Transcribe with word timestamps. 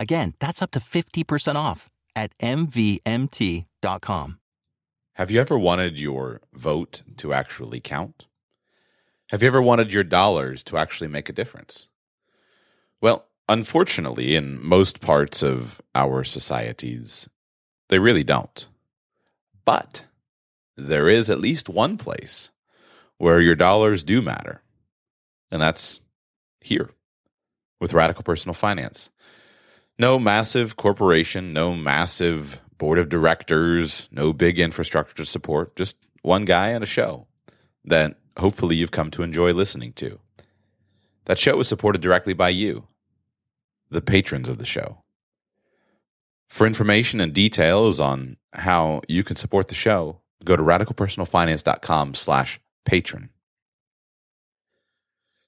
Again, 0.00 0.34
that's 0.38 0.62
up 0.62 0.70
to 0.72 0.80
50% 0.80 1.56
off 1.56 1.90
at 2.14 2.36
MVMT.com. 2.38 4.38
Have 5.14 5.30
you 5.30 5.40
ever 5.40 5.58
wanted 5.58 5.98
your 5.98 6.40
vote 6.52 7.02
to 7.16 7.32
actually 7.32 7.80
count? 7.80 8.26
Have 9.30 9.42
you 9.42 9.48
ever 9.48 9.60
wanted 9.60 9.92
your 9.92 10.04
dollars 10.04 10.62
to 10.64 10.78
actually 10.78 11.08
make 11.08 11.28
a 11.28 11.32
difference? 11.32 11.88
Well, 13.00 13.26
unfortunately, 13.48 14.36
in 14.36 14.64
most 14.64 15.00
parts 15.00 15.42
of 15.42 15.80
our 15.94 16.24
societies, 16.24 17.28
they 17.88 17.98
really 17.98 18.24
don't. 18.24 18.68
But 19.64 20.04
there 20.76 21.08
is 21.08 21.28
at 21.28 21.40
least 21.40 21.68
one 21.68 21.98
place 21.98 22.50
where 23.18 23.40
your 23.40 23.56
dollars 23.56 24.04
do 24.04 24.22
matter, 24.22 24.62
and 25.50 25.60
that's 25.60 26.00
here 26.60 26.90
with 27.80 27.92
Radical 27.92 28.22
Personal 28.22 28.54
Finance. 28.54 29.10
No 29.98 30.18
massive 30.18 30.76
corporation, 30.76 31.52
no 31.52 31.74
massive 31.74 32.60
board 32.78 32.98
of 32.98 33.08
directors, 33.08 34.08
no 34.12 34.32
big 34.32 34.58
infrastructure 34.58 35.24
support, 35.24 35.74
just 35.74 35.96
one 36.22 36.44
guy 36.44 36.68
and 36.68 36.84
a 36.84 36.86
show 36.86 37.26
that 37.84 38.16
hopefully 38.36 38.76
you've 38.76 38.92
come 38.92 39.10
to 39.10 39.22
enjoy 39.22 39.52
listening 39.52 39.92
to. 39.94 40.20
That 41.24 41.38
show 41.38 41.58
is 41.58 41.68
supported 41.68 42.00
directly 42.00 42.32
by 42.32 42.50
you, 42.50 42.86
the 43.90 44.00
patrons 44.00 44.48
of 44.48 44.58
the 44.58 44.64
show. 44.64 45.02
For 46.48 46.66
information 46.66 47.20
and 47.20 47.32
details 47.32 48.00
on 48.00 48.36
how 48.52 49.02
you 49.08 49.24
can 49.24 49.36
support 49.36 49.68
the 49.68 49.74
show, 49.74 50.20
go 50.44 50.56
to 50.56 50.62
radicalpersonalfinance.com 50.62 52.14
slash 52.14 52.60
patron. 52.84 53.30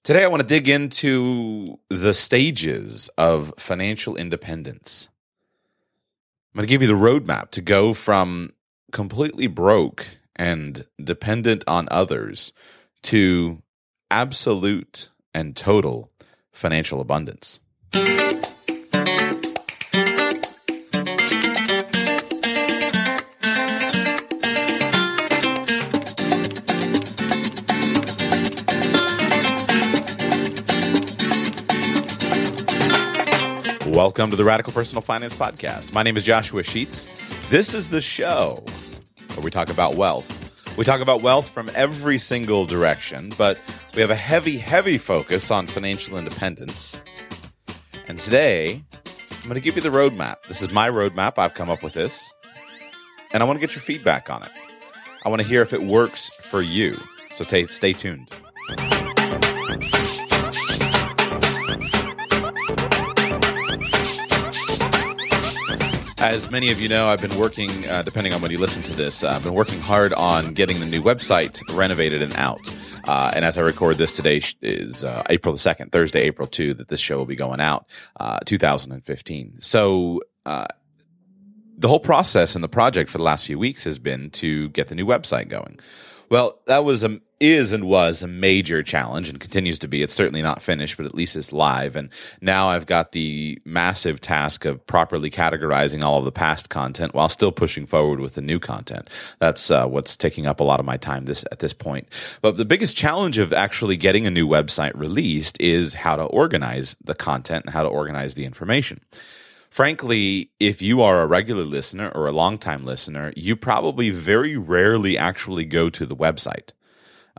Today 0.03 0.25
I 0.25 0.29
want 0.29 0.41
to 0.41 0.49
dig 0.49 0.67
into 0.67 1.79
the 1.91 2.15
stages 2.15 3.11
of 3.19 3.53
financial 3.59 4.17
independence. 4.17 5.11
I'm 6.55 6.59
going 6.59 6.67
to 6.67 6.71
give 6.71 6.81
you 6.81 6.89
the 6.89 6.95
roadmap 6.95 7.51
to 7.51 7.61
go 7.61 7.93
from 7.93 8.55
completely 8.93 9.47
broke 9.47 10.07
and 10.35 10.87
dependent 11.05 11.65
on 11.67 11.87
others 11.91 12.55
to 13.03 13.63
absolute 14.11 15.11
and 15.35 15.55
total 15.55 16.11
financial 16.51 17.03
abundance. 17.03 17.61
Welcome 34.11 34.31
to 34.31 34.37
the 34.37 34.43
Radical 34.43 34.73
Personal 34.73 35.03
Finance 35.03 35.35
Podcast. 35.35 35.95
My 35.95 36.03
name 36.03 36.17
is 36.17 36.25
Joshua 36.25 36.65
Sheets. 36.65 37.07
This 37.49 37.75
is 37.75 37.91
the 37.91 38.03
show 38.03 38.65
where 39.35 39.45
we 39.45 39.53
talk 39.53 39.71
about 39.71 39.95
wealth 39.95 40.51
we 40.77 40.85
talk 40.85 41.01
about 41.01 41.23
wealth 41.23 41.49
from 41.49 41.71
every 41.77 42.19
single 42.19 42.67
direction, 42.67 43.31
but 43.39 43.61
we 43.95 44.01
have 44.01 44.11
a 44.11 44.17
heavy, 44.17 44.59
heavy 44.59 44.99
focus 44.99 45.53
on 45.53 45.69
financial 45.69 46.19
independence. 46.19 47.01
And 48.09 48.19
today, 48.19 48.83
I'm 49.31 49.43
going 49.45 49.55
to 49.55 49.61
give 49.61 49.77
you 49.77 49.83
the 49.83 49.91
roadmap. 49.91 50.43
This 50.49 50.61
is 50.61 50.73
my 50.73 50.89
roadmap. 50.89 51.39
I've 51.39 51.55
come 51.55 51.71
up 51.71 51.85
with 51.85 51.93
this. 51.93 52.35
And 53.33 53.45
I 53.45 53.47
want 53.47 53.61
to 53.61 53.65
get 53.65 53.77
your 53.77 53.83
feedback 53.83 54.29
on 54.29 54.43
it. 54.43 54.51
I 55.25 55.29
want 55.29 55.41
to 55.41 55.47
hear 55.47 55.63
if 55.63 55.73
it 55.73 55.85
works 55.85 56.31
for 56.31 56.63
you. 56.63 56.97
So 57.35 57.45
t- 57.45 57.69
stay 57.69 57.93
tuned. 57.93 58.29
As 66.21 66.51
many 66.51 66.71
of 66.71 66.79
you 66.79 66.89
know, 66.91 67.09
I've 67.09 67.23
been 67.23 67.39
working, 67.39 67.89
uh, 67.89 68.03
depending 68.03 68.35
on 68.35 68.43
when 68.43 68.51
you 68.51 68.59
listen 68.59 68.83
to 68.83 68.95
this, 68.95 69.25
uh, 69.25 69.31
I've 69.31 69.43
been 69.43 69.55
working 69.55 69.81
hard 69.81 70.13
on 70.13 70.53
getting 70.53 70.79
the 70.79 70.85
new 70.85 71.01
website 71.03 71.63
renovated 71.75 72.21
and 72.21 72.37
out. 72.37 72.61
Uh, 73.09 73.33
and 73.35 73.43
as 73.43 73.57
I 73.57 73.63
record 73.63 73.97
this 73.97 74.15
today 74.15 74.43
is 74.61 75.03
uh, 75.03 75.23
April 75.31 75.55
the 75.55 75.59
2nd, 75.59 75.93
Thursday, 75.93 76.21
April 76.21 76.47
2, 76.47 76.75
that 76.75 76.89
this 76.89 77.01
show 77.01 77.17
will 77.17 77.25
be 77.25 77.37
going 77.37 77.59
out, 77.59 77.87
uh, 78.21 78.39
2015. 78.45 79.63
So, 79.63 80.21
uh, 80.45 80.67
the 81.79 81.89
whole 81.89 82.01
process 82.01 82.55
and 82.55 82.63
the 82.63 82.69
project 82.69 83.09
for 83.09 83.17
the 83.17 83.25
last 83.25 83.47
few 83.47 83.59
weeks 83.59 83.85
has 83.85 83.99
been 83.99 84.29
to 84.33 84.69
get 84.69 84.89
the 84.89 84.95
new 84.95 85.07
website 85.07 85.49
going. 85.49 85.81
Well, 86.31 86.61
that 86.67 86.85
was 86.85 87.03
a 87.03 87.21
is 87.41 87.73
and 87.73 87.85
was 87.85 88.23
a 88.23 88.29
major 88.29 88.83
challenge 88.83 89.29
and 89.29 89.41
continues 89.41 89.79
to 89.79 89.89
be. 89.89 90.03
It's 90.03 90.13
certainly 90.13 90.43
not 90.43 90.61
finished, 90.61 90.99
but 90.99 91.07
at 91.07 91.15
least 91.15 91.35
it's 91.37 91.53
live. 91.53 91.97
And 91.97 92.11
now 92.43 92.69
I've 92.69 92.85
got 92.85 93.13
the 93.13 93.59
massive 93.65 94.21
task 94.21 94.67
of 94.67 94.87
properly 94.87 95.31
categorizing 95.31 96.05
all 96.05 96.19
of 96.19 96.27
the 96.27 96.33
past 96.33 96.69
content 96.69 97.15
while 97.15 97.31
still 97.31 97.51
pushing 97.51 97.87
forward 97.87 98.21
with 98.21 98.35
the 98.35 98.43
new 98.43 98.61
content. 98.61 99.09
That's 99.39 99.71
uh, 99.71 99.87
what's 99.87 100.17
taking 100.17 100.47
up 100.47 100.61
a 100.61 100.65
lot 100.65 100.81
of 100.81 100.87
my 100.87 100.99
time 100.99 101.25
this 101.25 101.45
at 101.51 101.61
this 101.61 101.73
point. 101.73 102.09
But 102.43 102.59
the 102.59 102.67
biggest 102.67 102.95
challenge 102.95 103.39
of 103.39 103.53
actually 103.55 103.97
getting 103.97 104.27
a 104.27 104.31
new 104.31 104.47
website 104.47 104.93
released 104.95 105.61
is 105.61 105.95
how 105.95 106.17
to 106.17 106.25
organize 106.25 106.95
the 107.03 107.15
content 107.15 107.65
and 107.65 107.75
how 107.75 107.83
to 107.83 107.89
organize 107.89 108.35
the 108.35 108.45
information 108.45 109.01
frankly, 109.71 110.51
if 110.61 110.83
you 110.83 111.03
are 111.03 111.23
a 111.23 111.27
regular 111.27 111.65
listener 111.65 112.11
or 112.15 112.27
a 112.27 112.33
longtime 112.33 112.85
listener, 112.85 113.33
you 113.37 113.57
probably 113.57 114.11
very 114.11 114.57
rarely 114.57 115.17
actually 115.17 115.65
go 115.65 115.89
to 115.91 116.05
the 116.05 116.17
website. 116.17 116.71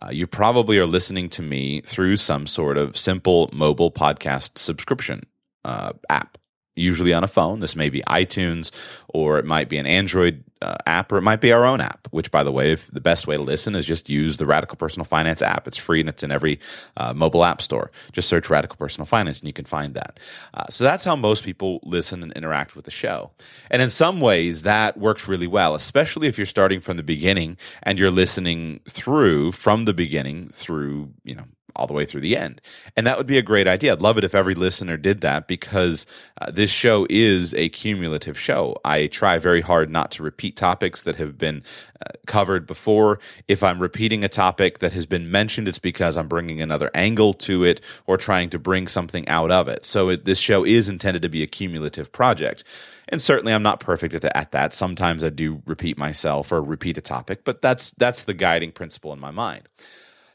Uh, 0.02 0.09
you 0.09 0.25
probably 0.25 0.80
are 0.80 0.86
listening 0.86 1.30
to 1.30 1.42
me 1.42 1.81
through 1.81 2.18
some 2.18 2.47
sort 2.47 2.78
of 2.78 2.97
simple 2.97 3.50
mobile 3.53 3.92
podcast 3.92 4.58
subscription 4.58 5.24
uh, 5.64 5.94
app 6.09 6.38
usually 6.75 7.13
on 7.13 7.23
a 7.23 7.27
phone. 7.27 7.59
This 7.59 7.75
may 7.75 7.89
be 7.89 8.01
iTunes 8.07 8.71
or 9.09 9.37
it 9.39 9.45
might 9.45 9.69
be 9.69 9.77
an 9.77 9.85
Android 9.85 10.43
uh, 10.61 10.75
app 10.85 11.11
or 11.11 11.17
it 11.17 11.21
might 11.21 11.41
be 11.41 11.51
our 11.51 11.65
own 11.65 11.81
app, 11.81 12.07
which, 12.11 12.31
by 12.31 12.43
the 12.43 12.51
way, 12.51 12.71
if 12.71 12.87
the 12.91 13.01
best 13.01 13.27
way 13.27 13.35
to 13.35 13.41
listen 13.41 13.75
is 13.75 13.85
just 13.85 14.09
use 14.09 14.37
the 14.37 14.45
Radical 14.45 14.77
Personal 14.77 15.05
Finance 15.05 15.41
app. 15.41 15.67
It's 15.67 15.77
free 15.77 15.99
and 15.99 16.07
it's 16.07 16.23
in 16.23 16.31
every 16.31 16.59
uh, 16.97 17.13
mobile 17.13 17.43
app 17.43 17.61
store. 17.61 17.91
Just 18.11 18.29
search 18.29 18.49
Radical 18.49 18.77
Personal 18.77 19.05
Finance 19.05 19.39
and 19.39 19.47
you 19.47 19.53
can 19.53 19.65
find 19.65 19.93
that. 19.95 20.19
Uh, 20.53 20.65
so 20.69 20.83
that's 20.83 21.03
how 21.03 21.15
most 21.15 21.43
people 21.43 21.79
listen 21.83 22.23
and 22.23 22.31
interact 22.33 22.75
with 22.75 22.85
the 22.85 22.91
show. 22.91 23.31
And 23.69 23.81
in 23.81 23.89
some 23.89 24.21
ways, 24.21 24.63
that 24.63 24.97
works 24.97 25.27
really 25.27 25.47
well, 25.47 25.75
especially 25.75 26.27
if 26.27 26.38
you're 26.38 26.45
starting 26.45 26.79
from 26.79 26.97
the 26.97 27.03
beginning 27.03 27.57
and 27.83 28.00
you're 28.00 28.12
listening 28.12 28.81
through 28.88 29.51
from 29.51 29.85
the 29.85 29.94
beginning 29.94 30.50
through, 30.50 31.12
you 31.24 31.35
know, 31.35 31.45
all 31.75 31.88
the 31.88 31.94
way 31.94 32.06
through 32.06 32.21
the 32.21 32.38
end. 32.38 32.62
And 32.95 33.06
that 33.07 33.18
would 33.18 33.27
be 33.27 33.38
a 33.38 33.41
great 33.41 33.68
idea. 33.68 33.94
I'd 33.94 34.01
love 34.01 34.18
it 34.18 34.23
if 34.23 34.35
every 34.35 34.56
listener 34.56 34.97
did 34.97 35.21
that 35.21 35.47
because 35.47 36.06
uh, 36.39 36.51
this 36.51 36.71
show 36.71 37.07
is 37.09 37.53
a 37.53 37.69
cumulative 37.69 38.38
show. 38.38 38.77
I 38.85 39.07
try 39.07 39.38
very 39.38 39.62
hard 39.62 39.89
not 39.89 40.12
to 40.12 40.23
repeat 40.23 40.57
topics 40.57 41.03
that 41.03 41.15
have 41.15 41.38
been 41.38 41.63
uh, 42.06 42.12
covered 42.27 42.65
before. 42.68 43.19
If 43.47 43.63
I'm 43.63 43.81
repeating 43.81 44.23
a 44.23 44.29
topic 44.29 44.79
that 44.79 44.94
has 44.94 45.06
been 45.06 45.31
mentioned, 45.31 45.68
it's 45.68 45.79
because 45.79 46.18
I'm 46.18 46.27
bringing 46.27 46.62
another 46.62 46.91
angle 46.94 47.33
to 47.35 47.63
it 47.63 47.81
or 48.07 48.17
trying 48.17 48.50
to 48.51 48.59
bring 48.59 48.88
something 48.88 49.27
out 49.27 49.51
of 49.51 49.67
it. 49.67 49.85
So 49.85 50.09
it, 50.09 50.25
this 50.25 50.39
show 50.39 50.63
is 50.63 50.89
intended 50.89 51.21
to 51.21 51.29
be 51.29 51.44
a 51.44 51.47
cumulative 51.47 52.12
project. 52.12 52.63
And 53.09 53.21
certainly 53.21 53.53
I'm 53.53 53.63
not 53.63 53.79
perfect 53.81 54.13
at, 54.13 54.21
the, 54.21 54.35
at 54.35 54.51
that. 54.51 54.74
Sometimes 54.74 55.24
I 55.24 55.29
do 55.29 55.62
repeat 55.65 55.97
myself 55.97 56.51
or 56.51 56.62
repeat 56.62 56.97
a 56.97 57.01
topic, 57.01 57.44
but 57.44 57.62
that's 57.62 57.91
that's 57.91 58.24
the 58.24 58.33
guiding 58.33 58.71
principle 58.71 59.12
in 59.12 59.19
my 59.19 59.31
mind. 59.31 59.67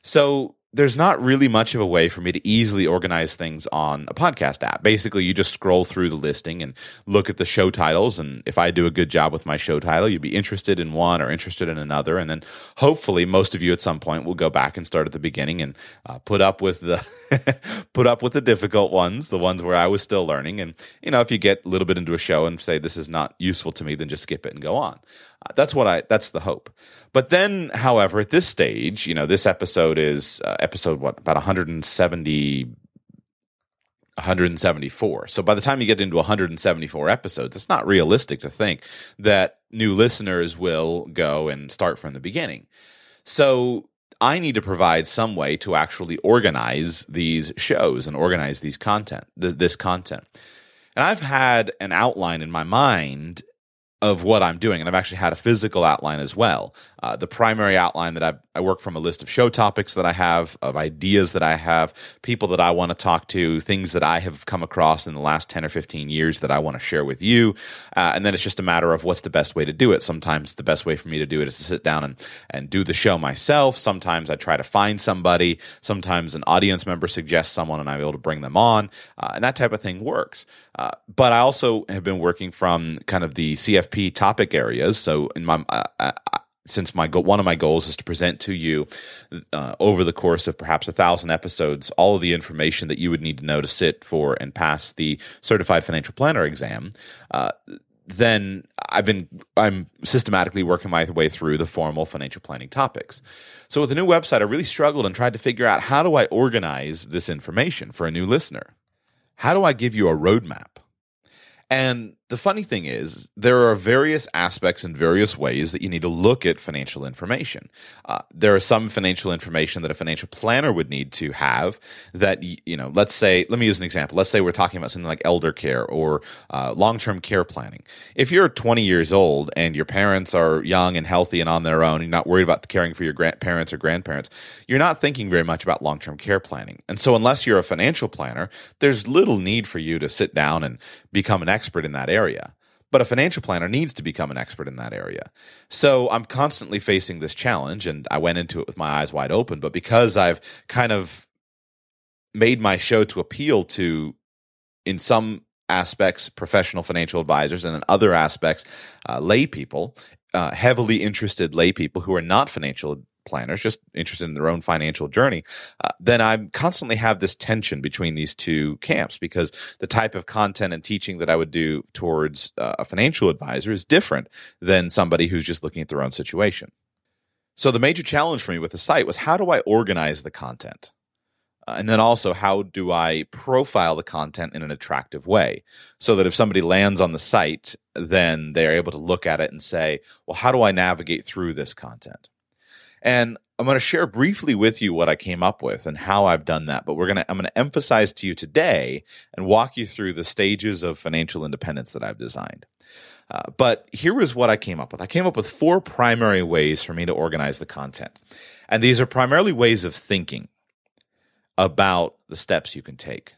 So 0.03 0.56
there's 0.77 0.97
not 0.97 1.23
really 1.23 1.49
much 1.49 1.75
of 1.75 1.81
a 1.81 1.87
way 1.87 2.09
for 2.09 2.21
me 2.21 2.31
to 2.33 2.47
easily 2.47 2.87
organize 2.87 3.35
things 3.35 3.67
on 3.69 4.05
a 4.09 4.15
podcast 4.15 4.63
app. 4.63 4.83
Basically, 4.83 5.25
you 5.25 5.33
just 5.33 5.51
scroll 5.51 5.85
through 5.85 6.11
the 6.11 6.17
listing 6.17 6.63
and 6.63 6.75
look 7.07 7.31
at 7.31 7.39
the 7.39 7.47
show 7.47 7.71
titles. 7.71 8.19
And 8.19 8.43
if 8.45 8.59
I 8.59 8.71
do 8.71 8.85
a 8.85 8.91
good 8.91 9.09
job 9.09 9.33
with 9.33 9.47
my 9.47 9.57
show 9.57 9.81
title, 9.81 10.09
you'd 10.09 10.21
be 10.21 10.37
interested 10.37 10.79
in 10.79 10.93
one 10.93 11.23
or 11.23 11.31
interested 11.31 11.69
in 11.69 11.79
another. 11.79 12.19
And 12.19 12.29
then 12.29 12.43
hopefully, 12.77 13.25
most 13.25 13.55
of 13.55 13.63
you 13.63 13.73
at 13.73 13.81
some 13.81 13.99
point 13.99 14.25
will 14.25 14.35
go 14.35 14.51
back 14.51 14.77
and 14.77 14.87
start 14.87 15.07
at 15.07 15.13
the 15.13 15.19
beginning 15.19 15.63
and 15.63 15.75
uh, 16.05 16.19
put 16.19 16.43
up 16.43 16.61
with 16.61 16.81
the 16.81 17.05
put 17.95 18.07
up 18.07 18.23
with 18.23 18.35
the 18.35 18.43
difficult 18.43 18.93
ones, 18.93 19.31
the 19.31 19.39
ones 19.39 19.63
where 19.63 19.77
I 19.77 19.87
was 19.87 20.03
still 20.03 20.27
learning. 20.27 20.61
And 20.61 20.75
you 21.03 21.11
know, 21.11 21.23
if 21.23 21.31
you 21.31 21.39
get 21.39 21.65
a 21.65 21.69
little 21.69 21.87
bit 21.87 21.97
into 21.97 22.13
a 22.13 22.19
show 22.19 22.45
and 22.45 22.61
say 22.61 22.79
this 22.79 22.99
is 22.99 23.09
not 23.09 23.35
useful 23.39 23.73
to 23.73 23.85
me, 23.85 23.95
then 23.95 24.11
just 24.11 24.25
skip 24.25 24.45
it 24.45 24.53
and 24.53 24.61
go 24.61 24.77
on. 24.77 25.01
That's 25.55 25.75
what 25.75 25.87
I. 25.87 26.03
That's 26.09 26.31
the 26.31 26.41
hope. 26.41 26.71
But 27.13 27.31
then, 27.31 27.71
however, 27.75 28.21
at 28.21 28.31
this 28.31 28.47
stage, 28.47 29.07
you 29.07 29.15
know, 29.15 29.27
this 29.27 29.47
episode 29.47 29.99
is 29.99 30.41
uh, 30.45 30.57
episode 30.61 31.01
what 31.01 31.19
about 31.19 31.37
170 31.37 32.65
174. 34.17 35.29
So 35.29 35.43
by 35.43 35.55
the 35.55 35.61
time 35.61 35.81
you 35.81 35.87
get 35.87 36.01
into 36.01 36.17
174 36.17 37.09
episodes, 37.11 37.55
it's 37.55 37.69
not 37.69 37.87
realistic 37.87 38.41
to 38.41 38.51
think 38.51 38.83
that 39.19 39.59
new 39.71 39.93
listeners 39.93 40.57
will 40.57 41.07
go 41.13 41.49
and 41.49 41.71
start 41.71 41.99
from 41.99 42.15
the 42.15 42.21
beginning. 42.21 42.67
So 43.25 43.89
I 44.21 44.39
need 44.39 44.55
to 44.55 44.63
provide 44.63 45.07
some 45.07 45.37
way 45.37 45.59
to 45.59 45.75
actually 45.75 46.17
organize 46.19 47.05
these 47.09 47.53
shows 47.59 48.07
and 48.07 48.17
organize 48.17 48.61
these 48.61 48.79
content, 48.79 49.25
th- 49.39 49.55
this 49.55 49.77
content. 49.77 50.25
And 50.97 51.05
I've 51.05 51.21
had 51.21 51.73
an 51.81 51.93
outline 51.93 52.41
in 52.41 52.51
my 52.51 52.65
mind 52.65 53.43
of 54.07 54.23
what 54.23 54.43
I'm 54.43 54.59
doing. 54.59 54.81
And 54.81 54.89
I've 54.89 54.95
actually 54.95 55.19
had 55.19 55.33
a 55.33 55.37
physical 55.37 55.85
outline 55.85 56.21
as 56.21 56.37
well. 56.37 56.75
Uh, 57.03 57.17
the 57.17 57.27
primary 57.27 57.77
outline 57.77 58.15
that 58.15 58.23
I've, 58.23 58.39
I 58.55 58.61
work 58.61 58.81
from 58.81 58.97
a 58.97 58.99
list 58.99 59.23
of 59.23 59.29
show 59.29 59.49
topics 59.49 59.95
that 59.95 60.07
I 60.07 60.13
have, 60.13 60.57
of 60.63 60.77
ideas 60.77 61.33
that 61.33 61.43
I 61.43 61.57
have, 61.57 61.93
people 62.23 62.49
that 62.49 62.61
I 62.61 62.71
want 62.71 62.91
to 62.91 62.95
talk 62.95 63.29
to, 63.29 63.61
things 63.61 63.93
that 63.93 64.03
I 64.03 64.21
have 64.21 64.47
come 64.47 64.63
across 64.63 65.07
in 65.07 65.15
the 65.15 65.21
last 65.21 65.51
10 65.51 65.65
or 65.65 65.69
15 65.69 66.09
years 66.09 66.41
that 66.41 66.51
I 66.51 66.59
want 66.59 66.75
to 66.75 66.79
share 66.79 67.05
with 67.05 67.21
you. 67.21 67.55
Uh, 67.97 68.13
and 68.15 68.25
then 68.25 68.33
it's 68.33 68.43
just 68.43 68.59
a 68.59 68.63
matter 68.63 68.95
of 68.95 69.05
what's 69.05 69.21
the 69.21 69.31
best 69.31 69.55
way 69.55 69.65
to 69.65 69.73
do 69.73 69.93
it. 69.93 70.03
Sometimes 70.03 70.55
the 70.55 70.63
best 70.63 70.87
way 70.87 70.97
for 70.97 71.09
me 71.09 71.19
to 71.19 71.27
do 71.27 71.43
it 71.43 71.49
is 71.49 71.57
to 71.59 71.65
sit 71.65 71.85
down 71.85 72.03
and, 72.03 72.27
and 72.51 72.71
do 72.71 72.83
the 72.83 72.95
show 72.95 73.19
myself. 73.19 73.77
Sometimes 73.77 74.31
I 74.31 74.37
try 74.37 74.57
to 74.57 74.65
find 74.65 75.01
somebody. 75.01 75.59
Sometimes 75.81 76.35
an 76.35 76.45
audience 76.47 76.87
member 76.87 77.09
suggests 77.09 77.53
someone 77.53 77.81
and 77.81 77.91
I'm 77.91 78.01
able 78.01 78.13
to 78.13 78.19
bring 78.19 78.41
them 78.41 78.57
on. 78.57 78.91
Uh, 79.19 79.33
and 79.35 79.45
that 79.45 79.57
type 79.57 79.73
of 79.73 79.81
thing 79.81 80.01
works. 80.01 80.47
Uh, 80.77 80.91
but 81.15 81.33
I 81.33 81.39
also 81.39 81.85
have 81.89 82.05
been 82.05 82.19
working 82.19 82.51
from 82.51 82.99
kind 83.07 83.25
of 83.25 83.35
the 83.35 83.55
CFP 83.55 84.15
topic 84.15 84.55
areas. 84.55 84.99
So 84.99 85.29
in 85.35 85.45
my 85.45 85.65
uh, 85.69 85.85
uh, 85.99 86.13
since 86.67 86.95
my 86.95 87.07
go- 87.07 87.21
one 87.21 87.41
of 87.41 87.47
my 87.47 87.55
goals 87.55 87.87
is 87.87 87.97
to 87.97 88.05
present 88.05 88.41
to 88.41 88.53
you 88.53 88.87
uh, 89.53 89.75
over 89.81 90.05
the 90.05 90.13
course 90.13 90.47
of 90.47 90.59
perhaps 90.59 90.89
a 90.89 90.93
thousand 90.93 91.31
episodes 91.31 91.91
all 91.93 92.17
of 92.17 92.21
the 92.21 92.33
information 92.33 92.89
that 92.89 92.99
you 92.99 93.11
would 93.11 93.23
need 93.23 93.39
to 93.39 93.45
know 93.45 93.61
to 93.61 93.69
sit 93.69 94.05
for 94.05 94.37
and 94.41 94.55
pass 94.55 94.93
the 94.93 95.19
certified 95.41 95.85
financial 95.85 96.13
planner 96.15 96.45
exam. 96.45 96.93
Uh, 97.31 97.51
then 98.09 98.65
I've 98.91 99.05
been 99.05 99.29
I'm 99.57 99.89
systematically 100.05 100.63
working 100.63 100.91
my 100.91 101.11
way 101.11 101.29
through 101.29 101.59
the 101.59 101.67
formal 101.67 102.05
financial 102.05 102.41
planning 102.41 102.69
topics. 102.69 103.21
So 103.69 103.81
with 103.81 103.91
the 103.91 103.97
new 103.97 104.07
website, 104.07 104.41
I 104.41 104.45
really 104.45 104.65
struggled 104.65 105.07
and 105.07 105.15
tried 105.15 105.33
to 105.33 105.39
figure 105.39 105.67
out 105.67 105.81
how 105.81 106.03
do 106.03 106.15
I 106.15 106.27
organize 106.27 107.07
this 107.09 107.29
information 107.29 107.91
for 107.91 108.07
a 108.07 108.13
new 108.13 108.27
listener. 108.27 108.77
How 109.37 109.55
do 109.55 109.65
I 109.65 109.73
give 109.73 109.95
you 109.95 110.09
a 110.09 110.17
roadmap? 110.17 110.79
And 111.71 112.15
the 112.29 112.37
funny 112.37 112.65
thing 112.65 112.87
is, 112.87 113.31
there 113.37 113.69
are 113.69 113.77
various 113.77 114.27
aspects 114.35 114.83
and 114.83 114.97
various 114.97 115.39
ways 115.39 115.71
that 115.71 115.81
you 115.81 115.89
need 115.89 116.03
to 116.03 116.09
look 116.09 116.45
at 116.45 116.59
financial 116.59 117.05
information. 117.05 117.71
Uh, 118.05 118.19
there 118.35 118.53
are 118.53 118.61
some 118.61 118.89
financial 118.89 119.33
information 119.33 119.83
that 119.83 119.93
a 119.93 119.95
financial 119.95 120.27
planner 120.33 120.73
would 120.73 120.91
need 120.91 121.13
to 121.13 121.31
have 121.31 121.79
that, 122.13 122.43
you 122.43 122.77
know, 122.77 122.91
let's 122.95 123.15
say, 123.15 123.47
let 123.49 123.61
me 123.61 123.67
use 123.67 123.79
an 123.79 123.85
example. 123.85 124.17
Let's 124.17 124.29
say 124.29 124.41
we're 124.41 124.51
talking 124.51 124.79
about 124.79 124.91
something 124.91 125.07
like 125.07 125.23
elder 125.25 125.53
care 125.53 125.87
or 125.87 126.21
uh, 126.51 126.73
long 126.73 126.99
term 126.99 127.21
care 127.21 127.45
planning. 127.45 127.85
If 128.17 128.33
you're 128.33 128.49
20 128.49 128.83
years 128.83 129.13
old 129.13 129.53
and 129.57 129.77
your 129.77 129.85
parents 129.85 130.35
are 130.35 130.65
young 130.65 130.97
and 130.97 131.07
healthy 131.07 131.41
and 131.41 131.49
on 131.49 131.63
their 131.63 131.85
own, 131.85 132.01
you're 132.01 132.11
not 132.11 132.27
worried 132.27 132.43
about 132.43 132.67
caring 132.67 132.93
for 132.93 133.05
your 133.05 133.13
grandparents 133.13 133.73
or 133.73 133.77
grandparents, 133.77 134.31
you're 134.67 134.81
not 134.81 135.01
thinking 135.01 135.31
very 135.31 135.45
much 135.45 135.63
about 135.63 135.81
long 135.81 136.01
term 136.01 136.17
care 136.17 136.41
planning. 136.41 136.83
And 136.89 136.99
so, 136.99 137.15
unless 137.15 137.47
you're 137.47 137.59
a 137.59 137.63
financial 137.63 138.09
planner, 138.09 138.51
there's 138.81 139.07
little 139.07 139.39
need 139.39 139.69
for 139.69 139.79
you 139.79 140.01
to 140.01 140.09
sit 140.09 140.35
down 140.35 140.65
and 140.65 140.79
become 141.13 141.41
an 141.41 141.49
expert 141.49 141.85
in 141.85 141.93
that 141.93 142.09
area. 142.09 142.16
But 142.93 143.01
a 143.01 143.05
financial 143.05 143.43
planner 143.43 143.69
needs 143.69 143.93
to 143.95 144.03
become 144.03 144.31
an 144.31 144.39
expert 144.39 144.69
in 144.69 144.77
that 144.77 144.93
area. 144.93 145.31
So 145.69 146.09
I'm 146.11 146.25
constantly 146.25 146.79
facing 146.79 147.21
this 147.21 147.35
challenge, 147.35 147.87
and 147.87 148.07
I 148.11 148.19
went 148.19 148.39
into 148.39 148.61
it 148.61 148.67
with 148.67 148.77
my 148.77 148.89
eyes 148.89 149.13
wide 149.13 149.33
open. 149.33 149.61
But 149.61 149.73
because 149.73 150.17
I've 150.17 150.41
kind 150.69 150.93
of 150.93 151.27
made 152.33 152.61
my 152.61 152.77
show 152.77 153.05
to 153.05 153.21
appeal 153.21 153.65
to, 153.65 154.15
in 154.85 154.99
some 154.99 155.43
aspects, 155.69 156.29
professional 156.29 156.83
financial 156.83 157.21
advisors, 157.21 157.65
and 157.65 157.75
in 157.75 157.83
other 157.89 158.15
aspects, 158.15 158.65
uh, 159.09 159.19
lay 159.19 159.47
people, 159.47 159.97
uh, 160.33 160.53
heavily 160.55 161.03
interested 161.03 161.55
lay 161.55 161.73
people 161.73 162.03
who 162.03 162.15
are 162.15 162.23
not 162.23 162.51
financial 162.51 163.03
planners, 163.27 163.61
just 163.61 163.81
interested 163.95 164.25
in 164.25 164.35
their 164.35 164.49
own 164.49 164.61
financial 164.61 165.09
journey, 165.09 165.45
uh, 165.85 165.91
then 166.01 166.21
I 166.21 166.47
constantly 166.53 166.97
have 166.97 167.21
this 167.21 167.35
tension 167.35 167.81
between 167.81 168.15
these 168.15 168.35
two 168.35 168.77
camps 168.79 169.19
because 169.19 169.53
the 169.81 169.87
type 169.87 170.15
of 170.15 170.27
content 170.27 170.73
and 170.73 170.83
teaching 170.83 171.19
that 171.19 171.29
I 171.29 171.37
would 171.37 171.51
do 171.51 171.85
towards 171.93 172.53
uh, 172.57 172.77
a 172.79 172.85
financial 172.85 173.29
advisor 173.29 173.73
is 173.73 173.85
different 173.85 174.29
than 174.61 174.89
somebody 174.89 175.27
who's 175.27 175.45
just 175.45 175.63
looking 175.63 175.83
at 175.83 175.89
their 175.89 176.03
own 176.03 176.13
situation. 176.13 176.73
So 177.57 177.71
the 177.71 177.79
major 177.79 178.03
challenge 178.03 178.43
for 178.43 178.53
me 178.53 178.59
with 178.59 178.73
the 178.73 178.79
site 178.79 179.07
was 179.07 179.17
how 179.17 179.37
do 179.37 179.51
I 179.51 179.61
organize 179.61 180.23
the 180.23 180.31
content? 180.31 180.93
Uh, 181.67 181.77
and 181.79 181.89
then 181.89 181.99
also, 181.99 182.33
how 182.33 182.63
do 182.63 182.93
I 182.93 183.25
profile 183.33 183.97
the 183.97 184.03
content 184.03 184.55
in 184.55 184.63
an 184.63 184.71
attractive 184.71 185.27
way 185.27 185.65
so 185.99 186.15
that 186.17 186.27
if 186.27 186.35
somebody 186.35 186.63
lands 186.63 187.01
on 187.01 187.13
the 187.13 187.19
site, 187.19 187.75
then 187.95 188.53
they're 188.53 188.77
able 188.77 188.93
to 188.93 188.99
look 188.99 189.27
at 189.27 189.41
it 189.41 189.51
and 189.51 189.63
say, 189.63 190.01
well, 190.27 190.37
how 190.37 190.53
do 190.53 190.63
I 190.63 190.71
navigate 190.71 191.25
through 191.25 191.55
this 191.55 191.75
content? 191.75 192.29
And 193.07 193.39
I'm 193.59 193.65
going 193.65 193.77
to 193.77 193.81
share 193.81 194.07
briefly 194.07 194.55
with 194.55 194.83
you 194.83 194.93
what 194.93 195.09
I 195.09 195.15
came 195.17 195.43
up 195.43 195.63
with 195.63 195.87
and 195.87 195.97
how 195.97 196.27
I've 196.27 196.45
done 196.45 196.67
that. 196.67 196.85
But 196.85 196.95
we're 196.95 197.07
going 197.07 197.17
to 197.17 197.31
I'm 197.31 197.39
going 197.39 197.47
to 197.47 197.59
emphasize 197.59 198.13
to 198.15 198.27
you 198.27 198.35
today 198.35 199.05
and 199.35 199.47
walk 199.47 199.77
you 199.77 199.87
through 199.87 200.13
the 200.15 200.25
stages 200.25 200.83
of 200.83 200.99
financial 200.99 201.45
independence 201.45 201.93
that 201.93 202.03
I've 202.03 202.19
designed. 202.19 202.67
Uh, 203.31 203.43
but 203.57 203.89
here 203.93 204.21
is 204.21 204.35
what 204.35 204.51
I 204.51 204.57
came 204.57 204.81
up 204.81 204.93
with. 204.93 205.01
I 205.01 205.07
came 205.07 205.27
up 205.27 205.37
with 205.37 205.49
four 205.49 205.81
primary 205.81 206.43
ways 206.43 206.83
for 206.83 206.95
me 206.95 207.07
to 207.07 207.13
organize 207.13 207.59
the 207.59 207.67
content. 207.67 208.21
And 208.69 208.83
these 208.83 209.01
are 209.01 209.07
primarily 209.07 209.53
ways 209.53 209.85
of 209.85 209.95
thinking 209.95 210.49
about 211.57 212.17
the 212.29 212.37
steps 212.37 212.77
you 212.77 212.83
can 212.83 212.97
take 212.97 213.35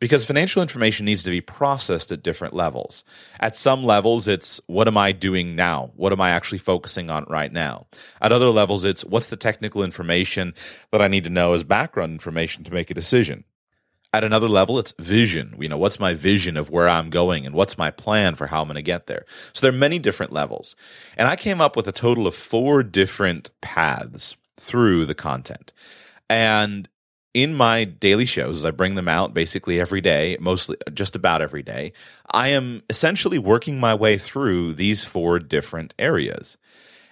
because 0.00 0.24
financial 0.24 0.62
information 0.62 1.04
needs 1.06 1.22
to 1.22 1.30
be 1.30 1.42
processed 1.42 2.10
at 2.10 2.22
different 2.22 2.54
levels. 2.54 3.04
At 3.38 3.54
some 3.54 3.84
levels, 3.84 4.26
it's 4.26 4.60
what 4.66 4.88
am 4.88 4.96
I 4.96 5.12
doing 5.12 5.54
now? 5.54 5.92
What 5.94 6.12
am 6.12 6.20
I 6.20 6.30
actually 6.30 6.58
focusing 6.58 7.10
on 7.10 7.24
right 7.28 7.52
now? 7.52 7.86
At 8.20 8.32
other 8.32 8.48
levels, 8.48 8.84
it's 8.84 9.04
what's 9.04 9.26
the 9.26 9.36
technical 9.36 9.84
information 9.84 10.54
that 10.90 11.02
I 11.02 11.08
need 11.08 11.24
to 11.24 11.30
know 11.30 11.52
as 11.52 11.62
background 11.62 12.12
information 12.12 12.64
to 12.64 12.72
make 12.72 12.90
a 12.90 12.94
decision. 12.94 13.44
At 14.12 14.24
another 14.24 14.48
level, 14.48 14.78
it's 14.78 14.92
vision. 14.98 15.54
You 15.60 15.68
know, 15.68 15.78
what's 15.78 16.00
my 16.00 16.14
vision 16.14 16.56
of 16.56 16.68
where 16.70 16.88
I'm 16.88 17.10
going 17.10 17.46
and 17.46 17.54
what's 17.54 17.78
my 17.78 17.92
plan 17.92 18.34
for 18.34 18.48
how 18.48 18.62
I'm 18.62 18.66
going 18.66 18.74
to 18.74 18.82
get 18.82 19.06
there? 19.06 19.24
So 19.52 19.64
there 19.64 19.72
are 19.72 19.78
many 19.78 20.00
different 20.00 20.32
levels. 20.32 20.74
And 21.16 21.28
I 21.28 21.36
came 21.36 21.60
up 21.60 21.76
with 21.76 21.86
a 21.86 21.92
total 21.92 22.26
of 22.26 22.34
four 22.34 22.82
different 22.82 23.50
paths 23.60 24.34
through 24.56 25.06
the 25.06 25.14
content. 25.14 25.72
And 26.28 26.88
in 27.34 27.54
my 27.54 27.84
daily 27.84 28.24
shows, 28.24 28.58
as 28.58 28.64
I 28.64 28.70
bring 28.70 28.94
them 28.94 29.08
out 29.08 29.34
basically 29.34 29.80
every 29.80 30.00
day, 30.00 30.36
mostly 30.40 30.76
just 30.92 31.14
about 31.14 31.42
every 31.42 31.62
day, 31.62 31.92
I 32.32 32.48
am 32.48 32.82
essentially 32.90 33.38
working 33.38 33.78
my 33.78 33.94
way 33.94 34.18
through 34.18 34.74
these 34.74 35.04
four 35.04 35.38
different 35.38 35.94
areas. 35.98 36.58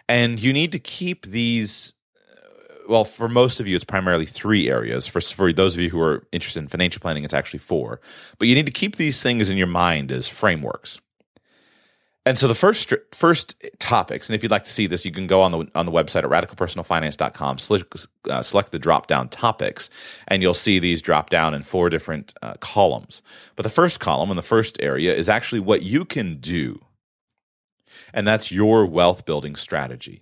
And 0.08 0.40
you 0.40 0.52
need 0.52 0.72
to 0.72 0.78
keep 0.78 1.26
these 1.26 1.92
uh, 2.16 2.74
well, 2.88 3.04
for 3.04 3.28
most 3.28 3.60
of 3.60 3.66
you, 3.66 3.76
it's 3.76 3.84
primarily 3.84 4.26
three 4.26 4.68
areas. 4.68 5.06
For, 5.06 5.20
for 5.20 5.52
those 5.52 5.74
of 5.74 5.80
you 5.80 5.90
who 5.90 6.00
are 6.00 6.26
interested 6.32 6.60
in 6.60 6.68
financial 6.68 7.00
planning, 7.00 7.24
it's 7.24 7.34
actually 7.34 7.60
four. 7.60 8.00
But 8.38 8.48
you 8.48 8.54
need 8.54 8.66
to 8.66 8.72
keep 8.72 8.96
these 8.96 9.22
things 9.22 9.48
in 9.48 9.56
your 9.56 9.66
mind 9.66 10.10
as 10.10 10.28
frameworks. 10.28 11.00
And 12.28 12.36
so 12.36 12.46
the 12.46 12.54
first 12.54 12.92
first 13.12 13.54
topics, 13.78 14.28
and 14.28 14.34
if 14.34 14.42
you'd 14.42 14.52
like 14.52 14.64
to 14.64 14.70
see 14.70 14.86
this, 14.86 15.06
you 15.06 15.10
can 15.10 15.26
go 15.26 15.40
on 15.40 15.50
the 15.50 15.66
on 15.74 15.86
the 15.86 15.92
website 15.92 16.24
at 16.24 16.24
radicalpersonalfinance.com, 16.24 17.56
select, 17.56 18.06
uh, 18.28 18.42
select 18.42 18.70
the 18.70 18.78
drop 18.78 19.06
down 19.06 19.30
topics, 19.30 19.88
and 20.26 20.42
you'll 20.42 20.52
see 20.52 20.78
these 20.78 21.00
drop 21.00 21.30
down 21.30 21.54
in 21.54 21.62
four 21.62 21.88
different 21.88 22.34
uh, 22.42 22.52
columns. 22.60 23.22
But 23.56 23.62
the 23.62 23.70
first 23.70 23.98
column 23.98 24.28
and 24.28 24.36
the 24.36 24.42
first 24.42 24.76
area 24.82 25.14
is 25.14 25.30
actually 25.30 25.60
what 25.60 25.80
you 25.80 26.04
can 26.04 26.36
do, 26.36 26.84
and 28.12 28.26
that's 28.26 28.52
your 28.52 28.84
wealth 28.84 29.24
building 29.24 29.56
strategy. 29.56 30.20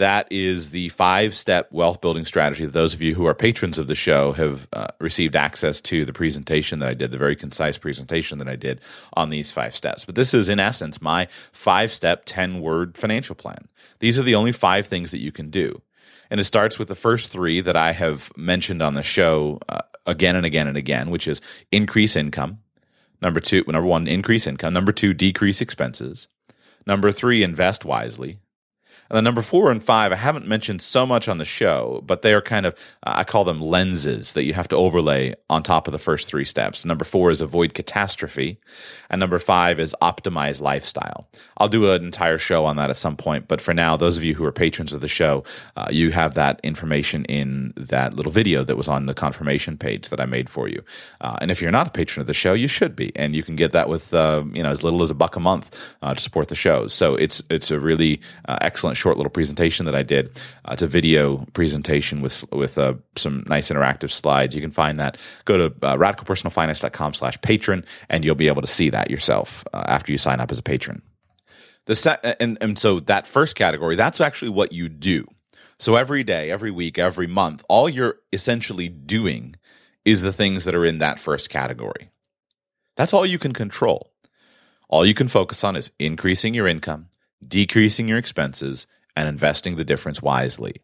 That 0.00 0.28
is 0.30 0.70
the 0.70 0.88
five 0.88 1.36
step 1.36 1.70
wealth 1.70 2.00
building 2.00 2.24
strategy 2.24 2.64
that 2.64 2.72
those 2.72 2.94
of 2.94 3.02
you 3.02 3.14
who 3.14 3.26
are 3.26 3.34
patrons 3.34 3.76
of 3.76 3.86
the 3.86 3.94
show 3.94 4.32
have 4.32 4.66
uh, 4.72 4.86
received 4.98 5.36
access 5.36 5.78
to 5.82 6.06
the 6.06 6.12
presentation 6.14 6.78
that 6.78 6.88
I 6.88 6.94
did, 6.94 7.10
the 7.10 7.18
very 7.18 7.36
concise 7.36 7.76
presentation 7.76 8.38
that 8.38 8.48
I 8.48 8.56
did 8.56 8.80
on 9.12 9.28
these 9.28 9.52
five 9.52 9.76
steps. 9.76 10.06
But 10.06 10.14
this 10.14 10.32
is, 10.32 10.48
in 10.48 10.58
essence, 10.58 11.02
my 11.02 11.28
five 11.52 11.92
step, 11.92 12.22
10 12.24 12.62
word 12.62 12.96
financial 12.96 13.34
plan. 13.34 13.68
These 13.98 14.18
are 14.18 14.22
the 14.22 14.36
only 14.36 14.52
five 14.52 14.86
things 14.86 15.10
that 15.10 15.20
you 15.20 15.32
can 15.32 15.50
do. 15.50 15.82
And 16.30 16.40
it 16.40 16.44
starts 16.44 16.78
with 16.78 16.88
the 16.88 16.94
first 16.94 17.30
three 17.30 17.60
that 17.60 17.76
I 17.76 17.92
have 17.92 18.34
mentioned 18.38 18.80
on 18.80 18.94
the 18.94 19.02
show 19.02 19.58
uh, 19.68 19.82
again 20.06 20.34
and 20.34 20.46
again 20.46 20.66
and 20.66 20.78
again, 20.78 21.10
which 21.10 21.28
is 21.28 21.42
increase 21.70 22.16
income. 22.16 22.60
Number 23.20 23.38
two, 23.38 23.64
number 23.66 23.84
one, 23.84 24.08
increase 24.08 24.46
income. 24.46 24.72
Number 24.72 24.92
two, 24.92 25.12
decrease 25.12 25.60
expenses. 25.60 26.26
Number 26.86 27.12
three, 27.12 27.42
invest 27.42 27.84
wisely. 27.84 28.38
And 29.10 29.16
then 29.16 29.24
number 29.24 29.42
four 29.42 29.72
and 29.72 29.82
five, 29.82 30.12
I 30.12 30.16
haven't 30.16 30.46
mentioned 30.46 30.82
so 30.82 31.04
much 31.04 31.28
on 31.28 31.38
the 31.38 31.44
show, 31.44 32.02
but 32.06 32.22
they 32.22 32.32
are 32.32 32.40
kind 32.40 32.64
of, 32.64 32.74
uh, 33.02 33.14
I 33.16 33.24
call 33.24 33.44
them 33.44 33.60
lenses 33.60 34.34
that 34.34 34.44
you 34.44 34.54
have 34.54 34.68
to 34.68 34.76
overlay 34.76 35.34
on 35.48 35.64
top 35.64 35.88
of 35.88 35.92
the 35.92 35.98
first 35.98 36.28
three 36.28 36.44
steps. 36.44 36.84
Number 36.84 37.04
four 37.04 37.30
is 37.32 37.40
avoid 37.40 37.74
catastrophe. 37.74 38.58
And 39.10 39.18
number 39.18 39.40
five 39.40 39.80
is 39.80 39.96
optimize 40.00 40.60
lifestyle. 40.60 41.28
I'll 41.56 41.68
do 41.68 41.90
an 41.90 42.04
entire 42.04 42.38
show 42.38 42.64
on 42.64 42.76
that 42.76 42.90
at 42.90 42.96
some 42.96 43.16
point. 43.16 43.48
But 43.48 43.60
for 43.60 43.74
now, 43.74 43.96
those 43.96 44.16
of 44.16 44.22
you 44.22 44.34
who 44.34 44.44
are 44.44 44.52
patrons 44.52 44.92
of 44.92 45.00
the 45.00 45.08
show, 45.08 45.42
uh, 45.76 45.88
you 45.90 46.12
have 46.12 46.34
that 46.34 46.60
information 46.62 47.24
in 47.24 47.74
that 47.76 48.14
little 48.14 48.30
video 48.30 48.62
that 48.62 48.76
was 48.76 48.86
on 48.86 49.06
the 49.06 49.14
confirmation 49.14 49.76
page 49.76 50.10
that 50.10 50.20
I 50.20 50.26
made 50.26 50.48
for 50.48 50.68
you. 50.68 50.84
Uh, 51.20 51.36
and 51.40 51.50
if 51.50 51.60
you're 51.60 51.72
not 51.72 51.88
a 51.88 51.90
patron 51.90 52.20
of 52.20 52.28
the 52.28 52.34
show, 52.34 52.52
you 52.52 52.68
should 52.68 52.94
be. 52.94 53.10
And 53.16 53.34
you 53.34 53.42
can 53.42 53.56
get 53.56 53.72
that 53.72 53.88
with, 53.88 54.14
uh, 54.14 54.44
you 54.52 54.62
know, 54.62 54.70
as 54.70 54.84
little 54.84 55.02
as 55.02 55.10
a 55.10 55.14
buck 55.14 55.34
a 55.34 55.40
month 55.40 55.76
uh, 56.02 56.14
to 56.14 56.20
support 56.20 56.46
the 56.46 56.54
show. 56.54 56.86
So 56.86 57.16
it's, 57.16 57.42
it's 57.50 57.72
a 57.72 57.80
really 57.80 58.20
uh, 58.48 58.58
excellent 58.60 58.96
short 59.00 59.16
little 59.16 59.30
presentation 59.30 59.86
that 59.86 59.94
I 59.94 60.02
did. 60.02 60.26
Uh, 60.64 60.72
it's 60.72 60.82
a 60.82 60.86
video 60.86 61.46
presentation 61.54 62.20
with 62.20 62.44
with 62.52 62.78
uh, 62.78 62.94
some 63.16 63.44
nice 63.48 63.70
interactive 63.70 64.10
slides. 64.10 64.54
You 64.54 64.60
can 64.60 64.70
find 64.70 65.00
that. 65.00 65.16
Go 65.44 65.56
to 65.56 65.86
uh, 65.86 65.96
radicalpersonalfinance.com 65.96 67.14
slash 67.14 67.40
patron, 67.40 67.84
and 68.08 68.24
you'll 68.24 68.34
be 68.34 68.48
able 68.48 68.62
to 68.62 68.68
see 68.68 68.90
that 68.90 69.10
yourself 69.10 69.64
uh, 69.72 69.84
after 69.86 70.12
you 70.12 70.18
sign 70.18 70.40
up 70.40 70.52
as 70.52 70.58
a 70.58 70.62
patron. 70.62 71.02
The 71.86 71.96
se- 71.96 72.36
and, 72.38 72.58
and 72.60 72.78
so 72.78 73.00
that 73.00 73.26
first 73.26 73.56
category, 73.56 73.96
that's 73.96 74.20
actually 74.20 74.50
what 74.50 74.72
you 74.72 74.88
do. 74.88 75.26
So 75.78 75.96
every 75.96 76.22
day, 76.22 76.50
every 76.50 76.70
week, 76.70 76.98
every 76.98 77.26
month, 77.26 77.64
all 77.68 77.88
you're 77.88 78.16
essentially 78.32 78.88
doing 78.88 79.56
is 80.04 80.22
the 80.22 80.32
things 80.32 80.64
that 80.64 80.74
are 80.74 80.84
in 80.84 80.98
that 80.98 81.18
first 81.18 81.48
category. 81.48 82.10
That's 82.96 83.14
all 83.14 83.24
you 83.24 83.38
can 83.38 83.52
control. 83.52 84.12
All 84.88 85.06
you 85.06 85.14
can 85.14 85.28
focus 85.28 85.64
on 85.64 85.76
is 85.76 85.90
increasing 85.98 86.52
your 86.52 86.66
income, 86.66 87.08
decreasing 87.46 88.08
your 88.08 88.18
expenses, 88.18 88.86
and 89.16 89.28
investing 89.28 89.76
the 89.76 89.84
difference 89.84 90.22
wisely. 90.22 90.76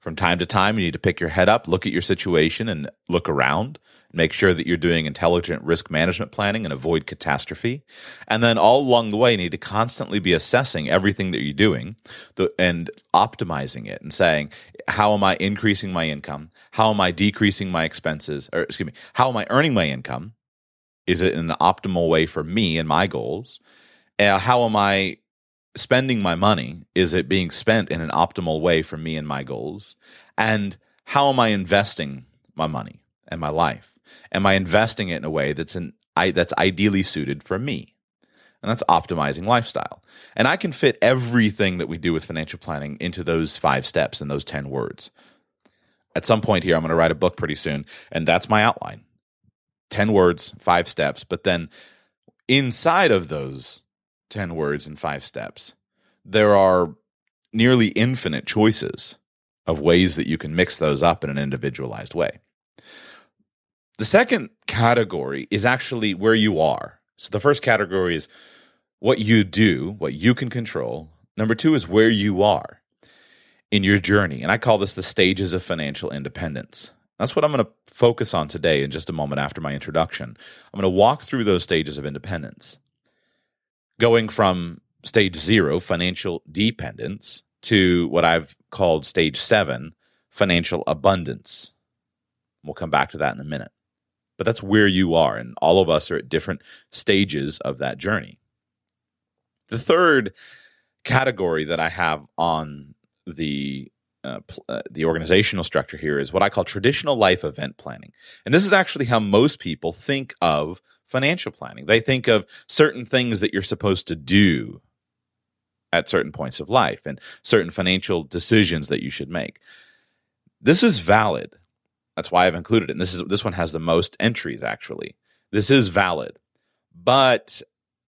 From 0.00 0.16
time 0.16 0.38
to 0.38 0.46
time, 0.46 0.78
you 0.78 0.84
need 0.84 0.92
to 0.92 0.98
pick 0.98 1.20
your 1.20 1.28
head 1.28 1.48
up, 1.48 1.68
look 1.68 1.84
at 1.84 1.92
your 1.92 2.02
situation, 2.02 2.68
and 2.68 2.90
look 3.08 3.28
around. 3.28 3.78
Make 4.12 4.32
sure 4.32 4.54
that 4.54 4.66
you're 4.66 4.78
doing 4.78 5.04
intelligent 5.04 5.62
risk 5.62 5.90
management 5.90 6.32
planning 6.32 6.64
and 6.64 6.72
avoid 6.72 7.06
catastrophe. 7.06 7.82
And 8.26 8.42
then 8.42 8.56
all 8.56 8.80
along 8.80 9.10
the 9.10 9.18
way, 9.18 9.32
you 9.32 9.36
need 9.36 9.52
to 9.52 9.58
constantly 9.58 10.18
be 10.18 10.32
assessing 10.32 10.88
everything 10.88 11.32
that 11.32 11.42
you're 11.42 11.52
doing 11.52 11.96
and 12.58 12.90
optimizing 13.12 13.86
it 13.86 14.00
and 14.00 14.12
saying, 14.12 14.50
how 14.86 15.12
am 15.12 15.22
I 15.24 15.36
increasing 15.40 15.92
my 15.92 16.08
income? 16.08 16.50
How 16.70 16.90
am 16.90 17.00
I 17.02 17.10
decreasing 17.10 17.70
my 17.70 17.84
expenses? 17.84 18.48
Or 18.52 18.62
excuse 18.62 18.86
me, 18.86 18.94
how 19.12 19.28
am 19.28 19.36
I 19.36 19.46
earning 19.50 19.74
my 19.74 19.86
income? 19.86 20.32
Is 21.06 21.20
it 21.20 21.34
in 21.34 21.50
an 21.50 21.56
optimal 21.60 22.08
way 22.08 22.24
for 22.24 22.42
me 22.42 22.78
and 22.78 22.88
my 22.88 23.06
goals? 23.08 23.60
Uh, 24.18 24.38
how 24.38 24.64
am 24.64 24.74
I 24.74 25.18
spending 25.76 26.20
my 26.20 26.34
money? 26.34 26.82
Is 26.94 27.14
it 27.14 27.28
being 27.28 27.50
spent 27.50 27.90
in 27.90 28.00
an 28.00 28.10
optimal 28.10 28.60
way 28.60 28.82
for 28.82 28.96
me 28.96 29.16
and 29.16 29.26
my 29.26 29.42
goals? 29.42 29.96
And 30.36 30.76
how 31.04 31.28
am 31.28 31.40
I 31.40 31.48
investing 31.48 32.26
my 32.54 32.66
money 32.66 33.00
and 33.28 33.40
my 33.40 33.48
life? 33.50 33.94
Am 34.32 34.46
I 34.46 34.54
investing 34.54 35.08
it 35.08 35.16
in 35.16 35.24
a 35.24 35.30
way 35.30 35.52
that's 35.52 35.76
an 35.76 35.94
I, 36.16 36.32
that's 36.32 36.52
ideally 36.58 37.02
suited 37.02 37.42
for 37.42 37.58
me? 37.58 37.94
And 38.60 38.68
that's 38.68 38.82
optimizing 38.88 39.46
lifestyle. 39.46 40.02
And 40.34 40.48
I 40.48 40.56
can 40.56 40.72
fit 40.72 40.98
everything 41.00 41.78
that 41.78 41.88
we 41.88 41.96
do 41.96 42.12
with 42.12 42.24
financial 42.24 42.58
planning 42.58 42.96
into 43.00 43.22
those 43.22 43.56
five 43.56 43.86
steps 43.86 44.20
and 44.20 44.28
those 44.28 44.44
10 44.44 44.68
words. 44.68 45.12
At 46.16 46.26
some 46.26 46.40
point 46.40 46.64
here, 46.64 46.74
I'm 46.74 46.82
going 46.82 46.90
to 46.90 46.96
write 46.96 47.12
a 47.12 47.16
book 47.16 47.36
pretty 47.36 47.54
soon, 47.54 47.86
and 48.10 48.26
that's 48.26 48.48
my 48.48 48.64
outline 48.64 49.04
10 49.90 50.12
words, 50.12 50.52
five 50.58 50.88
steps. 50.88 51.22
But 51.22 51.44
then 51.44 51.70
inside 52.48 53.12
of 53.12 53.28
those 53.28 53.82
10 54.30 54.54
words 54.54 54.86
in 54.86 54.96
five 54.96 55.24
steps. 55.24 55.74
There 56.24 56.54
are 56.54 56.94
nearly 57.52 57.88
infinite 57.88 58.46
choices 58.46 59.16
of 59.66 59.80
ways 59.80 60.16
that 60.16 60.26
you 60.26 60.38
can 60.38 60.54
mix 60.54 60.76
those 60.76 61.02
up 61.02 61.24
in 61.24 61.30
an 61.30 61.38
individualized 61.38 62.14
way. 62.14 62.40
The 63.98 64.04
second 64.04 64.50
category 64.66 65.48
is 65.50 65.64
actually 65.64 66.14
where 66.14 66.34
you 66.34 66.60
are. 66.60 67.00
So 67.16 67.30
the 67.30 67.40
first 67.40 67.62
category 67.62 68.14
is 68.14 68.28
what 69.00 69.18
you 69.18 69.44
do, 69.44 69.96
what 69.98 70.14
you 70.14 70.34
can 70.34 70.50
control. 70.50 71.10
Number 71.36 71.54
two 71.54 71.74
is 71.74 71.88
where 71.88 72.08
you 72.08 72.42
are 72.42 72.80
in 73.70 73.84
your 73.84 73.98
journey. 73.98 74.42
And 74.42 74.50
I 74.52 74.58
call 74.58 74.78
this 74.78 74.94
the 74.94 75.02
stages 75.02 75.52
of 75.52 75.62
financial 75.62 76.10
independence. 76.10 76.92
That's 77.18 77.34
what 77.34 77.44
I'm 77.44 77.52
going 77.52 77.64
to 77.64 77.70
focus 77.86 78.34
on 78.34 78.48
today 78.48 78.82
in 78.82 78.90
just 78.90 79.10
a 79.10 79.12
moment 79.12 79.40
after 79.40 79.60
my 79.60 79.74
introduction. 79.74 80.36
I'm 80.72 80.80
going 80.80 80.90
to 80.90 80.96
walk 80.96 81.24
through 81.24 81.44
those 81.44 81.64
stages 81.64 81.98
of 81.98 82.06
independence 82.06 82.78
going 84.00 84.28
from 84.28 84.80
stage 85.04 85.36
zero, 85.36 85.78
financial 85.78 86.42
dependence, 86.50 87.42
to 87.62 88.08
what 88.08 88.24
I've 88.24 88.56
called 88.70 89.04
stage 89.04 89.36
seven, 89.36 89.94
financial 90.30 90.84
abundance. 90.86 91.72
We'll 92.64 92.74
come 92.74 92.90
back 92.90 93.10
to 93.10 93.18
that 93.18 93.34
in 93.34 93.40
a 93.40 93.44
minute. 93.44 93.70
But 94.36 94.44
that's 94.44 94.62
where 94.62 94.86
you 94.86 95.14
are, 95.14 95.36
and 95.36 95.54
all 95.60 95.80
of 95.80 95.88
us 95.88 96.10
are 96.10 96.16
at 96.16 96.28
different 96.28 96.62
stages 96.92 97.58
of 97.60 97.78
that 97.78 97.98
journey. 97.98 98.38
The 99.68 99.78
third 99.78 100.32
category 101.04 101.64
that 101.64 101.80
I 101.80 101.88
have 101.88 102.24
on 102.36 102.94
the 103.26 103.90
uh, 104.24 104.40
uh, 104.68 104.82
the 104.90 105.04
organizational 105.04 105.64
structure 105.64 105.96
here 105.96 106.18
is 106.18 106.32
what 106.32 106.42
I 106.42 106.48
call 106.48 106.64
traditional 106.64 107.16
life 107.16 107.44
event 107.44 107.76
planning. 107.76 108.12
And 108.44 108.52
this 108.52 108.66
is 108.66 108.72
actually 108.72 109.04
how 109.06 109.20
most 109.20 109.60
people 109.60 109.92
think 109.92 110.34
of 110.42 110.82
financial 111.08 111.50
planning. 111.50 111.86
They 111.86 112.00
think 112.00 112.28
of 112.28 112.46
certain 112.68 113.04
things 113.04 113.40
that 113.40 113.52
you're 113.52 113.62
supposed 113.62 114.06
to 114.08 114.16
do 114.16 114.80
at 115.92 116.08
certain 116.08 116.32
points 116.32 116.60
of 116.60 116.68
life 116.68 117.00
and 117.06 117.20
certain 117.42 117.70
financial 117.70 118.22
decisions 118.22 118.88
that 118.88 119.02
you 119.02 119.10
should 119.10 119.30
make. 119.30 119.58
This 120.60 120.82
is 120.82 120.98
valid. 120.98 121.56
That's 122.14 122.30
why 122.30 122.46
I've 122.46 122.54
included 122.54 122.90
it. 122.90 122.92
And 122.92 123.00
this 123.00 123.14
is 123.14 123.22
this 123.28 123.44
one 123.44 123.54
has 123.54 123.72
the 123.72 123.80
most 123.80 124.16
entries 124.20 124.62
actually. 124.62 125.16
This 125.50 125.70
is 125.70 125.88
valid. 125.88 126.38
But 126.94 127.62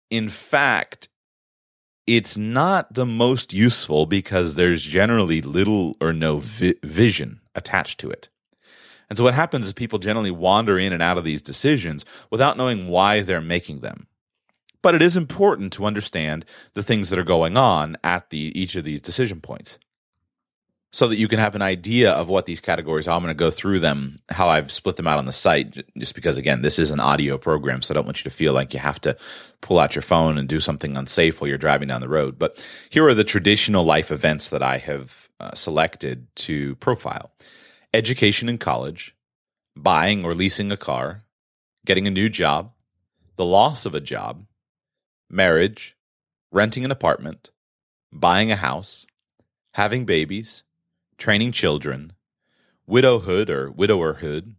in 0.10 0.28
fact, 0.30 1.10
it's 2.08 2.38
not 2.38 2.94
the 2.94 3.06
most 3.06 3.54
useful 3.54 4.06
because 4.06 4.56
there's 4.56 4.84
generally 4.84 5.42
little 5.42 5.96
or 6.00 6.14
no 6.14 6.38
vi- 6.38 6.76
vision 6.84 7.42
attached 7.54 8.00
to 8.00 8.10
it. 8.10 8.30
And 9.10 9.18
so 9.18 9.24
what 9.24 9.34
happens 9.34 9.66
is 9.66 9.74
people 9.74 10.00
generally 10.00 10.32
wander 10.32 10.78
in 10.78 10.94
and 10.94 11.02
out 11.02 11.18
of 11.18 11.24
these 11.24 11.42
decisions 11.42 12.06
without 12.30 12.58
knowing 12.58 12.88
why 12.88 13.22
they're 13.22 13.42
making 13.42 13.80
them. 13.80 14.08
But 14.82 14.96
it 14.96 15.02
is 15.02 15.18
important 15.18 15.74
to 15.74 15.86
understand 15.86 16.46
the 16.74 16.84
things 16.84 17.10
that 17.10 17.20
are 17.20 17.24
going 17.24 17.58
on 17.58 17.98
at 18.04 18.30
the 18.30 18.58
each 18.60 18.76
of 18.76 18.84
these 18.84 19.02
decision 19.02 19.42
points 19.42 19.78
so 20.92 21.08
that 21.08 21.18
you 21.18 21.28
can 21.28 21.40
have 21.40 21.56
an 21.56 21.62
idea 21.62 22.12
of 22.12 22.30
what 22.30 22.46
these 22.46 22.62
categories 22.62 23.08
are. 23.08 23.16
I'm 23.16 23.22
going 23.22 23.30
to 23.30 23.38
go 23.38 23.52
through 23.52 23.82
them, 23.82 24.20
how 24.30 24.48
I've 24.48 24.72
split 24.72 24.96
them 24.96 25.08
out 25.08 25.18
on 25.18 25.26
the 25.26 25.34
site, 25.34 25.86
just 25.98 26.16
because, 26.16 26.38
again, 26.38 26.62
this 26.62 26.80
is 26.80 26.92
an 26.92 27.00
audio 27.00 27.38
program, 27.38 27.82
so 27.82 27.94
I 27.94 27.96
don't 27.96 28.06
want 28.06 28.20
you 28.20 28.24
to 28.30 28.36
feel 28.36 28.54
like 28.54 28.74
you 28.74 28.80
have 28.80 29.02
to 29.02 29.18
pull 29.62 29.80
out 29.80 29.96
your 29.96 30.02
phone 30.02 30.38
and 30.38 30.48
do 30.48 30.60
something 30.60 30.96
unsafe 30.96 31.42
while 31.42 31.50
you're 31.50 31.58
driving 31.58 31.90
down 31.90 32.02
the 32.02 32.08
road. 32.08 32.40
But 32.40 32.66
here 32.90 33.06
are 33.06 33.14
the 33.14 33.26
traditional 33.26 33.84
life 33.84 34.12
events 34.12 34.50
that 34.50 34.64
I 34.64 34.78
have 34.78 35.28
uh, 35.40 35.54
selected 35.54 36.34
to 36.38 36.76
profile 36.76 37.32
education 37.98 38.48
in 38.48 38.60
college, 38.60 39.16
buying 39.76 40.24
or 40.24 40.36
leasing 40.36 40.72
a 40.72 40.78
car, 40.78 41.24
getting 41.84 42.06
a 42.06 42.12
new 42.12 42.30
job, 42.30 42.72
the 43.38 43.46
loss 43.46 43.88
of 43.88 43.96
a 43.96 44.00
job, 44.00 44.46
marriage, 45.32 45.98
renting 46.52 46.86
an 46.86 46.92
apartment, 46.92 47.50
buying 48.14 48.52
a 48.52 48.56
house, 48.56 49.08
having 49.74 50.06
babies, 50.06 50.62
training 51.18 51.52
children, 51.52 52.14
widowhood 52.86 53.50
or 53.50 53.72
widowerhood, 53.72 54.54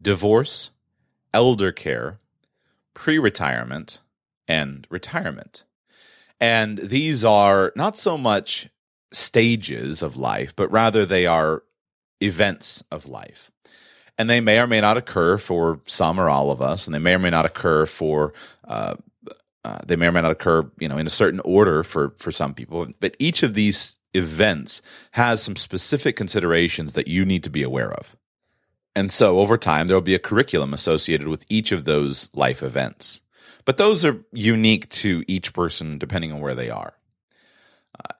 divorce, 0.00 0.70
elder 1.32 1.72
care, 1.72 2.20
pre 2.94 3.18
retirement, 3.18 3.98
and 4.46 4.86
retirement. 4.90 5.64
And 6.40 6.78
these 6.78 7.24
are 7.24 7.72
not 7.74 7.98
so 7.98 8.16
much 8.16 8.68
stages 9.10 10.02
of 10.02 10.16
life, 10.16 10.54
but 10.54 10.70
rather 10.70 11.04
they 11.04 11.26
are 11.26 11.64
events 12.24 12.82
of 12.90 13.06
life. 13.06 13.50
And 14.16 14.30
they 14.30 14.40
may 14.40 14.60
or 14.60 14.66
may 14.66 14.80
not 14.80 14.96
occur 14.96 15.38
for 15.38 15.80
some 15.86 16.20
or 16.20 16.28
all 16.28 16.50
of 16.50 16.62
us, 16.62 16.86
and 16.86 16.94
they 16.94 17.00
may 17.00 17.14
or 17.14 17.18
may 17.18 17.30
not 17.30 17.46
occur 17.46 17.84
for 17.86 18.32
uh, 18.64 18.94
uh, 19.64 19.78
they 19.86 19.96
may 19.96 20.06
or 20.06 20.12
may 20.12 20.20
not 20.20 20.30
occur, 20.30 20.70
you 20.78 20.88
know, 20.88 20.98
in 20.98 21.06
a 21.06 21.10
certain 21.10 21.40
order 21.40 21.82
for 21.82 22.10
for 22.16 22.30
some 22.30 22.54
people. 22.54 22.86
But 23.00 23.16
each 23.18 23.42
of 23.42 23.54
these 23.54 23.98
events 24.12 24.82
has 25.12 25.42
some 25.42 25.56
specific 25.56 26.16
considerations 26.16 26.92
that 26.92 27.08
you 27.08 27.24
need 27.24 27.42
to 27.44 27.50
be 27.50 27.62
aware 27.62 27.92
of. 27.92 28.16
And 28.94 29.10
so 29.10 29.40
over 29.40 29.56
time, 29.56 29.86
there 29.86 29.96
will 29.96 30.02
be 30.02 30.14
a 30.14 30.20
curriculum 30.20 30.72
associated 30.72 31.28
with 31.28 31.44
each 31.48 31.72
of 31.72 31.84
those 31.84 32.30
life 32.32 32.62
events. 32.62 33.20
But 33.64 33.76
those 33.76 34.04
are 34.04 34.24
unique 34.32 34.88
to 34.90 35.24
each 35.26 35.52
person 35.52 35.98
depending 35.98 36.32
on 36.32 36.40
where 36.40 36.54
they 36.54 36.70
are. 36.70 36.94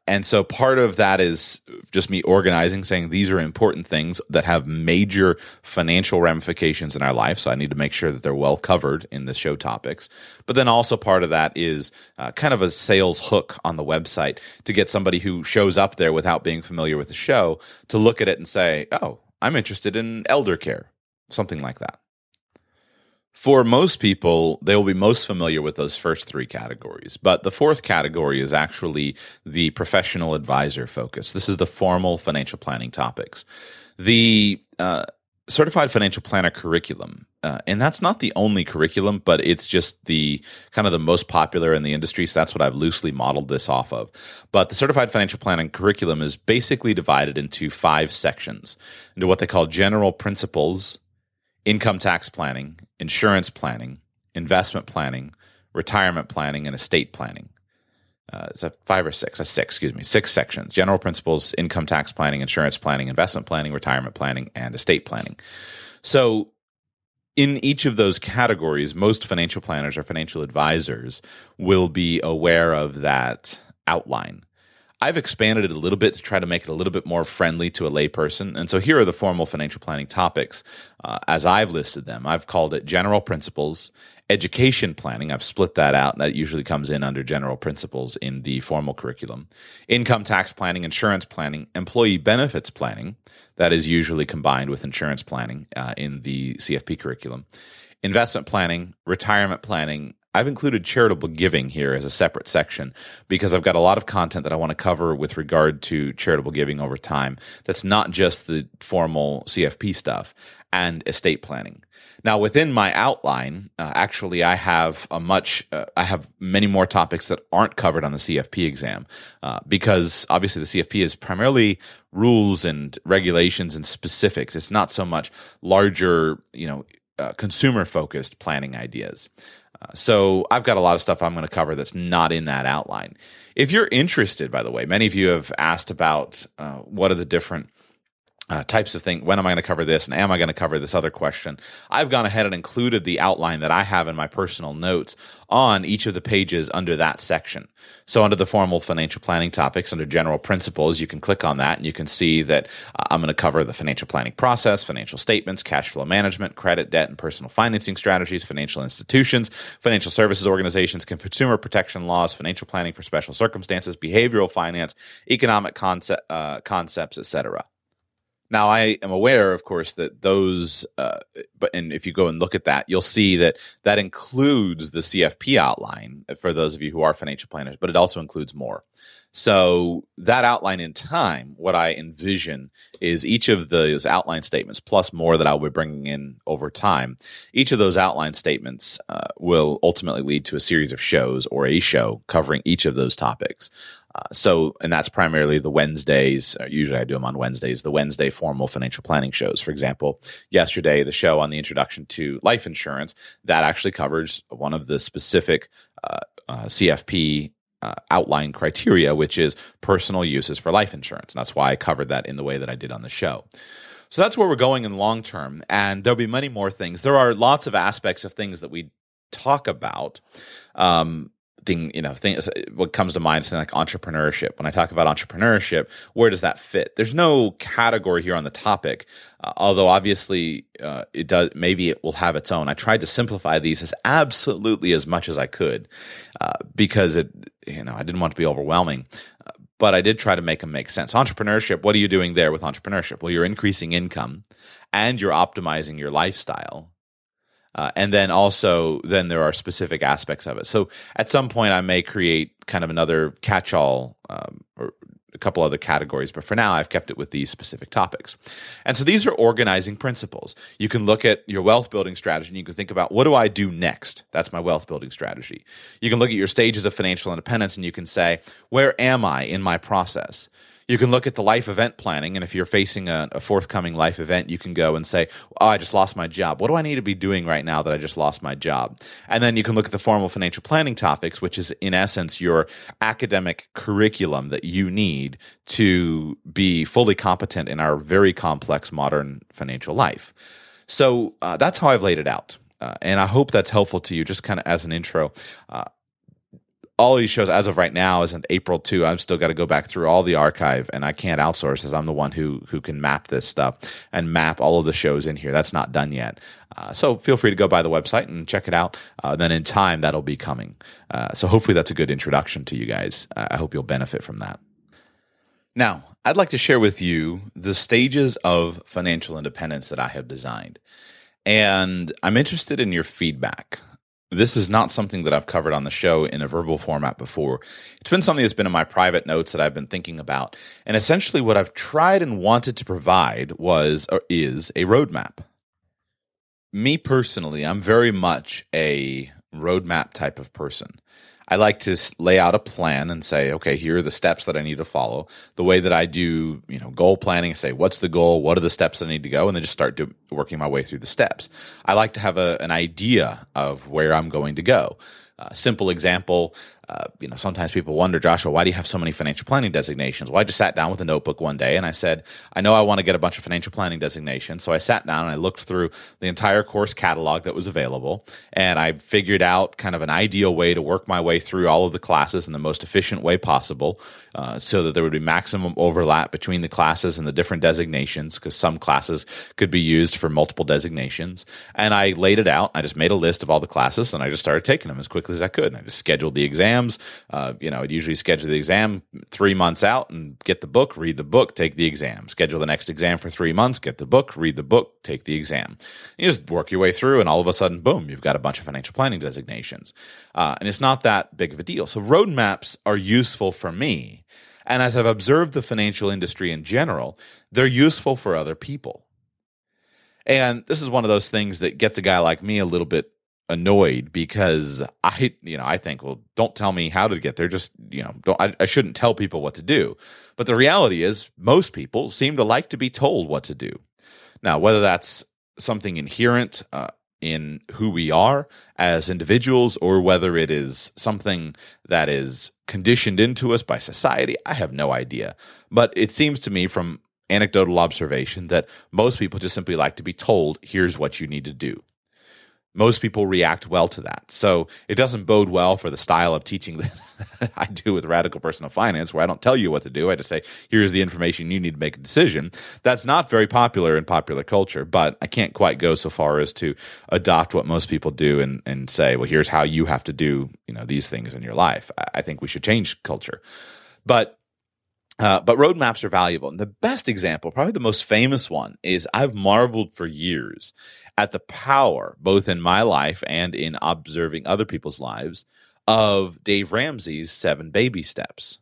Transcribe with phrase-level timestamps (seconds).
[0.07, 4.45] And so part of that is just me organizing, saying these are important things that
[4.45, 7.38] have major financial ramifications in our life.
[7.38, 10.11] So I need to make sure that they're well covered in the show topics.
[10.45, 13.85] But then also part of that is uh, kind of a sales hook on the
[13.85, 17.97] website to get somebody who shows up there without being familiar with the show to
[17.97, 20.90] look at it and say, oh, I'm interested in elder care,
[21.31, 21.99] something like that.
[23.34, 27.16] For most people, they will be most familiar with those first three categories.
[27.16, 31.32] But the fourth category is actually the professional advisor focus.
[31.32, 33.44] This is the formal financial planning topics.
[33.98, 35.04] The uh,
[35.48, 40.42] certified financial planner curriculum uh, and that's not the only curriculum but it's just the
[40.70, 43.68] kind of the most popular in the industry so that's what i've loosely modeled this
[43.68, 44.10] off of
[44.52, 48.78] but the certified financial planning curriculum is basically divided into five sections
[49.16, 50.98] into what they call general principles
[51.64, 53.99] income tax planning, insurance planning,
[54.35, 55.35] investment planning,
[55.73, 57.49] retirement planning, and estate planning.
[58.33, 59.38] Uh, is that five or six?
[59.38, 60.02] That's six, excuse me.
[60.02, 65.04] Six sections general principles, income tax planning, insurance planning, investment planning, retirement planning, and estate
[65.04, 65.37] planning.
[66.02, 66.50] So,
[67.37, 71.21] in each of those categories, most financial planners or financial advisors
[71.59, 74.44] will be aware of that outline.
[75.04, 77.25] I've expanded it a little bit to try to make it a little bit more
[77.25, 78.56] friendly to a layperson.
[78.56, 80.64] And so here are the formal financial planning topics
[81.04, 82.26] uh, as I've listed them.
[82.26, 83.92] I've called it general principles,
[84.30, 85.30] education planning.
[85.30, 86.16] I've split that out.
[86.16, 89.46] That usually comes in under general principles in the formal curriculum.
[89.88, 93.16] Income tax planning, insurance planning, employee benefits planning.
[93.56, 97.44] That is usually combined with insurance planning uh, in the CFP curriculum.
[98.02, 102.92] Investment planning, retirement planning, I've included charitable giving here as a separate section
[103.28, 106.12] because I've got a lot of content that I want to cover with regard to
[106.14, 107.38] charitable giving over time.
[107.64, 110.34] That's not just the formal CFP stuff
[110.72, 111.82] and estate planning.
[112.24, 116.86] Now, within my outline, uh, actually, I have a much, uh, I have many more
[116.86, 119.06] topics that aren't covered on the CFP exam
[119.42, 121.78] uh, because obviously the CFP is primarily
[122.12, 124.56] rules and regulations and specifics.
[124.56, 126.86] It's not so much larger, you know,
[127.18, 129.28] uh, consumer focused planning ideas.
[129.94, 132.66] So I've got a lot of stuff I'm going to cover that's not in that
[132.66, 133.16] outline.
[133.56, 137.16] If you're interested, by the way, many of you have asked about uh, what are
[137.16, 137.68] the different
[138.50, 139.23] uh, types of things.
[139.23, 140.06] When am I going to cover this?
[140.06, 141.58] And am I going to cover this other question?
[141.90, 145.16] I've gone ahead and included the outline that I have in my personal notes
[145.49, 147.69] on each of the pages under that section.
[148.06, 151.78] So, under the formal financial planning topics, under general principles, you can click on that
[151.78, 152.66] and you can see that
[152.99, 156.90] uh, I'm going to cover the financial planning process, financial statements, cash flow management, credit,
[156.90, 162.92] debt, and personal financing strategies, financial institutions, financial services organizations, consumer protection laws, financial planning
[162.92, 164.95] for special circumstances, behavioral finance,
[165.30, 167.64] economic concept, uh, concepts, etc.
[168.54, 171.19] Now, I am aware, of course, that those, uh,
[171.58, 175.00] but and if you go and look at that, you'll see that that includes the
[175.00, 178.84] CFP outline for those of you who are financial planners, but it also includes more.
[179.32, 185.12] So that outline in time, what I envision is each of those outline statements plus
[185.12, 187.17] more that I'll be bringing in over time.
[187.52, 191.67] Each of those outline statements uh, will ultimately lead to a series of shows or
[191.67, 193.73] a show covering each of those topics.
[194.14, 196.56] Uh, so, and that's primarily the Wednesdays.
[196.60, 197.82] Uh, usually, I do them on Wednesdays.
[197.82, 199.60] The Wednesday formal financial planning shows.
[199.60, 204.72] For example, yesterday the show on the introduction to life insurance that actually covers one
[204.72, 205.68] of the specific
[206.04, 211.34] uh, uh CFP uh, outline criteria, which is personal uses for life insurance.
[211.34, 213.44] And that's why I covered that in the way that I did on the show.
[214.08, 217.02] So that's where we're going in long term, and there'll be many more things.
[217.02, 218.90] There are lots of aspects of things that we
[219.32, 220.20] talk about.
[220.76, 221.30] Um,
[221.66, 224.58] thing you know things what comes to mind is like entrepreneurship.
[224.58, 226.94] When i talk about entrepreneurship where does that fit?
[226.96, 229.06] There's no category here on the topic
[229.42, 232.68] uh, although obviously uh, it does maybe it will have its own.
[232.68, 235.88] I tried to simplify these as absolutely as much as i could
[236.40, 237.30] uh, because it
[237.66, 239.06] you know i didn't want to be overwhelming
[239.46, 241.14] uh, but i did try to make them make sense.
[241.14, 243.22] Entrepreneurship what are you doing there with entrepreneurship?
[243.22, 244.42] Well you're increasing income
[244.92, 246.90] and you're optimizing your lifestyle
[247.75, 250.67] uh, and then also, then there are specific aspects of it.
[250.67, 254.93] So at some point, I may create kind of another catch-all um, or
[255.34, 258.37] a couple other categories, but for now, I've kept it with these specific topics.
[258.84, 260.54] And so these are organizing principles.
[260.78, 263.34] You can look at your wealth building strategy and you can think about what do
[263.34, 264.23] I do next?
[264.30, 265.65] That's my wealth building strategy.
[266.00, 269.25] You can look at your stages of financial independence and you can say, where am
[269.25, 270.49] I in my process?
[270.86, 273.94] You can look at the life event planning, and if you're facing a, a, forthcoming
[273.94, 276.60] life event, you can go and say, "Oh, I just lost my job.
[276.60, 279.00] What do I need to be doing right now that I just lost my job?"
[279.26, 282.38] And then you can look at the formal financial planning topics, which is in essence
[282.38, 282.68] your
[283.00, 289.94] academic curriculum that you need to be fully competent in our very complex modern financial
[289.94, 290.34] life.
[290.86, 292.58] So uh, that's how I've laid it out.
[292.80, 295.32] Uh, and I hope that's helpful to you, just kind of as an intro.
[295.70, 295.84] Uh,
[296.97, 299.04] all these shows as of right now is in April 2.
[299.04, 301.93] I've still got to go back through all the archive and I can't outsource as
[301.93, 303.78] I'm the one who who can map this stuff
[304.13, 305.50] and map all of the shows in here.
[305.50, 306.41] That's not done yet.
[306.76, 308.97] Uh, so feel free to go by the website and check it out.
[309.23, 310.76] Uh, then in time that'll be coming.
[311.11, 313.26] Uh, so hopefully that's a good introduction to you guys.
[313.37, 314.61] I hope you'll benefit from that.
[315.76, 320.28] Now, I'd like to share with you the stages of financial independence that I have
[320.28, 320.78] designed.
[321.45, 323.80] And I'm interested in your feedback.
[324.34, 327.60] This is not something that I've covered on the show in a verbal format before.
[328.00, 330.56] It's been something that's been in my private notes that I've been thinking about.
[330.84, 335.38] And essentially, what I've tried and wanted to provide was or is a roadmap.
[336.73, 341.00] Me personally, I'm very much a roadmap type of person.
[341.49, 344.57] I like to lay out a plan and say, okay, here are the steps that
[344.57, 345.28] I need to follow.
[345.57, 348.41] The way that I do, you know, goal planning, I say, what's the goal?
[348.41, 349.47] What are the steps I need to go?
[349.49, 351.50] And then just start do, working my way through the steps.
[351.85, 354.97] I like to have a, an idea of where I'm going to go.
[355.36, 356.54] Uh, simple example,
[356.88, 359.73] uh, you know, sometimes people wonder, Joshua, why do you have so many financial planning
[359.73, 360.30] designations?
[360.30, 362.75] Well, I just sat down with a notebook one day and I said, I know
[362.75, 364.62] I want to get a bunch of financial planning designations.
[364.62, 368.26] So I sat down and I looked through the entire course catalog that was available
[368.52, 371.86] and I figured out kind of an ideal way to work my way through all
[371.86, 373.99] of the classes in the most efficient way possible
[374.34, 378.34] uh, so that there would be maximum overlap between the classes and the different designations
[378.34, 379.25] because some classes
[379.56, 381.47] could be used for multiple designations.
[381.75, 382.73] And I laid it out.
[382.75, 385.00] I just made a list of all the classes and I just started taking them
[385.00, 385.67] as quickly as I could.
[385.67, 386.99] And I just scheduled the exams.
[387.30, 390.97] Uh, you know, I'd usually schedule the exam three months out and get the book,
[390.97, 392.28] read the book, take the exam.
[392.28, 395.34] Schedule the next exam for three months, get the book, read the book, take the
[395.34, 395.78] exam.
[396.19, 398.41] You just work your way through, and all of a sudden, boom, you've got a
[398.41, 399.93] bunch of financial planning designations.
[400.34, 401.87] Uh, and it's not that big of a deal.
[401.87, 404.25] So roadmaps are useful for me.
[404.67, 407.19] And as I've observed the financial industry in general,
[407.52, 409.06] they're useful for other people.
[410.26, 412.87] And this is one of those things that gets a guy like me a little
[412.87, 413.10] bit
[413.49, 417.49] annoyed because I, you know, I think, well, don't tell me how to get there.
[417.49, 419.97] Just, you know, don't, I, I shouldn't tell people what to do.
[420.37, 423.78] But the reality is, most people seem to like to be told what to do.
[424.43, 425.25] Now, whether that's
[425.59, 426.89] something inherent uh,
[427.21, 431.54] in who we are as individuals or whether it is something
[431.89, 435.37] that is conditioned into us by society, I have no idea.
[435.71, 440.02] But it seems to me from anecdotal observation that most people just simply like to
[440.02, 441.83] be told, here's what you need to do
[442.75, 444.25] most people react well to that.
[444.28, 446.78] So it doesn't bode well for the style of teaching
[447.39, 450.10] that I do with radical personal finance, where I don't tell you what to do.
[450.10, 452.50] I just say, here's the information you need to make a decision.
[452.82, 456.52] That's not very popular in popular culture, but I can't quite go so far as
[456.54, 456.75] to
[457.10, 460.50] adopt what most people do and, and say, well, here's how you have to do,
[460.67, 461.91] you know, these things in your life.
[462.13, 463.41] I think we should change culture.
[464.04, 464.39] But
[465.18, 466.48] uh, but roadmaps are valuable.
[466.48, 470.72] And the best example, probably the most famous one, is I've marveled for years
[471.16, 475.46] at the power, both in my life and in observing other people's lives,
[475.86, 478.58] of Dave Ramsey's seven baby steps.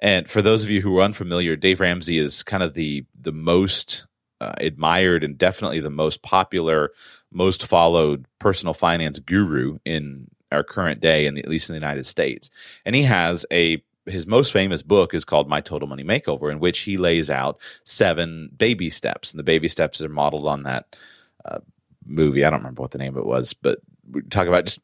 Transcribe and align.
And 0.00 0.28
for 0.28 0.42
those 0.42 0.62
of 0.62 0.70
you 0.70 0.80
who 0.80 0.96
are 0.98 1.02
unfamiliar, 1.02 1.56
Dave 1.56 1.80
Ramsey 1.80 2.18
is 2.18 2.42
kind 2.42 2.62
of 2.62 2.74
the 2.74 3.04
the 3.18 3.32
most 3.32 4.06
uh, 4.40 4.52
admired 4.58 5.24
and 5.24 5.38
definitely 5.38 5.80
the 5.80 5.90
most 5.90 6.22
popular, 6.22 6.90
most 7.32 7.66
followed 7.66 8.26
personal 8.38 8.74
finance 8.74 9.18
guru 9.18 9.78
in 9.84 10.28
our 10.52 10.62
current 10.62 11.00
day, 11.00 11.26
and 11.26 11.38
at 11.38 11.48
least 11.48 11.68
in 11.68 11.74
the 11.74 11.80
United 11.80 12.06
States. 12.06 12.50
And 12.84 12.94
he 12.94 13.02
has 13.02 13.46
a 13.50 13.82
his 14.06 14.26
most 14.26 14.52
famous 14.52 14.82
book 14.82 15.14
is 15.14 15.24
called 15.24 15.48
My 15.48 15.60
Total 15.60 15.88
Money 15.88 16.04
Makeover, 16.04 16.52
in 16.52 16.60
which 16.60 16.80
he 16.80 16.96
lays 16.96 17.30
out 17.30 17.58
seven 17.84 18.50
baby 18.56 18.90
steps, 18.90 19.32
and 19.32 19.38
the 19.38 19.44
baby 19.44 19.68
steps 19.68 20.00
are 20.02 20.08
modeled 20.08 20.46
on 20.46 20.64
that 20.64 20.96
uh, 21.44 21.60
movie. 22.06 22.44
I 22.44 22.50
don't 22.50 22.60
remember 22.60 22.82
what 22.82 22.90
the 22.90 22.98
name 22.98 23.14
of 23.14 23.18
it 23.18 23.26
was, 23.26 23.54
but 23.54 23.80
we 24.10 24.22
talk 24.22 24.46
about 24.46 24.66
just 24.66 24.80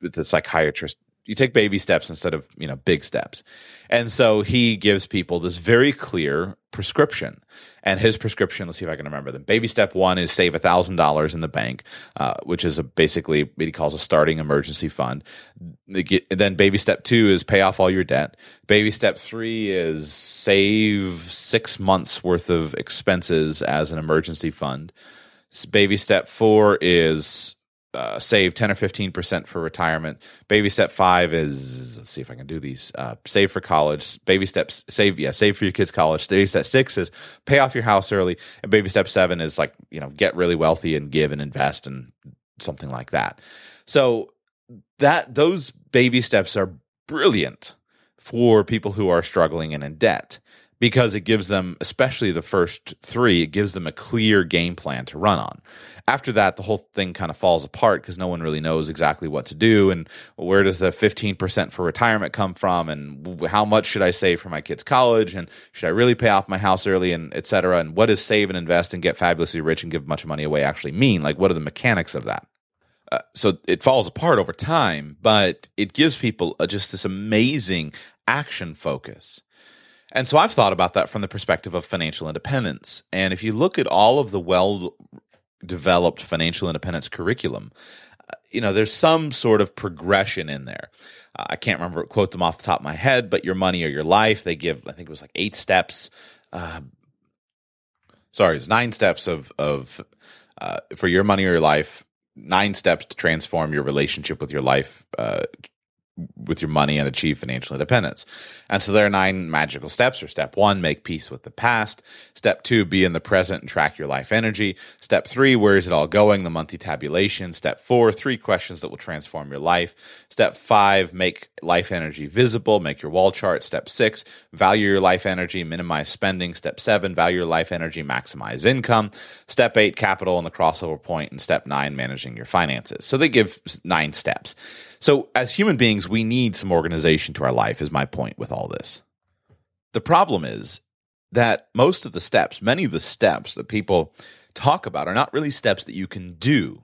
with 0.00 0.12
the 0.12 0.24
psychiatrist. 0.24 0.96
You 1.28 1.34
take 1.34 1.52
baby 1.52 1.78
steps 1.78 2.08
instead 2.08 2.32
of 2.32 2.48
you 2.56 2.66
know 2.66 2.76
big 2.76 3.04
steps, 3.04 3.44
and 3.90 4.10
so 4.10 4.40
he 4.40 4.76
gives 4.76 5.06
people 5.06 5.38
this 5.38 5.58
very 5.58 5.92
clear 5.92 6.56
prescription. 6.70 7.42
And 7.82 8.00
his 8.00 8.16
prescription, 8.16 8.66
let's 8.66 8.78
see 8.78 8.84
if 8.84 8.90
I 8.90 8.96
can 8.96 9.04
remember 9.04 9.30
them. 9.30 9.42
Baby 9.42 9.68
step 9.68 9.94
one 9.94 10.16
is 10.16 10.32
save 10.32 10.54
thousand 10.56 10.96
dollars 10.96 11.34
in 11.34 11.40
the 11.40 11.48
bank, 11.48 11.82
uh, 12.16 12.34
which 12.44 12.64
is 12.64 12.78
a 12.78 12.82
basically 12.82 13.42
what 13.42 13.66
he 13.66 13.72
calls 13.72 13.92
a 13.92 13.98
starting 13.98 14.38
emergency 14.38 14.88
fund. 14.88 15.22
Then 15.86 16.54
baby 16.54 16.78
step 16.78 17.04
two 17.04 17.28
is 17.28 17.42
pay 17.42 17.60
off 17.60 17.78
all 17.78 17.90
your 17.90 18.04
debt. 18.04 18.36
Baby 18.66 18.90
step 18.90 19.18
three 19.18 19.70
is 19.70 20.10
save 20.10 21.20
six 21.30 21.78
months 21.78 22.24
worth 22.24 22.48
of 22.48 22.72
expenses 22.74 23.60
as 23.60 23.92
an 23.92 23.98
emergency 23.98 24.50
fund. 24.50 24.92
Baby 25.70 25.98
step 25.98 26.26
four 26.26 26.78
is 26.80 27.54
uh, 27.94 28.18
save 28.18 28.54
10 28.54 28.70
or 28.70 28.74
15% 28.74 29.46
for 29.46 29.60
retirement. 29.60 30.22
Baby 30.48 30.68
step 30.70 30.90
five 30.90 31.32
is, 31.32 31.96
let's 31.96 32.10
see 32.10 32.20
if 32.20 32.30
I 32.30 32.34
can 32.34 32.46
do 32.46 32.60
these, 32.60 32.92
uh, 32.96 33.14
save 33.26 33.50
for 33.50 33.60
college. 33.60 34.22
Baby 34.24 34.46
steps, 34.46 34.84
save, 34.88 35.18
yeah, 35.18 35.30
save 35.30 35.56
for 35.56 35.64
your 35.64 35.72
kids' 35.72 35.90
college. 35.90 36.28
Baby 36.28 36.46
step 36.46 36.66
six 36.66 36.98
is 36.98 37.10
pay 37.46 37.58
off 37.58 37.74
your 37.74 37.84
house 37.84 38.12
early. 38.12 38.36
And 38.62 38.70
baby 38.70 38.88
step 38.88 39.08
seven 39.08 39.40
is 39.40 39.58
like, 39.58 39.74
you 39.90 40.00
know, 40.00 40.10
get 40.10 40.36
really 40.36 40.54
wealthy 40.54 40.96
and 40.96 41.10
give 41.10 41.32
and 41.32 41.40
invest 41.40 41.86
and 41.86 42.12
something 42.60 42.90
like 42.90 43.12
that. 43.12 43.40
So 43.86 44.32
that, 44.98 45.34
those 45.34 45.70
baby 45.70 46.20
steps 46.20 46.56
are 46.56 46.74
brilliant 47.06 47.74
for 48.18 48.64
people 48.64 48.92
who 48.92 49.08
are 49.08 49.22
struggling 49.22 49.72
and 49.72 49.82
in 49.82 49.94
debt 49.94 50.38
because 50.80 51.14
it 51.14 51.20
gives 51.20 51.48
them, 51.48 51.76
especially 51.80 52.30
the 52.32 52.42
first 52.42 52.94
three, 53.02 53.42
it 53.42 53.48
gives 53.48 53.72
them 53.72 53.86
a 53.86 53.92
clear 53.92 54.44
game 54.44 54.76
plan 54.76 55.04
to 55.06 55.18
run 55.18 55.38
on. 55.38 55.60
After 56.06 56.32
that, 56.32 56.56
the 56.56 56.62
whole 56.62 56.78
thing 56.78 57.12
kind 57.12 57.30
of 57.30 57.36
falls 57.36 57.64
apart 57.64 58.02
because 58.02 58.16
no 58.16 58.28
one 58.28 58.42
really 58.42 58.60
knows 58.60 58.88
exactly 58.88 59.28
what 59.28 59.46
to 59.46 59.54
do 59.54 59.90
and 59.90 60.08
where 60.36 60.62
does 60.62 60.78
the 60.78 60.90
15% 60.90 61.72
for 61.72 61.84
retirement 61.84 62.32
come 62.32 62.54
from 62.54 62.88
and 62.88 63.44
how 63.46 63.64
much 63.64 63.86
should 63.86 64.02
I 64.02 64.10
save 64.10 64.40
for 64.40 64.48
my 64.48 64.60
kids' 64.60 64.82
college 64.84 65.34
and 65.34 65.50
should 65.72 65.86
I 65.86 65.90
really 65.90 66.14
pay 66.14 66.28
off 66.28 66.48
my 66.48 66.58
house 66.58 66.86
early 66.86 67.12
and 67.12 67.34
et 67.34 67.46
cetera. 67.46 67.78
And 67.78 67.96
what 67.96 68.06
does 68.06 68.22
save 68.22 68.48
and 68.48 68.56
invest 68.56 68.94
and 68.94 69.02
get 69.02 69.16
fabulously 69.16 69.60
rich 69.60 69.82
and 69.82 69.92
give 69.92 70.06
much 70.06 70.24
money 70.24 70.44
away 70.44 70.62
actually 70.62 70.92
mean? 70.92 71.22
Like, 71.22 71.38
what 71.38 71.50
are 71.50 71.54
the 71.54 71.60
mechanics 71.60 72.14
of 72.14 72.24
that? 72.24 72.46
Uh, 73.10 73.20
so 73.34 73.58
it 73.66 73.82
falls 73.82 74.06
apart 74.06 74.38
over 74.38 74.52
time, 74.52 75.16
but 75.22 75.68
it 75.76 75.94
gives 75.94 76.16
people 76.16 76.56
uh, 76.60 76.66
just 76.66 76.92
this 76.92 77.06
amazing 77.06 77.92
action 78.26 78.74
focus 78.74 79.40
and 80.12 80.26
so 80.26 80.38
I've 80.38 80.52
thought 80.52 80.72
about 80.72 80.94
that 80.94 81.08
from 81.10 81.22
the 81.22 81.28
perspective 81.28 81.74
of 81.74 81.84
financial 81.84 82.28
independence. 82.28 83.02
And 83.12 83.32
if 83.32 83.42
you 83.42 83.52
look 83.52 83.78
at 83.78 83.86
all 83.86 84.18
of 84.18 84.30
the 84.30 84.40
well 84.40 84.94
developed 85.64 86.22
financial 86.22 86.68
independence 86.68 87.08
curriculum, 87.08 87.72
uh, 88.20 88.36
you 88.50 88.60
know, 88.60 88.72
there's 88.72 88.92
some 88.92 89.30
sort 89.32 89.60
of 89.60 89.76
progression 89.76 90.48
in 90.48 90.64
there. 90.64 90.90
Uh, 91.36 91.46
I 91.50 91.56
can't 91.56 91.78
remember 91.78 92.04
quote 92.04 92.30
them 92.30 92.42
off 92.42 92.58
the 92.58 92.64
top 92.64 92.80
of 92.80 92.84
my 92.84 92.94
head, 92.94 93.28
but 93.28 93.44
your 93.44 93.54
money 93.54 93.84
or 93.84 93.88
your 93.88 94.04
life. 94.04 94.44
They 94.44 94.56
give, 94.56 94.86
I 94.88 94.92
think 94.92 95.08
it 95.08 95.10
was 95.10 95.22
like 95.22 95.32
eight 95.34 95.54
steps. 95.54 96.10
Uh, 96.52 96.80
sorry, 98.32 98.56
it's 98.56 98.68
nine 98.68 98.92
steps 98.92 99.26
of 99.26 99.52
of 99.58 100.00
uh, 100.60 100.78
for 100.96 101.06
your 101.06 101.24
money 101.24 101.44
or 101.44 101.52
your 101.52 101.60
life. 101.60 102.04
Nine 102.34 102.74
steps 102.74 103.04
to 103.06 103.16
transform 103.16 103.72
your 103.72 103.82
relationship 103.82 104.40
with 104.40 104.52
your 104.52 104.62
life 104.62 105.04
uh, 105.18 105.42
with 106.36 106.60
your 106.60 106.68
money 106.68 106.98
and 106.98 107.06
achieve 107.06 107.38
financial 107.38 107.74
independence. 107.74 108.26
And 108.68 108.82
so 108.82 108.92
there 108.92 109.06
are 109.06 109.10
nine 109.10 109.50
magical 109.50 109.88
steps. 109.88 110.22
Or 110.22 110.28
step 110.28 110.56
one, 110.56 110.80
make 110.80 111.04
peace 111.04 111.30
with 111.30 111.42
the 111.44 111.50
past. 111.50 112.02
Step 112.34 112.62
two, 112.62 112.84
be 112.84 113.04
in 113.04 113.12
the 113.12 113.20
present 113.20 113.62
and 113.62 113.68
track 113.68 113.98
your 113.98 114.08
life 114.08 114.32
energy. 114.32 114.76
Step 115.00 115.26
three, 115.26 115.56
where 115.56 115.76
is 115.76 115.86
it 115.86 115.92
all 115.92 116.06
going? 116.06 116.44
The 116.44 116.50
monthly 116.50 116.78
tabulation. 116.78 117.52
Step 117.52 117.80
four, 117.80 118.12
three 118.12 118.36
questions 118.36 118.80
that 118.80 118.88
will 118.88 118.96
transform 118.96 119.50
your 119.50 119.60
life. 119.60 119.94
Step 120.28 120.56
five, 120.56 121.12
make 121.12 121.48
life 121.62 121.92
energy 121.92 122.26
visible. 122.26 122.80
Make 122.80 123.02
your 123.02 123.12
wall 123.12 123.30
chart. 123.30 123.62
Step 123.62 123.88
six, 123.88 124.24
value 124.52 124.88
your 124.88 125.00
life 125.00 125.26
energy, 125.26 125.64
minimize 125.64 126.08
spending. 126.08 126.54
Step 126.54 126.80
seven, 126.80 127.14
value 127.14 127.38
your 127.38 127.46
life 127.46 127.72
energy, 127.72 128.02
maximize 128.02 128.64
income. 128.64 129.10
Step 129.46 129.76
eight, 129.76 129.96
capital 129.96 130.38
and 130.38 130.46
the 130.46 130.50
crossover 130.50 131.00
point. 131.00 131.30
And 131.30 131.40
step 131.40 131.66
nine, 131.66 131.96
managing 131.96 132.36
your 132.36 132.46
finances. 132.46 133.04
So 133.04 133.16
they 133.16 133.28
give 133.28 133.60
nine 133.84 134.12
steps. 134.12 134.54
So, 135.00 135.28
as 135.34 135.54
human 135.54 135.76
beings, 135.76 136.08
we 136.08 136.24
need 136.24 136.56
some 136.56 136.72
organization 136.72 137.34
to 137.34 137.44
our 137.44 137.52
life, 137.52 137.80
is 137.80 137.90
my 137.90 138.04
point 138.04 138.38
with 138.38 138.50
all 138.50 138.68
this. 138.68 139.02
The 139.92 140.00
problem 140.00 140.44
is 140.44 140.80
that 141.32 141.68
most 141.74 142.06
of 142.06 142.12
the 142.12 142.20
steps, 142.20 142.60
many 142.60 142.84
of 142.84 142.90
the 142.90 143.00
steps 143.00 143.54
that 143.54 143.68
people 143.68 144.12
talk 144.54 144.86
about, 144.86 145.08
are 145.08 145.14
not 145.14 145.32
really 145.32 145.50
steps 145.50 145.84
that 145.84 145.94
you 145.94 146.06
can 146.06 146.34
do. 146.34 146.82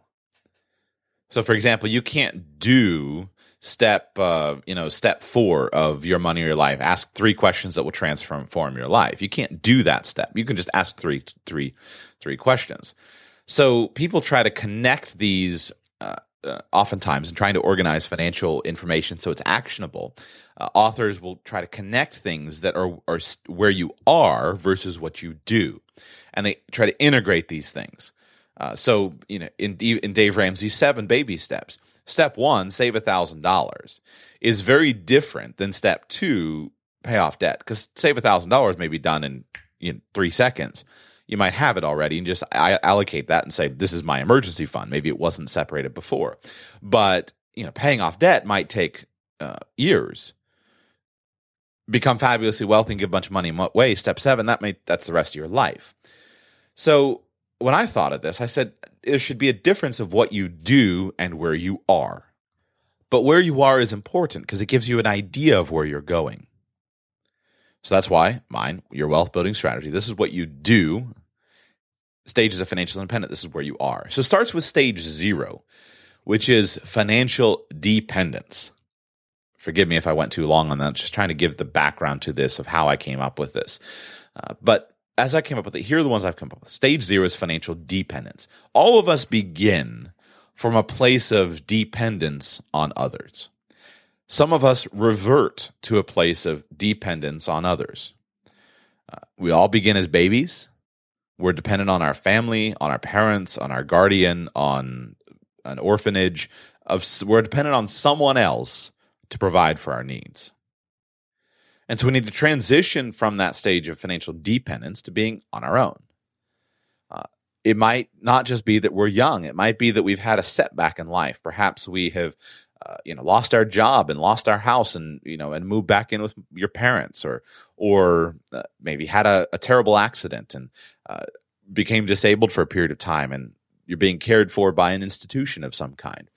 So, 1.30 1.42
for 1.42 1.52
example, 1.52 1.88
you 1.88 2.02
can't 2.02 2.58
do 2.58 3.28
step 3.64 4.18
uh, 4.18 4.56
you 4.66 4.74
know 4.74 4.90
step 4.90 5.22
four 5.22 5.68
of 5.70 6.04
your 6.04 6.18
money 6.18 6.42
or 6.42 6.48
your 6.48 6.54
life 6.54 6.78
ask 6.82 7.10
three 7.14 7.32
questions 7.32 7.74
that 7.74 7.82
will 7.82 7.90
transform 7.90 8.76
your 8.76 8.88
life 8.88 9.22
you 9.22 9.28
can't 9.28 9.62
do 9.62 9.82
that 9.82 10.04
step 10.04 10.30
you 10.34 10.44
can 10.44 10.54
just 10.54 10.68
ask 10.74 11.00
three 11.00 11.22
three 11.46 11.74
three 12.20 12.36
questions 12.36 12.94
so 13.46 13.88
people 13.88 14.20
try 14.20 14.42
to 14.42 14.50
connect 14.50 15.16
these 15.16 15.72
uh, 16.44 16.60
oftentimes 16.72 17.28
in 17.28 17.34
trying 17.34 17.54
to 17.54 17.60
organize 17.60 18.06
financial 18.06 18.62
information 18.62 19.18
so 19.18 19.30
it's 19.30 19.42
actionable, 19.46 20.14
uh, 20.58 20.68
authors 20.74 21.20
will 21.20 21.36
try 21.44 21.60
to 21.60 21.66
connect 21.66 22.16
things 22.16 22.60
that 22.60 22.76
are, 22.76 22.98
are 23.08 23.18
where 23.46 23.70
you 23.70 23.94
are 24.06 24.54
versus 24.54 24.98
what 24.98 25.22
you 25.22 25.34
do, 25.44 25.80
and 26.34 26.46
they 26.46 26.56
try 26.70 26.86
to 26.86 26.98
integrate 27.00 27.48
these 27.48 27.72
things. 27.72 28.12
Uh, 28.58 28.76
so, 28.76 29.14
you 29.28 29.38
know, 29.38 29.48
in 29.58 29.76
in 29.76 30.12
Dave 30.12 30.36
Ramsey's 30.36 30.74
seven 30.74 31.06
baby 31.06 31.36
steps, 31.36 31.78
step 32.06 32.36
one, 32.36 32.70
save 32.70 32.94
a 32.94 33.00
thousand 33.00 33.42
dollars, 33.42 34.00
is 34.40 34.60
very 34.60 34.92
different 34.92 35.56
than 35.56 35.72
step 35.72 36.08
two, 36.08 36.70
pay 37.02 37.16
off 37.16 37.38
debt. 37.38 37.58
Because 37.58 37.88
save 37.96 38.16
a 38.16 38.20
thousand 38.20 38.50
dollars 38.50 38.78
may 38.78 38.88
be 38.88 38.98
done 38.98 39.24
in 39.24 39.44
you 39.80 39.94
know, 39.94 40.00
three 40.12 40.30
seconds 40.30 40.84
you 41.26 41.36
might 41.36 41.54
have 41.54 41.76
it 41.76 41.84
already 41.84 42.18
and 42.18 42.26
just 42.26 42.42
allocate 42.52 43.28
that 43.28 43.44
and 43.44 43.52
say 43.52 43.68
this 43.68 43.92
is 43.92 44.02
my 44.02 44.20
emergency 44.20 44.66
fund. 44.66 44.90
Maybe 44.90 45.08
it 45.08 45.18
wasn't 45.18 45.50
separated 45.50 45.94
before. 45.94 46.38
But 46.82 47.32
you 47.54 47.64
know 47.64 47.72
paying 47.72 48.00
off 48.00 48.18
debt 48.18 48.46
might 48.46 48.68
take 48.68 49.04
uh, 49.40 49.58
years. 49.76 50.34
Become 51.88 52.18
fabulously 52.18 52.66
wealthy 52.66 52.94
and 52.94 53.00
give 53.00 53.10
a 53.10 53.12
bunch 53.12 53.26
of 53.26 53.32
money 53.32 53.50
in 53.50 53.56
what 53.56 53.74
way 53.74 53.94
step 53.94 54.18
seven 54.18 54.46
that 54.46 54.60
may 54.60 54.76
that's 54.86 55.06
the 55.06 55.12
rest 55.12 55.34
of 55.34 55.38
your 55.38 55.48
life. 55.48 55.94
So 56.74 57.22
when 57.58 57.74
i 57.74 57.86
thought 57.86 58.12
of 58.12 58.20
this 58.20 58.40
i 58.40 58.46
said 58.46 58.72
there 59.04 59.18
should 59.18 59.38
be 59.38 59.48
a 59.48 59.52
difference 59.52 60.00
of 60.00 60.12
what 60.12 60.32
you 60.32 60.48
do 60.48 61.12
and 61.18 61.34
where 61.34 61.54
you 61.54 61.82
are. 61.88 62.24
But 63.10 63.22
where 63.22 63.40
you 63.40 63.62
are 63.62 63.78
is 63.78 63.92
important 63.92 64.44
because 64.46 64.60
it 64.60 64.66
gives 64.66 64.88
you 64.88 64.98
an 64.98 65.06
idea 65.06 65.58
of 65.60 65.70
where 65.70 65.84
you're 65.84 66.00
going 66.00 66.46
so 67.84 67.94
that's 67.94 68.10
why 68.10 68.40
mine, 68.48 68.82
your 68.90 69.08
wealth 69.08 69.32
building 69.32 69.54
strategy. 69.54 69.90
This 69.90 70.08
is 70.08 70.14
what 70.14 70.32
you 70.32 70.46
do. 70.46 71.14
Stages 72.26 72.60
of 72.60 72.68
financial 72.68 73.00
independence. 73.00 73.30
This 73.30 73.44
is 73.44 73.52
where 73.52 73.62
you 73.62 73.76
are. 73.78 74.08
So 74.08 74.20
it 74.20 74.24
starts 74.24 74.54
with 74.54 74.64
stage 74.64 75.00
zero, 75.00 75.62
which 76.24 76.48
is 76.48 76.80
financial 76.82 77.66
dependence. 77.78 78.70
Forgive 79.58 79.86
me 79.86 79.96
if 79.96 80.06
I 80.06 80.14
went 80.14 80.32
too 80.32 80.46
long 80.46 80.70
on 80.70 80.78
that. 80.78 80.94
Just 80.94 81.12
trying 81.12 81.28
to 81.28 81.34
give 81.34 81.58
the 81.58 81.66
background 81.66 82.22
to 82.22 82.32
this 82.32 82.58
of 82.58 82.66
how 82.66 82.88
I 82.88 82.96
came 82.96 83.20
up 83.20 83.38
with 83.38 83.52
this. 83.52 83.78
Uh, 84.34 84.54
but 84.62 84.96
as 85.18 85.34
I 85.34 85.42
came 85.42 85.58
up 85.58 85.66
with 85.66 85.76
it, 85.76 85.82
here 85.82 85.98
are 85.98 86.02
the 86.02 86.08
ones 86.08 86.24
I've 86.24 86.36
come 86.36 86.50
up 86.52 86.60
with. 86.62 86.70
Stage 86.70 87.02
zero 87.02 87.26
is 87.26 87.36
financial 87.36 87.74
dependence. 87.74 88.48
All 88.72 88.98
of 88.98 89.08
us 89.08 89.26
begin 89.26 90.10
from 90.54 90.74
a 90.74 90.82
place 90.82 91.30
of 91.30 91.66
dependence 91.66 92.62
on 92.72 92.94
others. 92.96 93.50
Some 94.28 94.52
of 94.52 94.64
us 94.64 94.86
revert 94.92 95.70
to 95.82 95.98
a 95.98 96.04
place 96.04 96.46
of 96.46 96.64
dependence 96.74 97.48
on 97.48 97.64
others. 97.64 98.14
Uh, 99.12 99.18
we 99.38 99.50
all 99.50 99.68
begin 99.68 99.96
as 99.96 100.08
babies. 100.08 100.68
We're 101.38 101.52
dependent 101.52 101.90
on 101.90 102.00
our 102.00 102.14
family, 102.14 102.74
on 102.80 102.90
our 102.90 102.98
parents, 102.98 103.58
on 103.58 103.70
our 103.70 103.84
guardian, 103.84 104.48
on 104.54 105.16
an 105.64 105.78
orphanage. 105.78 106.48
Of 106.86 107.06
we're 107.26 107.42
dependent 107.42 107.74
on 107.74 107.88
someone 107.88 108.36
else 108.36 108.92
to 109.30 109.38
provide 109.38 109.78
for 109.78 109.92
our 109.92 110.04
needs. 110.04 110.52
And 111.88 112.00
so 112.00 112.06
we 112.06 112.12
need 112.12 112.26
to 112.26 112.32
transition 112.32 113.12
from 113.12 113.36
that 113.36 113.56
stage 113.56 113.88
of 113.88 113.98
financial 113.98 114.32
dependence 114.32 115.02
to 115.02 115.10
being 115.10 115.42
on 115.52 115.64
our 115.64 115.76
own. 115.76 116.02
Uh, 117.10 117.24
it 117.62 117.76
might 117.76 118.08
not 118.20 118.46
just 118.46 118.64
be 118.64 118.78
that 118.78 118.94
we're 118.94 119.06
young. 119.06 119.44
It 119.44 119.54
might 119.54 119.78
be 119.78 119.90
that 119.90 120.02
we've 120.02 120.18
had 120.18 120.38
a 120.38 120.42
setback 120.42 120.98
in 120.98 121.08
life. 121.08 121.42
Perhaps 121.42 121.86
we 121.88 122.10
have 122.10 122.36
uh, 122.84 122.96
you 123.04 123.14
know 123.14 123.22
lost 123.22 123.54
our 123.54 123.64
job 123.64 124.10
and 124.10 124.20
lost 124.20 124.48
our 124.48 124.58
house 124.58 124.94
and 124.94 125.20
you 125.24 125.36
know 125.36 125.52
and 125.52 125.66
moved 125.66 125.86
back 125.86 126.12
in 126.12 126.20
with 126.22 126.34
your 126.52 126.68
parents 126.68 127.24
or 127.24 127.42
or 127.76 128.36
uh, 128.52 128.62
maybe 128.80 129.06
had 129.06 129.26
a, 129.26 129.46
a, 129.52 129.58
terrible 129.58 129.96
accident 129.96 130.54
and 130.54 130.70
uh, 131.08 131.24
became 131.72 132.06
disabled 132.06 132.52
for 132.52 132.62
a 132.62 132.66
period 132.66 132.90
of 132.90 132.98
time 132.98 133.32
and 133.32 133.52
you're 133.86 133.98
being 133.98 134.18
cared 134.18 134.50
for 134.50 134.72
by 134.72 134.92
an 134.92 135.02
institution 135.02 135.62
of 135.64 135.74
some 135.74 135.94
kind. 135.94 136.30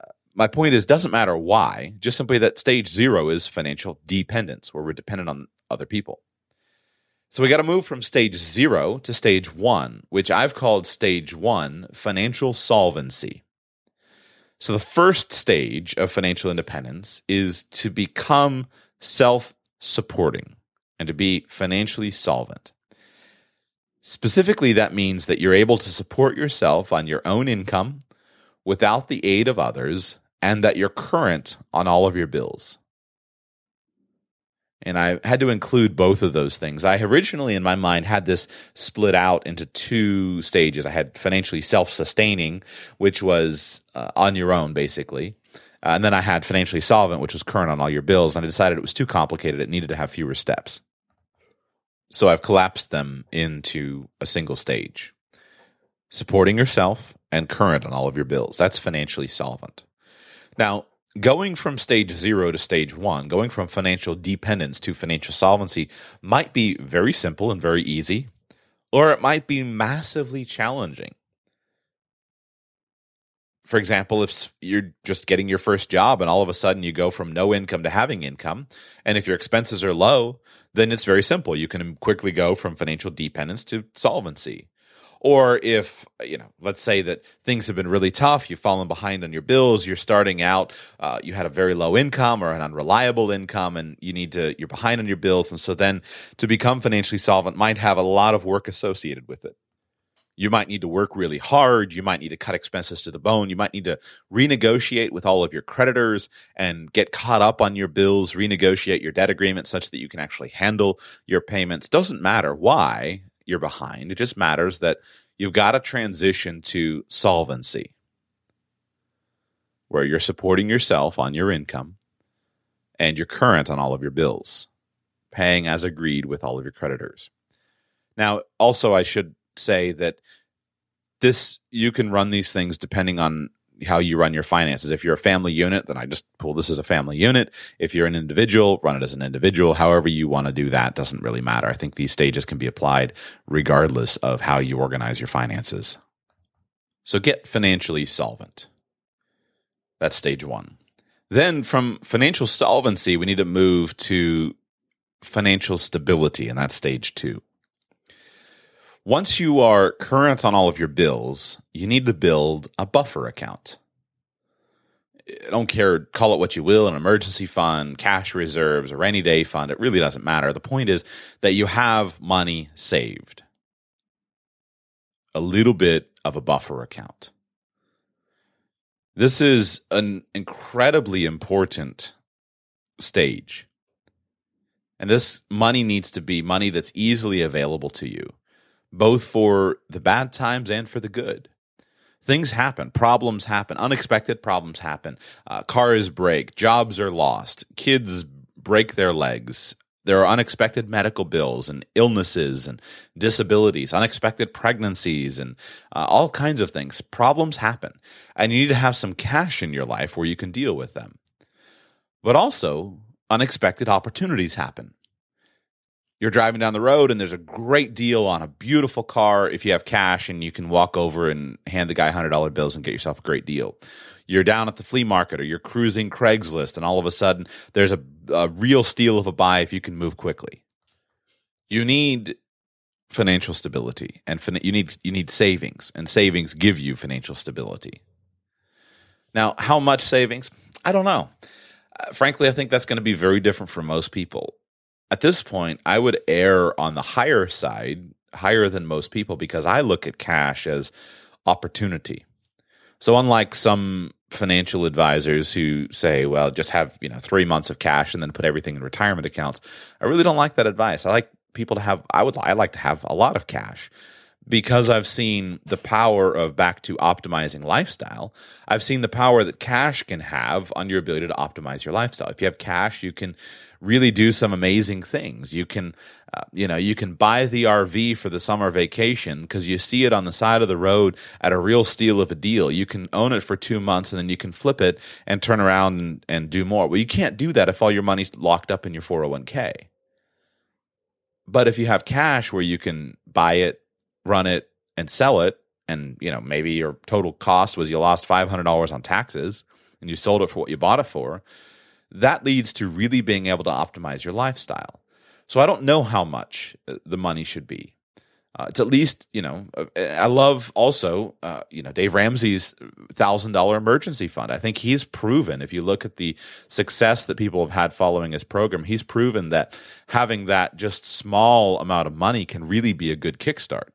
Uh, 0.00 0.10
my 0.34 0.46
point 0.46 0.74
is 0.74 0.86
doesn't 0.86 1.10
matter 1.10 1.36
why 1.36 1.92
just 1.98 2.16
simply 2.16 2.38
that 2.38 2.58
stage 2.58 2.88
zero 2.88 3.28
is 3.28 3.46
financial 3.46 3.98
dependence 4.06 4.72
where 4.72 4.84
we're 4.84 4.92
dependent 4.92 5.28
on 5.28 5.48
other 5.70 5.86
people. 5.86 6.20
So 7.30 7.42
we 7.42 7.48
got 7.48 7.56
to 7.58 7.62
move 7.62 7.86
from 7.86 8.02
stage 8.02 8.36
zero 8.36 8.98
to 8.98 9.14
stage 9.14 9.54
one 9.54 10.02
which 10.10 10.30
i've 10.30 10.54
called 10.54 10.86
stage 10.86 11.34
one 11.34 11.86
financial 11.94 12.52
solvency 12.52 13.42
so, 14.62 14.72
the 14.72 14.78
first 14.78 15.32
stage 15.32 15.92
of 15.96 16.12
financial 16.12 16.48
independence 16.48 17.20
is 17.26 17.64
to 17.64 17.90
become 17.90 18.68
self 19.00 19.54
supporting 19.80 20.54
and 21.00 21.08
to 21.08 21.12
be 21.12 21.44
financially 21.48 22.12
solvent. 22.12 22.70
Specifically, 24.02 24.72
that 24.74 24.94
means 24.94 25.26
that 25.26 25.40
you're 25.40 25.52
able 25.52 25.78
to 25.78 25.88
support 25.88 26.36
yourself 26.36 26.92
on 26.92 27.08
your 27.08 27.22
own 27.24 27.48
income 27.48 28.02
without 28.64 29.08
the 29.08 29.26
aid 29.26 29.48
of 29.48 29.58
others 29.58 30.20
and 30.40 30.62
that 30.62 30.76
you're 30.76 30.88
current 30.88 31.56
on 31.72 31.88
all 31.88 32.06
of 32.06 32.16
your 32.16 32.28
bills. 32.28 32.78
And 34.84 34.98
I 34.98 35.20
had 35.24 35.40
to 35.40 35.48
include 35.48 35.94
both 35.94 36.22
of 36.22 36.32
those 36.32 36.58
things. 36.58 36.84
I 36.84 36.98
originally, 37.00 37.54
in 37.54 37.62
my 37.62 37.76
mind, 37.76 38.06
had 38.06 38.26
this 38.26 38.48
split 38.74 39.14
out 39.14 39.46
into 39.46 39.66
two 39.66 40.42
stages. 40.42 40.86
I 40.86 40.90
had 40.90 41.16
financially 41.16 41.60
self 41.60 41.90
sustaining, 41.90 42.62
which 42.98 43.22
was 43.22 43.80
uh, 43.94 44.10
on 44.16 44.36
your 44.36 44.52
own, 44.52 44.72
basically. 44.72 45.36
Uh, 45.84 45.90
and 45.90 46.04
then 46.04 46.14
I 46.14 46.20
had 46.20 46.44
financially 46.44 46.80
solvent, 46.80 47.20
which 47.20 47.32
was 47.32 47.42
current 47.42 47.70
on 47.70 47.80
all 47.80 47.90
your 47.90 48.02
bills. 48.02 48.36
And 48.36 48.44
I 48.44 48.48
decided 48.48 48.78
it 48.78 48.82
was 48.82 48.94
too 48.94 49.06
complicated. 49.06 49.60
It 49.60 49.68
needed 49.68 49.88
to 49.88 49.96
have 49.96 50.10
fewer 50.10 50.34
steps. 50.34 50.80
So 52.10 52.28
I've 52.28 52.42
collapsed 52.42 52.90
them 52.90 53.24
into 53.32 54.08
a 54.20 54.26
single 54.26 54.56
stage 54.56 55.14
supporting 56.12 56.58
yourself 56.58 57.14
and 57.32 57.48
current 57.48 57.86
on 57.86 57.92
all 57.92 58.06
of 58.06 58.16
your 58.16 58.26
bills. 58.26 58.58
That's 58.58 58.78
financially 58.78 59.28
solvent. 59.28 59.82
Now, 60.58 60.84
going 61.20 61.54
from 61.54 61.78
stage 61.78 62.12
zero 62.12 62.52
to 62.52 62.58
stage 62.58 62.96
one, 62.96 63.28
going 63.28 63.50
from 63.50 63.68
financial 63.68 64.14
dependence 64.14 64.80
to 64.80 64.94
financial 64.94 65.34
solvency 65.34 65.88
might 66.20 66.52
be 66.52 66.76
very 66.78 67.12
simple 67.12 67.50
and 67.50 67.60
very 67.60 67.82
easy, 67.82 68.28
or 68.92 69.12
it 69.12 69.20
might 69.20 69.46
be 69.46 69.62
massively 69.62 70.44
challenging. 70.44 71.14
For 73.64 73.76
example, 73.78 74.22
if 74.22 74.52
you're 74.60 74.92
just 75.04 75.26
getting 75.26 75.48
your 75.48 75.58
first 75.58 75.88
job 75.88 76.20
and 76.20 76.28
all 76.28 76.42
of 76.42 76.48
a 76.48 76.54
sudden 76.54 76.82
you 76.82 76.92
go 76.92 77.10
from 77.10 77.32
no 77.32 77.54
income 77.54 77.84
to 77.84 77.90
having 77.90 78.22
income, 78.22 78.66
and 79.04 79.16
if 79.16 79.26
your 79.26 79.36
expenses 79.36 79.84
are 79.84 79.94
low, 79.94 80.40
then 80.74 80.90
it's 80.90 81.04
very 81.04 81.22
simple. 81.22 81.54
You 81.54 81.68
can 81.68 81.96
quickly 81.96 82.32
go 82.32 82.54
from 82.54 82.76
financial 82.76 83.10
dependence 83.10 83.64
to 83.66 83.84
solvency. 83.94 84.68
Or 85.24 85.60
if, 85.62 86.04
you 86.24 86.36
know, 86.36 86.48
let's 86.60 86.82
say 86.82 87.00
that 87.02 87.24
things 87.44 87.68
have 87.68 87.76
been 87.76 87.86
really 87.86 88.10
tough, 88.10 88.50
you've 88.50 88.58
fallen 88.58 88.88
behind 88.88 89.22
on 89.22 89.32
your 89.32 89.40
bills, 89.40 89.86
you're 89.86 89.94
starting 89.94 90.42
out, 90.42 90.72
uh, 90.98 91.20
you 91.22 91.32
had 91.32 91.46
a 91.46 91.48
very 91.48 91.74
low 91.74 91.96
income 91.96 92.42
or 92.42 92.50
an 92.50 92.60
unreliable 92.60 93.30
income, 93.30 93.76
and 93.76 93.96
you 94.00 94.12
need 94.12 94.32
to, 94.32 94.56
you're 94.58 94.66
behind 94.66 95.00
on 95.00 95.06
your 95.06 95.16
bills. 95.16 95.52
And 95.52 95.60
so 95.60 95.76
then 95.76 96.02
to 96.38 96.48
become 96.48 96.80
financially 96.80 97.18
solvent 97.18 97.56
might 97.56 97.78
have 97.78 97.98
a 97.98 98.02
lot 98.02 98.34
of 98.34 98.44
work 98.44 98.66
associated 98.66 99.28
with 99.28 99.44
it. 99.44 99.56
You 100.34 100.50
might 100.50 100.66
need 100.66 100.80
to 100.80 100.88
work 100.88 101.14
really 101.14 101.38
hard. 101.38 101.92
You 101.92 102.02
might 102.02 102.18
need 102.18 102.30
to 102.30 102.36
cut 102.36 102.56
expenses 102.56 103.02
to 103.02 103.12
the 103.12 103.20
bone. 103.20 103.48
You 103.48 103.54
might 103.54 103.74
need 103.74 103.84
to 103.84 104.00
renegotiate 104.32 105.12
with 105.12 105.24
all 105.24 105.44
of 105.44 105.52
your 105.52 105.62
creditors 105.62 106.30
and 106.56 106.92
get 106.92 107.12
caught 107.12 107.42
up 107.42 107.60
on 107.60 107.76
your 107.76 107.86
bills, 107.86 108.32
renegotiate 108.32 109.02
your 109.02 109.12
debt 109.12 109.30
agreement 109.30 109.68
such 109.68 109.90
that 109.90 110.00
you 110.00 110.08
can 110.08 110.18
actually 110.18 110.48
handle 110.48 110.98
your 111.26 111.42
payments. 111.42 111.88
Doesn't 111.88 112.20
matter 112.20 112.56
why 112.56 113.22
you're 113.46 113.58
behind. 113.58 114.12
It 114.12 114.16
just 114.16 114.36
matters 114.36 114.78
that 114.78 114.98
you've 115.38 115.52
got 115.52 115.72
to 115.72 115.80
transition 115.80 116.62
to 116.62 117.04
solvency, 117.08 117.94
where 119.88 120.04
you're 120.04 120.20
supporting 120.20 120.68
yourself 120.68 121.18
on 121.18 121.34
your 121.34 121.50
income 121.50 121.96
and 122.98 123.16
you're 123.16 123.26
current 123.26 123.70
on 123.70 123.78
all 123.78 123.94
of 123.94 124.02
your 124.02 124.10
bills, 124.10 124.68
paying 125.32 125.66
as 125.66 125.84
agreed 125.84 126.24
with 126.24 126.44
all 126.44 126.58
of 126.58 126.64
your 126.64 126.72
creditors. 126.72 127.30
Now, 128.16 128.42
also, 128.58 128.94
I 128.94 129.02
should 129.02 129.34
say 129.56 129.92
that 129.92 130.16
this 131.20 131.58
you 131.70 131.92
can 131.92 132.10
run 132.10 132.30
these 132.30 132.52
things 132.52 132.78
depending 132.78 133.18
on 133.18 133.50
how 133.84 133.98
you 133.98 134.16
run 134.16 134.34
your 134.34 134.42
finances. 134.42 134.90
If 134.90 135.04
you're 135.04 135.14
a 135.14 135.18
family 135.18 135.52
unit, 135.52 135.86
then 135.86 135.96
I 135.96 136.06
just 136.06 136.24
pull 136.38 136.54
this 136.54 136.70
as 136.70 136.78
a 136.78 136.84
family 136.84 137.16
unit. 137.16 137.52
If 137.78 137.94
you're 137.94 138.06
an 138.06 138.14
individual, 138.14 138.80
run 138.82 138.96
it 138.96 139.02
as 139.02 139.14
an 139.14 139.22
individual. 139.22 139.74
However 139.74 140.08
you 140.08 140.28
want 140.28 140.46
to 140.46 140.52
do 140.52 140.70
that 140.70 140.94
doesn't 140.94 141.22
really 141.22 141.40
matter. 141.40 141.68
I 141.68 141.74
think 141.74 141.94
these 141.94 142.12
stages 142.12 142.44
can 142.44 142.58
be 142.58 142.66
applied 142.66 143.12
regardless 143.46 144.16
of 144.18 144.40
how 144.40 144.58
you 144.58 144.78
organize 144.78 145.20
your 145.20 145.28
finances. 145.28 145.98
So 147.04 147.18
get 147.18 147.46
financially 147.46 148.06
solvent. 148.06 148.66
That's 150.00 150.16
stage 150.16 150.44
1. 150.44 150.78
Then 151.30 151.62
from 151.62 151.98
financial 152.02 152.46
solvency, 152.46 153.16
we 153.16 153.26
need 153.26 153.38
to 153.38 153.44
move 153.44 153.96
to 153.98 154.54
financial 155.22 155.78
stability, 155.78 156.48
and 156.48 156.58
that's 156.58 156.74
stage 156.74 157.14
2 157.14 157.40
once 159.04 159.40
you 159.40 159.60
are 159.60 159.92
current 159.92 160.44
on 160.44 160.54
all 160.54 160.68
of 160.68 160.78
your 160.78 160.88
bills, 160.88 161.60
you 161.74 161.86
need 161.86 162.06
to 162.06 162.14
build 162.14 162.68
a 162.78 162.86
buffer 162.86 163.26
account. 163.26 163.78
I 165.28 165.50
don't 165.50 165.68
care, 165.68 166.00
call 166.00 166.34
it 166.34 166.38
what 166.38 166.56
you 166.56 166.64
will 166.64 166.88
an 166.88 166.94
emergency 166.94 167.46
fund, 167.46 167.98
cash 167.98 168.34
reserves, 168.34 168.90
a 168.90 168.96
rainy 168.96 169.22
day 169.22 169.44
fund. 169.44 169.70
It 169.70 169.80
really 169.80 170.00
doesn't 170.00 170.24
matter. 170.24 170.52
The 170.52 170.60
point 170.60 170.88
is 170.88 171.04
that 171.40 171.54
you 171.54 171.66
have 171.66 172.20
money 172.20 172.70
saved, 172.74 173.42
a 175.34 175.40
little 175.40 175.74
bit 175.74 176.10
of 176.24 176.36
a 176.36 176.40
buffer 176.40 176.82
account. 176.82 177.30
This 179.14 179.40
is 179.40 179.80
an 179.90 180.24
incredibly 180.34 181.24
important 181.24 182.14
stage. 182.98 183.68
And 184.98 185.10
this 185.10 185.42
money 185.50 185.82
needs 185.82 186.10
to 186.12 186.20
be 186.20 186.42
money 186.42 186.70
that's 186.70 186.92
easily 186.94 187.42
available 187.42 187.90
to 187.90 188.08
you 188.08 188.32
both 188.92 189.24
for 189.24 189.78
the 189.88 190.00
bad 190.00 190.32
times 190.32 190.70
and 190.70 190.88
for 190.88 191.00
the 191.00 191.08
good. 191.08 191.48
Things 192.24 192.52
happen, 192.52 192.90
problems 192.92 193.46
happen, 193.46 193.76
unexpected 193.78 194.42
problems 194.42 194.78
happen. 194.78 195.18
Uh, 195.46 195.62
cars 195.64 196.08
break, 196.08 196.54
jobs 196.54 197.00
are 197.00 197.10
lost, 197.10 197.64
kids 197.74 198.24
break 198.56 198.94
their 198.94 199.12
legs. 199.12 199.74
There 200.04 200.20
are 200.20 200.26
unexpected 200.26 200.88
medical 200.88 201.24
bills 201.24 201.68
and 201.68 201.86
illnesses 201.94 202.66
and 202.66 202.82
disabilities, 203.16 203.92
unexpected 203.92 204.52
pregnancies, 204.52 205.38
and 205.38 205.56
uh, 205.94 206.06
all 206.08 206.28
kinds 206.28 206.60
of 206.60 206.70
things. 206.70 207.00
Problems 207.00 207.56
happen, 207.56 207.98
and 208.36 208.52
you 208.52 208.60
need 208.60 208.68
to 208.68 208.74
have 208.74 208.96
some 208.96 209.14
cash 209.14 209.62
in 209.62 209.72
your 209.72 209.84
life 209.84 210.16
where 210.16 210.26
you 210.26 210.36
can 210.36 210.50
deal 210.50 210.76
with 210.76 210.94
them. 210.94 211.18
But 212.22 212.36
also, 212.36 212.98
unexpected 213.30 213.88
opportunities 213.88 214.54
happen 214.54 214.94
you're 216.22 216.30
driving 216.30 216.60
down 216.60 216.72
the 216.72 216.80
road 216.80 217.10
and 217.10 217.20
there's 217.20 217.32
a 217.32 217.36
great 217.36 217.94
deal 217.94 218.26
on 218.28 218.42
a 218.42 218.46
beautiful 218.46 219.02
car 219.02 219.50
if 219.50 219.64
you 219.64 219.72
have 219.72 219.84
cash 219.84 220.28
and 220.28 220.44
you 220.44 220.52
can 220.52 220.68
walk 220.68 220.96
over 220.96 221.28
and 221.28 221.58
hand 221.66 221.90
the 221.90 221.94
guy 221.94 222.12
$100 222.12 222.54
bills 222.54 222.76
and 222.76 222.84
get 222.84 222.92
yourself 222.92 223.18
a 223.18 223.22
great 223.22 223.44
deal. 223.44 223.74
You're 224.28 224.44
down 224.44 224.68
at 224.68 224.76
the 224.76 224.84
flea 224.84 225.02
market 225.02 225.40
or 225.40 225.42
you're 225.42 225.58
cruising 225.58 226.10
Craigslist 226.10 226.76
and 226.76 226.86
all 226.86 227.00
of 227.00 227.06
a 227.06 227.10
sudden 227.10 227.48
there's 227.72 227.90
a, 227.90 227.98
a 228.28 228.46
real 228.46 228.84
steal 228.84 229.18
of 229.18 229.26
a 229.26 229.32
buy 229.32 229.60
if 229.60 229.72
you 229.72 229.80
can 229.80 229.96
move 229.96 230.16
quickly. 230.16 230.62
You 231.68 231.84
need 231.84 232.36
financial 233.10 233.52
stability 233.52 234.22
and 234.24 234.40
fin- 234.40 234.60
you 234.62 234.70
need 234.70 234.96
you 235.02 235.10
need 235.10 235.28
savings 235.28 235.90
and 235.96 236.08
savings 236.08 236.54
give 236.54 236.78
you 236.78 236.94
financial 236.94 237.34
stability. 237.34 238.00
Now, 239.34 239.56
how 239.58 239.80
much 239.80 240.02
savings? 240.02 240.52
I 240.84 240.92
don't 240.92 241.04
know. 241.04 241.30
Uh, 241.98 242.12
frankly, 242.12 242.46
I 242.46 242.52
think 242.52 242.70
that's 242.70 242.86
going 242.86 242.98
to 242.98 243.02
be 243.02 243.12
very 243.12 243.40
different 243.40 243.70
for 243.70 243.82
most 243.82 244.12
people 244.12 244.54
at 245.12 245.20
this 245.20 245.42
point, 245.42 245.78
I 245.84 245.98
would 245.98 246.18
err 246.26 246.78
on 246.80 246.94
the 246.94 247.02
higher 247.02 247.46
side, 247.46 248.02
higher 248.32 248.70
than 248.70 248.86
most 248.86 249.10
people, 249.10 249.36
because 249.36 249.66
I 249.66 249.82
look 249.82 250.06
at 250.06 250.16
cash 250.16 250.66
as 250.66 250.90
opportunity. 251.44 252.24
So, 252.98 253.18
unlike 253.18 253.54
some 253.54 254.12
financial 254.30 254.86
advisors 254.86 255.52
who 255.52 255.86
say, 255.92 256.24
well, 256.24 256.50
just 256.50 256.70
have, 256.70 256.96
you 257.02 257.10
know, 257.10 257.18
three 257.18 257.44
months 257.44 257.68
of 257.68 257.78
cash 257.78 258.14
and 258.14 258.22
then 258.22 258.32
put 258.32 258.46
everything 258.46 258.74
in 258.74 258.82
retirement 258.82 259.26
accounts, 259.26 259.60
I 260.00 260.06
really 260.06 260.24
don't 260.24 260.36
like 260.36 260.54
that 260.54 260.66
advice. 260.66 261.04
I 261.04 261.10
like 261.10 261.28
people 261.52 261.76
to 261.76 261.82
have, 261.82 262.02
I 262.10 262.22
would, 262.22 262.38
I 262.38 262.54
like 262.54 262.72
to 262.72 262.78
have 262.78 263.04
a 263.06 263.14
lot 263.14 263.36
of 263.36 263.46
cash 263.46 263.90
because 264.48 264.88
I've 264.88 265.06
seen 265.06 265.60
the 265.66 265.76
power 265.76 266.32
of 266.32 266.56
back 266.56 266.80
to 266.82 266.96
optimizing 266.96 267.64
lifestyle. 267.64 268.32
I've 268.66 268.82
seen 268.82 269.02
the 269.02 269.08
power 269.08 269.44
that 269.44 269.60
cash 269.60 270.04
can 270.04 270.20
have 270.20 270.72
on 270.74 270.88
your 270.88 271.00
ability 271.00 271.28
to 271.28 271.34
optimize 271.34 271.84
your 271.84 271.92
lifestyle. 271.92 272.28
If 272.28 272.40
you 272.40 272.46
have 272.46 272.56
cash, 272.56 273.02
you 273.02 273.12
can 273.12 273.36
really 273.82 274.12
do 274.12 274.30
some 274.30 274.52
amazing 274.52 275.02
things. 275.02 275.52
You 275.52 275.66
can, 275.66 275.94
uh, 276.32 276.42
you 276.52 276.68
know, 276.68 276.76
you 276.76 276.94
can 276.94 277.14
buy 277.14 277.46
the 277.46 277.64
RV 277.64 278.16
for 278.16 278.30
the 278.30 278.38
summer 278.38 278.70
vacation 278.70 279.42
because 279.42 279.66
you 279.66 279.78
see 279.78 280.04
it 280.04 280.12
on 280.12 280.24
the 280.24 280.32
side 280.32 280.62
of 280.62 280.68
the 280.68 280.76
road 280.76 281.16
at 281.40 281.52
a 281.52 281.58
real 281.58 281.82
steal 281.82 282.20
of 282.20 282.30
a 282.30 282.36
deal. 282.36 282.70
You 282.70 282.86
can 282.86 283.08
own 283.12 283.32
it 283.32 283.42
for 283.42 283.56
two 283.56 283.80
months 283.80 284.12
and 284.12 284.18
then 284.18 284.28
you 284.28 284.36
can 284.36 284.52
flip 284.52 284.80
it 284.80 285.00
and 285.26 285.42
turn 285.42 285.60
around 285.60 286.00
and, 286.00 286.24
and 286.28 286.48
do 286.48 286.64
more. 286.64 286.86
Well, 286.86 287.00
you 287.00 287.06
can't 287.06 287.36
do 287.36 287.52
that 287.52 287.68
if 287.68 287.82
all 287.82 287.90
your 287.90 288.04
money's 288.04 288.34
locked 288.36 288.70
up 288.70 288.86
in 288.86 288.94
your 288.94 289.02
401k. 289.02 289.72
But 291.48 291.66
if 291.66 291.76
you 291.76 291.86
have 291.86 292.04
cash 292.04 292.52
where 292.52 292.62
you 292.62 292.78
can 292.78 293.16
buy 293.30 293.54
it, 293.54 293.80
run 294.24 294.46
it, 294.46 294.68
and 294.96 295.10
sell 295.10 295.40
it, 295.40 295.58
and 295.88 296.16
you 296.20 296.30
know 296.30 296.40
maybe 296.40 296.72
your 296.72 296.98
total 297.06 297.32
cost 297.32 297.76
was 297.76 297.90
you 297.90 297.98
lost 297.98 298.26
five 298.26 298.48
hundred 298.48 298.62
dollars 298.64 298.92
on 298.92 299.02
taxes, 299.02 299.64
and 300.00 300.08
you 300.08 300.16
sold 300.16 300.42
it 300.42 300.50
for 300.50 300.60
what 300.60 300.70
you 300.70 300.76
bought 300.76 301.00
it 301.00 301.06
for, 301.06 301.42
that 302.14 302.44
leads 302.44 302.72
to 302.74 302.88
really 302.88 303.20
being 303.20 303.46
able 303.46 303.64
to 303.64 303.70
optimize 303.70 304.24
your 304.24 304.34
lifestyle. 304.34 305.00
So 305.46 305.60
I 305.60 305.66
don't 305.66 305.82
know 305.82 306.02
how 306.02 306.24
much 306.24 306.76
uh, 306.88 306.96
the 307.04 307.18
money 307.18 307.44
should 307.44 307.66
be. 307.66 307.94
Uh, 308.58 308.66
it's 308.68 308.80
at 308.80 308.86
least 308.86 309.26
you 309.32 309.40
know. 309.40 309.66
Uh, 309.74 309.86
I 309.96 310.26
love 310.26 310.70
also 310.74 311.34
uh, 311.42 311.62
you 311.70 311.82
know 311.82 311.90
Dave 311.90 312.14
Ramsey's 312.14 312.74
thousand 313.14 313.52
dollar 313.52 313.78
emergency 313.78 314.28
fund. 314.28 314.52
I 314.52 314.58
think 314.58 314.78
he's 314.78 315.04
proven. 315.04 315.62
If 315.62 315.72
you 315.72 315.80
look 315.80 316.04
at 316.04 316.16
the 316.16 316.36
success 316.68 317.24
that 317.24 317.38
people 317.38 317.64
have 317.64 317.72
had 317.72 317.94
following 317.94 318.32
his 318.32 318.44
program, 318.44 318.84
he's 318.84 319.02
proven 319.02 319.48
that 319.48 319.74
having 320.08 320.46
that 320.46 320.76
just 320.76 321.06
small 321.06 321.80
amount 321.80 322.06
of 322.06 322.14
money 322.14 322.44
can 322.44 322.68
really 322.68 322.92
be 322.92 323.10
a 323.10 323.16
good 323.16 323.38
kickstart 323.38 323.88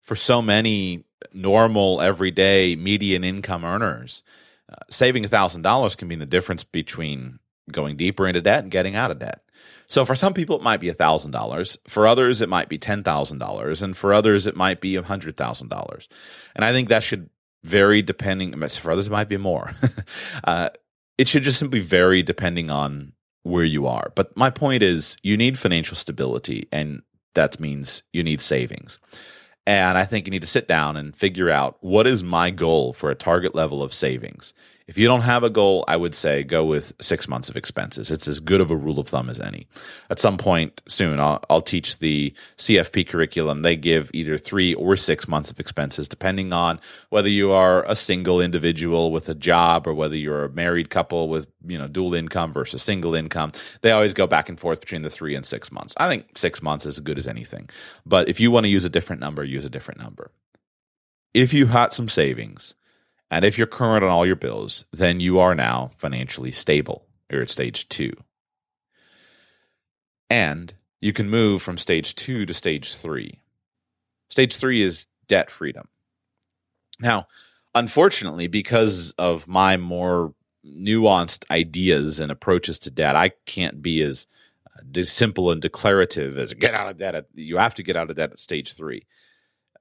for 0.00 0.14
so 0.14 0.40
many 0.40 1.04
normal, 1.32 2.00
everyday, 2.00 2.76
median 2.76 3.24
income 3.24 3.64
earners. 3.64 4.22
Uh, 4.68 4.76
saving 4.88 5.24
$1,000 5.24 5.96
can 5.96 6.06
mean 6.06 6.20
the 6.20 6.26
difference 6.26 6.62
between 6.62 7.39
going 7.72 7.96
deeper 7.96 8.26
into 8.26 8.40
debt 8.40 8.62
and 8.62 8.70
getting 8.70 8.96
out 8.96 9.10
of 9.10 9.18
debt. 9.18 9.42
So 9.86 10.04
for 10.04 10.14
some 10.14 10.34
people, 10.34 10.56
it 10.56 10.62
might 10.62 10.80
be 10.80 10.90
$1,000. 10.90 11.78
For 11.88 12.06
others, 12.06 12.40
it 12.40 12.48
might 12.48 12.68
be 12.68 12.78
$10,000. 12.78 13.82
And 13.82 13.96
for 13.96 14.14
others, 14.14 14.46
it 14.46 14.56
might 14.56 14.80
be 14.80 14.94
$100,000. 14.94 16.08
And 16.54 16.64
I 16.64 16.72
think 16.72 16.88
that 16.88 17.02
should 17.02 17.28
vary 17.64 18.00
depending, 18.00 18.52
for 18.68 18.90
others, 18.92 19.08
it 19.08 19.12
might 19.12 19.28
be 19.28 19.36
more. 19.36 19.72
uh, 20.44 20.70
it 21.18 21.28
should 21.28 21.42
just 21.42 21.58
simply 21.58 21.80
vary 21.80 22.22
depending 22.22 22.70
on 22.70 23.12
where 23.42 23.64
you 23.64 23.86
are. 23.86 24.12
But 24.14 24.36
my 24.36 24.50
point 24.50 24.82
is, 24.82 25.16
you 25.22 25.36
need 25.36 25.58
financial 25.58 25.96
stability, 25.96 26.68
and 26.70 27.02
that 27.34 27.58
means 27.60 28.02
you 28.12 28.22
need 28.22 28.40
savings. 28.40 28.98
And 29.66 29.98
I 29.98 30.04
think 30.04 30.26
you 30.26 30.30
need 30.30 30.40
to 30.40 30.46
sit 30.46 30.68
down 30.68 30.96
and 30.96 31.14
figure 31.14 31.50
out 31.50 31.76
what 31.80 32.06
is 32.06 32.22
my 32.22 32.50
goal 32.50 32.92
for 32.92 33.10
a 33.10 33.14
target 33.14 33.54
level 33.54 33.82
of 33.82 33.92
savings. 33.92 34.54
If 34.90 34.98
you 34.98 35.06
don't 35.06 35.20
have 35.20 35.44
a 35.44 35.50
goal, 35.50 35.84
I 35.86 35.96
would 35.96 36.16
say 36.16 36.42
go 36.42 36.64
with 36.64 36.92
six 37.00 37.28
months 37.28 37.48
of 37.48 37.54
expenses. 37.54 38.10
It's 38.10 38.26
as 38.26 38.40
good 38.40 38.60
of 38.60 38.72
a 38.72 38.76
rule 38.76 38.98
of 38.98 39.06
thumb 39.06 39.30
as 39.30 39.38
any. 39.38 39.68
At 40.10 40.18
some 40.18 40.36
point 40.36 40.82
soon, 40.88 41.20
I'll, 41.20 41.40
I'll 41.48 41.62
teach 41.62 41.98
the 41.98 42.34
CFP 42.58 43.06
curriculum. 43.06 43.62
They 43.62 43.76
give 43.76 44.10
either 44.12 44.36
three 44.36 44.74
or 44.74 44.96
six 44.96 45.28
months 45.28 45.48
of 45.48 45.60
expenses, 45.60 46.08
depending 46.08 46.52
on 46.52 46.80
whether 47.10 47.28
you 47.28 47.52
are 47.52 47.84
a 47.88 47.94
single 47.94 48.40
individual 48.40 49.12
with 49.12 49.28
a 49.28 49.34
job 49.36 49.86
or 49.86 49.94
whether 49.94 50.16
you're 50.16 50.46
a 50.46 50.50
married 50.50 50.90
couple 50.90 51.28
with 51.28 51.46
you 51.64 51.78
know 51.78 51.86
dual 51.86 52.12
income 52.12 52.52
versus 52.52 52.82
single 52.82 53.14
income. 53.14 53.52
They 53.82 53.92
always 53.92 54.12
go 54.12 54.26
back 54.26 54.48
and 54.48 54.58
forth 54.58 54.80
between 54.80 55.02
the 55.02 55.10
three 55.10 55.36
and 55.36 55.46
six 55.46 55.70
months. 55.70 55.94
I 55.98 56.08
think 56.08 56.36
six 56.36 56.62
months 56.62 56.84
is 56.84 56.98
as 56.98 57.04
good 57.04 57.16
as 57.16 57.28
anything. 57.28 57.70
But 58.04 58.28
if 58.28 58.40
you 58.40 58.50
want 58.50 58.64
to 58.64 58.70
use 58.70 58.84
a 58.84 58.90
different 58.90 59.20
number, 59.20 59.44
use 59.44 59.64
a 59.64 59.70
different 59.70 60.00
number. 60.00 60.32
If 61.32 61.54
you 61.54 61.66
had 61.66 61.92
some 61.92 62.08
savings, 62.08 62.74
and 63.30 63.44
if 63.44 63.56
you're 63.56 63.66
current 63.66 64.04
on 64.04 64.10
all 64.10 64.26
your 64.26 64.36
bills, 64.36 64.84
then 64.92 65.20
you 65.20 65.38
are 65.38 65.54
now 65.54 65.92
financially 65.96 66.52
stable. 66.52 67.06
You're 67.30 67.42
at 67.42 67.50
stage 67.50 67.88
two. 67.88 68.12
And 70.28 70.74
you 71.00 71.12
can 71.12 71.30
move 71.30 71.62
from 71.62 71.78
stage 71.78 72.14
two 72.14 72.44
to 72.46 72.54
stage 72.54 72.94
three. 72.94 73.40
Stage 74.28 74.56
three 74.56 74.82
is 74.82 75.06
debt 75.28 75.50
freedom. 75.50 75.88
Now, 76.98 77.28
unfortunately, 77.74 78.46
because 78.46 79.12
of 79.12 79.48
my 79.48 79.76
more 79.76 80.34
nuanced 80.64 81.50
ideas 81.50 82.20
and 82.20 82.30
approaches 82.30 82.78
to 82.80 82.90
debt, 82.90 83.16
I 83.16 83.30
can't 83.46 83.80
be 83.80 84.02
as 84.02 84.26
uh, 84.66 85.02
simple 85.04 85.50
and 85.50 85.62
declarative 85.62 86.36
as 86.36 86.52
get 86.52 86.74
out 86.74 86.90
of 86.90 86.98
debt. 86.98 87.14
At, 87.14 87.26
you 87.34 87.56
have 87.56 87.74
to 87.76 87.82
get 87.82 87.96
out 87.96 88.10
of 88.10 88.16
debt 88.16 88.32
at 88.32 88.40
stage 88.40 88.74
three. 88.74 89.06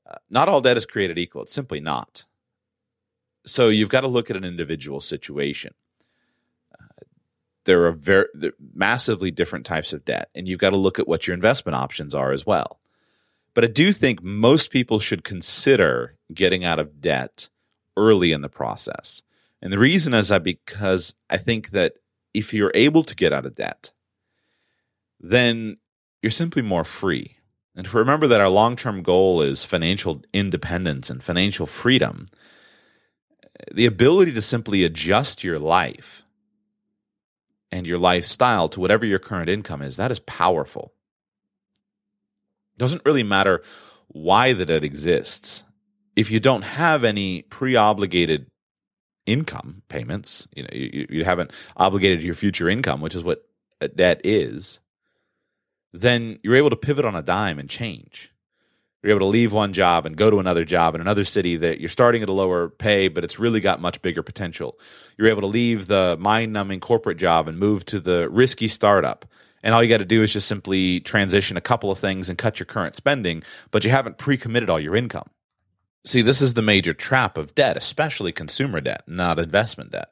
Uh, 0.09 0.15
not 0.29 0.49
all 0.49 0.61
debt 0.61 0.77
is 0.77 0.85
created 0.85 1.17
equal. 1.17 1.43
It's 1.43 1.53
simply 1.53 1.79
not. 1.79 2.25
So 3.45 3.69
you've 3.69 3.89
got 3.89 4.01
to 4.01 4.07
look 4.07 4.29
at 4.29 4.37
an 4.37 4.43
individual 4.43 5.01
situation. 5.01 5.73
Uh, 6.79 7.03
there 7.65 7.85
are 7.85 7.91
very 7.91 8.27
massively 8.73 9.31
different 9.31 9.65
types 9.65 9.93
of 9.93 10.05
debt, 10.05 10.29
and 10.35 10.47
you've 10.47 10.59
got 10.59 10.71
to 10.71 10.77
look 10.77 10.99
at 10.99 11.07
what 11.07 11.27
your 11.27 11.33
investment 11.33 11.75
options 11.75 12.13
are 12.13 12.31
as 12.31 12.45
well. 12.45 12.79
But 13.53 13.63
I 13.63 13.67
do 13.67 13.91
think 13.91 14.21
most 14.23 14.71
people 14.71 14.99
should 14.99 15.23
consider 15.23 16.15
getting 16.33 16.63
out 16.63 16.79
of 16.79 17.01
debt 17.01 17.49
early 17.97 18.31
in 18.31 18.41
the 18.41 18.49
process. 18.49 19.23
And 19.61 19.73
the 19.73 19.79
reason 19.79 20.13
is 20.13 20.29
that 20.29 20.43
because 20.43 21.15
I 21.29 21.37
think 21.37 21.71
that 21.71 21.95
if 22.33 22.53
you're 22.53 22.71
able 22.73 23.03
to 23.03 23.15
get 23.15 23.33
out 23.33 23.45
of 23.45 23.55
debt, 23.55 23.91
then 25.19 25.77
you're 26.21 26.31
simply 26.31 26.61
more 26.61 26.83
free. 26.83 27.37
And 27.75 27.91
remember 27.93 28.27
that 28.27 28.41
our 28.41 28.49
long 28.49 28.75
term 28.75 29.03
goal 29.03 29.41
is 29.41 29.65
financial 29.65 30.21
independence 30.33 31.09
and 31.09 31.23
financial 31.23 31.65
freedom, 31.65 32.25
the 33.73 33.85
ability 33.85 34.33
to 34.33 34.41
simply 34.41 34.83
adjust 34.83 35.43
your 35.43 35.59
life 35.59 36.23
and 37.71 37.85
your 37.85 37.97
lifestyle 37.97 38.69
to 38.69 38.79
whatever 38.79 39.05
your 39.05 39.19
current 39.19 39.49
income 39.49 39.81
is, 39.81 39.97
that 39.97 40.11
is 40.11 40.19
powerful. 40.19 40.93
It 42.75 42.79
doesn't 42.79 43.05
really 43.05 43.23
matter 43.23 43.61
why 44.07 44.53
the 44.53 44.65
debt 44.65 44.83
exists. 44.83 45.63
If 46.15 46.31
you 46.31 46.39
don't 46.39 46.63
have 46.63 47.03
any 47.03 47.43
pre 47.43 47.75
obligated 47.75 48.47
income 49.29 49.83
payments. 49.89 50.47
You 50.55 50.63
know, 50.63 50.69
you, 50.71 51.07
you 51.09 51.23
haven't 51.23 51.51
obligated 51.77 52.21
your 52.21 52.33
future 52.33 52.67
income, 52.67 53.01
which 53.01 53.15
is 53.15 53.23
what 53.23 53.47
a 53.79 53.87
debt 53.87 54.21
is. 54.23 54.79
Then 55.93 56.39
you're 56.43 56.55
able 56.55 56.69
to 56.71 56.75
pivot 56.75 57.05
on 57.05 57.15
a 57.15 57.21
dime 57.21 57.59
and 57.59 57.69
change. 57.69 58.31
You're 59.01 59.11
able 59.11 59.21
to 59.21 59.25
leave 59.27 59.53
one 59.53 59.71
job 59.71 60.05
and 60.05 60.17
go 60.17 60.29
to 60.29 60.39
another 60.39 60.65
job 60.65 60.93
in 60.93 61.01
another 61.01 61.23
city 61.23 61.55
that 61.57 61.79
you're 61.79 61.89
starting 61.89 62.21
at 62.21 62.29
a 62.29 62.33
lower 62.33 62.67
pay, 62.67 63.07
but 63.07 63.23
it's 63.23 63.39
really 63.39 63.61
got 63.61 63.79
much 63.79 64.01
bigger 64.01 64.21
potential. 64.21 64.77
You're 65.17 65.29
able 65.29 65.41
to 65.41 65.47
leave 65.47 65.87
the 65.87 66.17
mind 66.19 66.51
numbing 66.51 66.81
corporate 66.81 67.17
job 67.17 67.47
and 67.47 67.57
move 67.57 67.85
to 67.85 68.01
the 68.01 68.29
risky 68.29 68.67
startup. 68.67 69.25
And 69.63 69.73
all 69.73 69.81
you 69.81 69.89
got 69.89 69.97
to 69.97 70.05
do 70.05 70.21
is 70.21 70.33
just 70.33 70.47
simply 70.47 70.99
transition 70.99 71.55
a 71.55 71.61
couple 71.61 71.91
of 71.91 71.99
things 71.99 72.27
and 72.27 72.37
cut 72.37 72.59
your 72.59 72.65
current 72.65 72.95
spending, 72.95 73.43
but 73.71 73.85
you 73.85 73.89
haven't 73.89 74.17
pre 74.17 74.37
committed 74.37 74.69
all 74.69 74.79
your 74.79 74.95
income. 74.95 75.29
See, 76.05 76.21
this 76.21 76.41
is 76.41 76.53
the 76.53 76.61
major 76.61 76.93
trap 76.93 77.37
of 77.37 77.55
debt, 77.55 77.77
especially 77.77 78.31
consumer 78.31 78.81
debt, 78.81 79.03
not 79.07 79.39
investment 79.39 79.91
debt. 79.91 80.11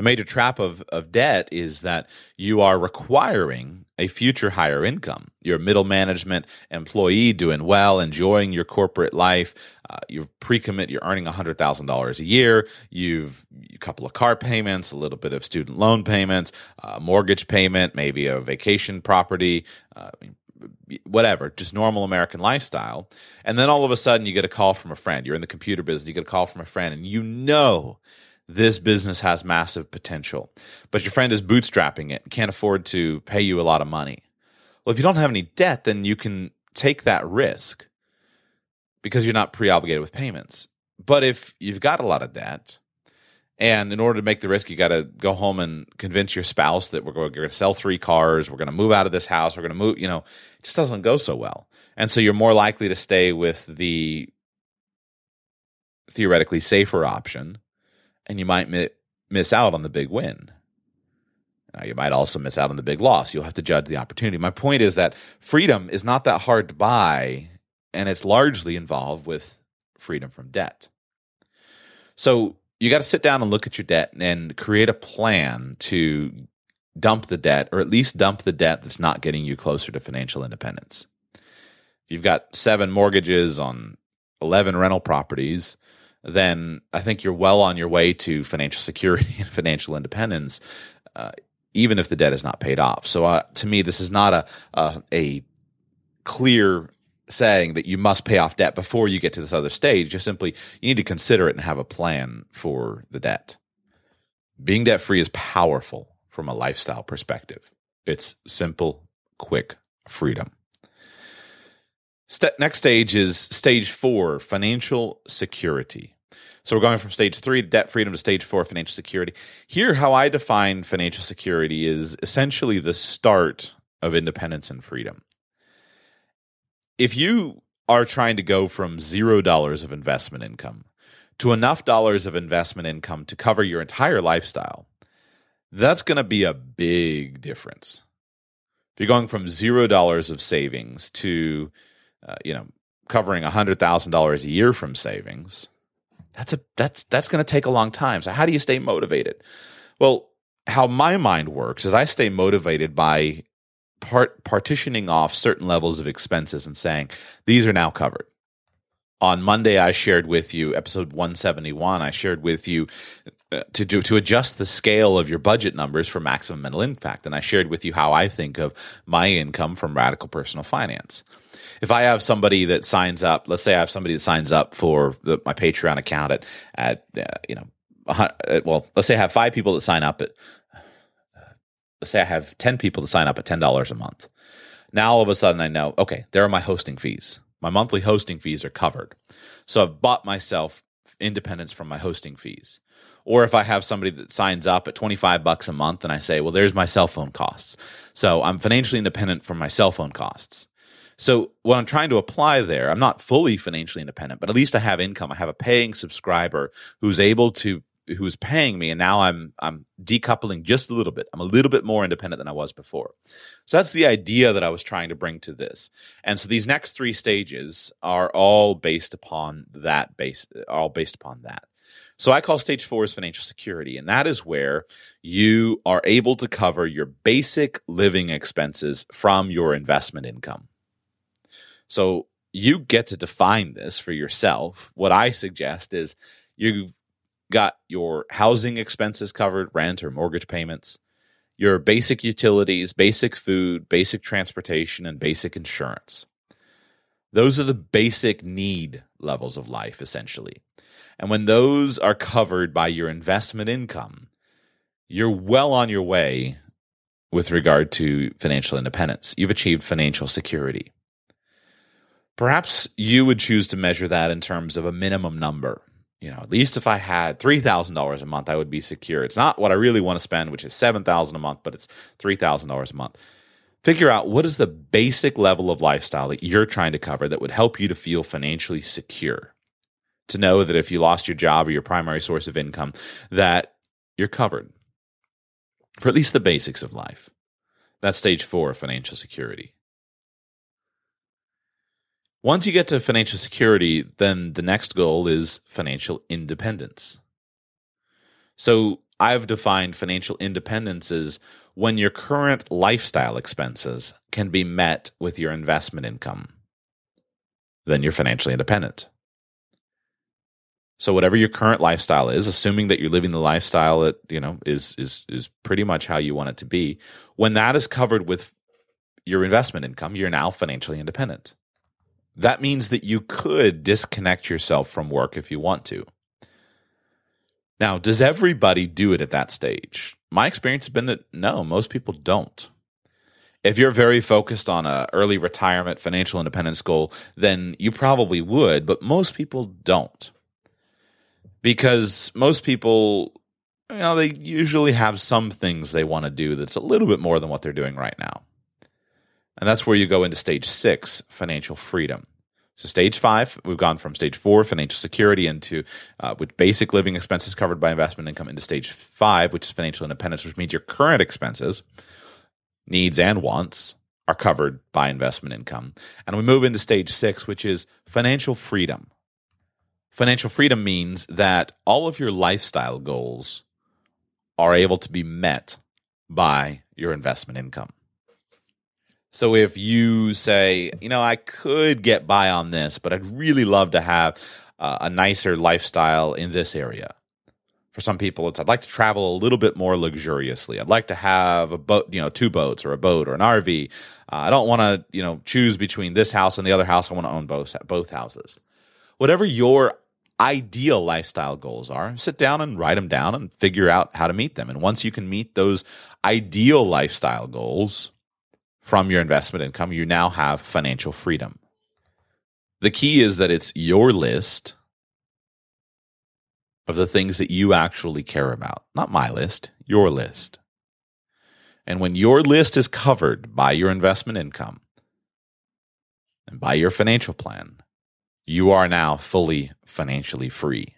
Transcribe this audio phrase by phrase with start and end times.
[0.00, 5.30] The major trap of, of debt is that you are requiring a future higher income.
[5.42, 9.52] You're a middle management employee doing well, enjoying your corporate life.
[9.90, 12.66] Uh, you've pre-commit, you're earning $100,000 a year.
[12.88, 13.44] You've
[13.74, 17.94] a couple of car payments, a little bit of student loan payments, uh, mortgage payment,
[17.94, 19.66] maybe a vacation property.
[19.94, 20.12] Uh,
[21.04, 23.10] whatever, just normal American lifestyle.
[23.44, 25.26] And then all of a sudden you get a call from a friend.
[25.26, 27.98] You're in the computer business, you get a call from a friend, and you know
[28.54, 30.50] this business has massive potential.
[30.90, 34.22] But your friend is bootstrapping it, can't afford to pay you a lot of money.
[34.84, 37.86] Well, if you don't have any debt, then you can take that risk
[39.02, 40.68] because you're not pre obligated with payments.
[41.04, 42.78] But if you've got a lot of debt,
[43.58, 46.44] and in order to make the risk, you got to go home and convince your
[46.44, 49.26] spouse that we're going to sell three cars, we're going to move out of this
[49.26, 51.68] house, we're going to move, you know, it just doesn't go so well.
[51.96, 54.30] And so you're more likely to stay with the
[56.10, 57.58] theoretically safer option,
[58.30, 58.88] and you might mi-
[59.28, 60.52] miss out on the big win.
[61.74, 63.34] Now, you might also miss out on the big loss.
[63.34, 64.38] You'll have to judge the opportunity.
[64.38, 67.48] My point is that freedom is not that hard to buy,
[67.92, 69.58] and it's largely involved with
[69.98, 70.88] freedom from debt.
[72.14, 75.74] So you got to sit down and look at your debt and create a plan
[75.80, 76.32] to
[76.98, 79.98] dump the debt or at least dump the debt that's not getting you closer to
[79.98, 81.08] financial independence.
[82.08, 83.96] You've got seven mortgages on
[84.40, 85.76] 11 rental properties,
[86.22, 90.60] then I think you're well on your way to financial security and financial independence,
[91.16, 91.32] uh,
[91.74, 93.06] even if the debt is not paid off.
[93.06, 95.44] So uh, to me, this is not a, a, a
[96.24, 96.90] clear
[97.28, 100.10] saying that you must pay off debt before you get to this other stage.
[100.10, 103.56] Just simply, you need to consider it and have a plan for the debt.
[104.62, 107.70] Being debt free is powerful from a lifestyle perspective.
[108.06, 109.04] It's simple,
[109.38, 109.76] quick
[110.08, 110.50] freedom.
[112.58, 116.14] Next stage is stage four financial security.
[116.62, 119.32] So we're going from stage three, debt freedom, to stage four, financial security.
[119.66, 123.72] Here, how I define financial security is essentially the start
[124.02, 125.22] of independence and freedom
[127.00, 130.84] if you are trying to go from zero dollars of investment income
[131.38, 134.86] to enough dollars of investment income to cover your entire lifestyle,
[135.72, 138.02] that's going to be a big difference.
[138.92, 141.72] If you're going from zero dollars of savings to,
[142.26, 142.66] uh, you know,
[143.08, 145.68] covering hundred thousand dollars a year from savings,
[146.34, 148.22] that's a that's that's going to take a long time.
[148.22, 149.36] So how do you stay motivated?
[149.98, 150.28] Well,
[150.66, 153.44] how my mind works is I stay motivated by
[154.00, 157.10] part partitioning off certain levels of expenses and saying
[157.46, 158.26] these are now covered.
[159.22, 162.00] On Monday, I shared with you episode 171.
[162.00, 162.86] I shared with you
[163.52, 167.26] uh, to do to adjust the scale of your budget numbers for maximum mental impact,
[167.26, 168.72] and I shared with you how I think of
[169.04, 171.22] my income from radical personal finance.
[171.80, 174.74] If I have somebody that signs up, let's say I have somebody that signs up
[174.74, 177.66] for the, my Patreon account at at uh, you know,
[178.06, 178.28] uh,
[178.64, 180.30] well, let's say I have five people that sign up at
[182.00, 184.28] let's say I have 10 people to sign up at $10 a month.
[184.92, 187.40] Now all of a sudden I know, okay, there are my hosting fees.
[187.60, 189.14] My monthly hosting fees are covered.
[189.66, 190.82] So I've bought myself
[191.20, 192.80] independence from my hosting fees.
[193.24, 196.18] Or if I have somebody that signs up at 25 bucks a month and I
[196.18, 197.76] say, well, there's my cell phone costs.
[198.14, 200.68] So I'm financially independent from my cell phone costs.
[201.20, 204.74] So what I'm trying to apply there, I'm not fully financially independent, but at least
[204.74, 205.30] I have income.
[205.30, 207.82] I have a paying subscriber who's able to
[208.16, 211.26] who's paying me and now I'm I'm decoupling just a little bit.
[211.34, 213.12] I'm a little bit more independent than I was before.
[213.66, 215.90] So that's the idea that I was trying to bring to this.
[216.24, 221.42] And so these next 3 stages are all based upon that base all based upon
[221.42, 221.64] that.
[222.16, 224.86] So I call stage 4 is financial security and that is where
[225.20, 230.69] you are able to cover your basic living expenses from your investment income.
[231.90, 234.92] So you get to define this for yourself.
[234.94, 236.14] What I suggest is
[236.56, 236.90] you
[237.50, 240.98] got your housing expenses covered, rent or mortgage payments,
[241.56, 246.26] your basic utilities, basic food, basic transportation, and basic insurance.
[247.32, 250.62] Those are the basic need levels of life, essentially.
[251.18, 254.28] And when those are covered by your investment income,
[255.08, 256.56] you're well on your way
[257.32, 259.34] with regard to financial independence.
[259.36, 260.92] You've achieved financial security.
[262.40, 265.82] Perhaps you would choose to measure that in terms of a minimum number
[266.20, 268.80] you know, at least if I had three thousand dollars a month, I would be
[268.80, 269.24] secure.
[269.24, 271.74] It's not what I really want to spend, which is seven thousand a month, but
[271.74, 271.88] it's
[272.18, 273.16] three thousand dollars a month.
[273.82, 277.40] Figure out what is the basic level of lifestyle that you're trying to cover that
[277.40, 279.54] would help you to feel financially secure.
[280.28, 282.92] To know that if you lost your job or your primary source of income,
[283.30, 283.74] that
[284.18, 284.70] you're covered
[285.98, 287.30] for at least the basics of life.
[288.02, 289.72] That's stage four of financial security.
[292.42, 297.18] Once you get to financial security, then the next goal is financial independence.
[298.56, 301.38] So I've defined financial independence as
[301.74, 306.48] when your current lifestyle expenses can be met with your investment income.
[307.84, 309.08] Then you're financially independent.
[310.98, 314.58] So whatever your current lifestyle is, assuming that you're living the lifestyle that, you know,
[314.66, 316.98] is is is pretty much how you want it to be,
[317.36, 318.52] when that is covered with
[319.24, 321.54] your investment income, you're now financially independent
[322.40, 326.06] that means that you could disconnect yourself from work if you want to.
[327.78, 330.16] Now, does everybody do it at that stage?
[330.30, 332.70] My experience has been that no, most people don't.
[333.62, 338.86] If you're very focused on a early retirement financial independence goal, then you probably would,
[338.86, 340.30] but most people don't.
[341.60, 343.38] Because most people,
[343.90, 347.20] you know, they usually have some things they want to do that's a little bit
[347.20, 348.42] more than what they're doing right now.
[349.58, 352.26] And that's where you go into stage six, financial freedom.
[352.80, 355.84] So stage five, we've gone from stage four, financial security, into
[356.18, 360.04] uh, with basic living expenses covered by investment income, into stage five, which is financial
[360.04, 361.82] independence, which means your current expenses,
[362.86, 365.92] needs and wants are covered by investment income.
[366.26, 369.10] And we move into stage six, which is financial freedom.
[370.08, 373.62] Financial freedom means that all of your lifestyle goals
[374.56, 375.76] are able to be met
[376.30, 377.90] by your investment income.
[379.32, 383.64] So if you say, you know, I could get by on this, but I'd really
[383.64, 384.36] love to have
[384.78, 387.14] uh, a nicer lifestyle in this area.
[387.92, 390.80] For some people, it's I'd like to travel a little bit more luxuriously.
[390.80, 393.40] I'd like to have a boat, you know, two boats or a boat or an
[393.40, 393.90] RV.
[394.32, 397.10] Uh, I don't want to, you know, choose between this house and the other house.
[397.10, 398.58] I want to own both both houses.
[399.18, 399.98] Whatever your
[400.38, 404.32] ideal lifestyle goals are, sit down and write them down and figure out how to
[404.32, 404.70] meet them.
[404.70, 405.84] And once you can meet those
[406.24, 408.12] ideal lifestyle goals,
[408.90, 411.60] from your investment income, you now have financial freedom.
[412.80, 414.74] The key is that it's your list
[416.88, 420.58] of the things that you actually care about, not my list, your list.
[421.86, 424.80] And when your list is covered by your investment income
[426.48, 427.76] and by your financial plan,
[428.44, 430.96] you are now fully financially free.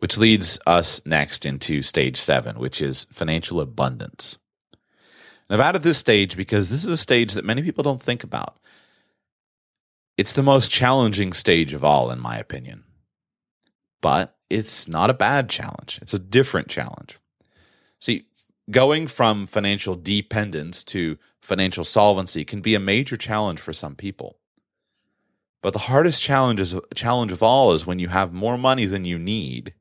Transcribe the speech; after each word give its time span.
Which 0.00 0.18
leads 0.18 0.58
us 0.66 1.00
next 1.06 1.46
into 1.46 1.82
stage 1.82 2.16
seven, 2.16 2.58
which 2.58 2.82
is 2.82 3.06
financial 3.12 3.60
abundance. 3.60 4.38
And 5.48 5.60
I've 5.60 5.68
added 5.68 5.82
this 5.82 5.98
stage 5.98 6.36
because 6.36 6.68
this 6.68 6.84
is 6.84 6.90
a 6.90 6.96
stage 6.96 7.32
that 7.32 7.44
many 7.44 7.62
people 7.62 7.84
don't 7.84 8.02
think 8.02 8.22
about. 8.22 8.58
It's 10.16 10.32
the 10.32 10.42
most 10.42 10.70
challenging 10.70 11.32
stage 11.32 11.72
of 11.72 11.84
all, 11.84 12.10
in 12.10 12.20
my 12.20 12.36
opinion. 12.38 12.84
But 14.00 14.36
it's 14.50 14.88
not 14.88 15.10
a 15.10 15.14
bad 15.14 15.48
challenge, 15.48 15.98
it's 16.02 16.14
a 16.14 16.18
different 16.18 16.68
challenge. 16.68 17.18
See, 18.00 18.26
going 18.70 19.06
from 19.06 19.46
financial 19.46 19.94
dependence 19.94 20.84
to 20.84 21.18
financial 21.40 21.84
solvency 21.84 22.44
can 22.44 22.60
be 22.60 22.74
a 22.74 22.80
major 22.80 23.16
challenge 23.16 23.60
for 23.60 23.72
some 23.72 23.94
people. 23.94 24.38
But 25.62 25.72
the 25.72 25.80
hardest 25.80 26.22
challenge 26.22 26.60
is 26.60 26.74
challenge 26.94 27.32
of 27.32 27.42
all 27.42 27.72
is 27.72 27.86
when 27.86 27.98
you 27.98 28.08
have 28.08 28.32
more 28.32 28.56
money 28.56 28.84
than 28.84 29.04
you 29.04 29.18
need 29.18 29.74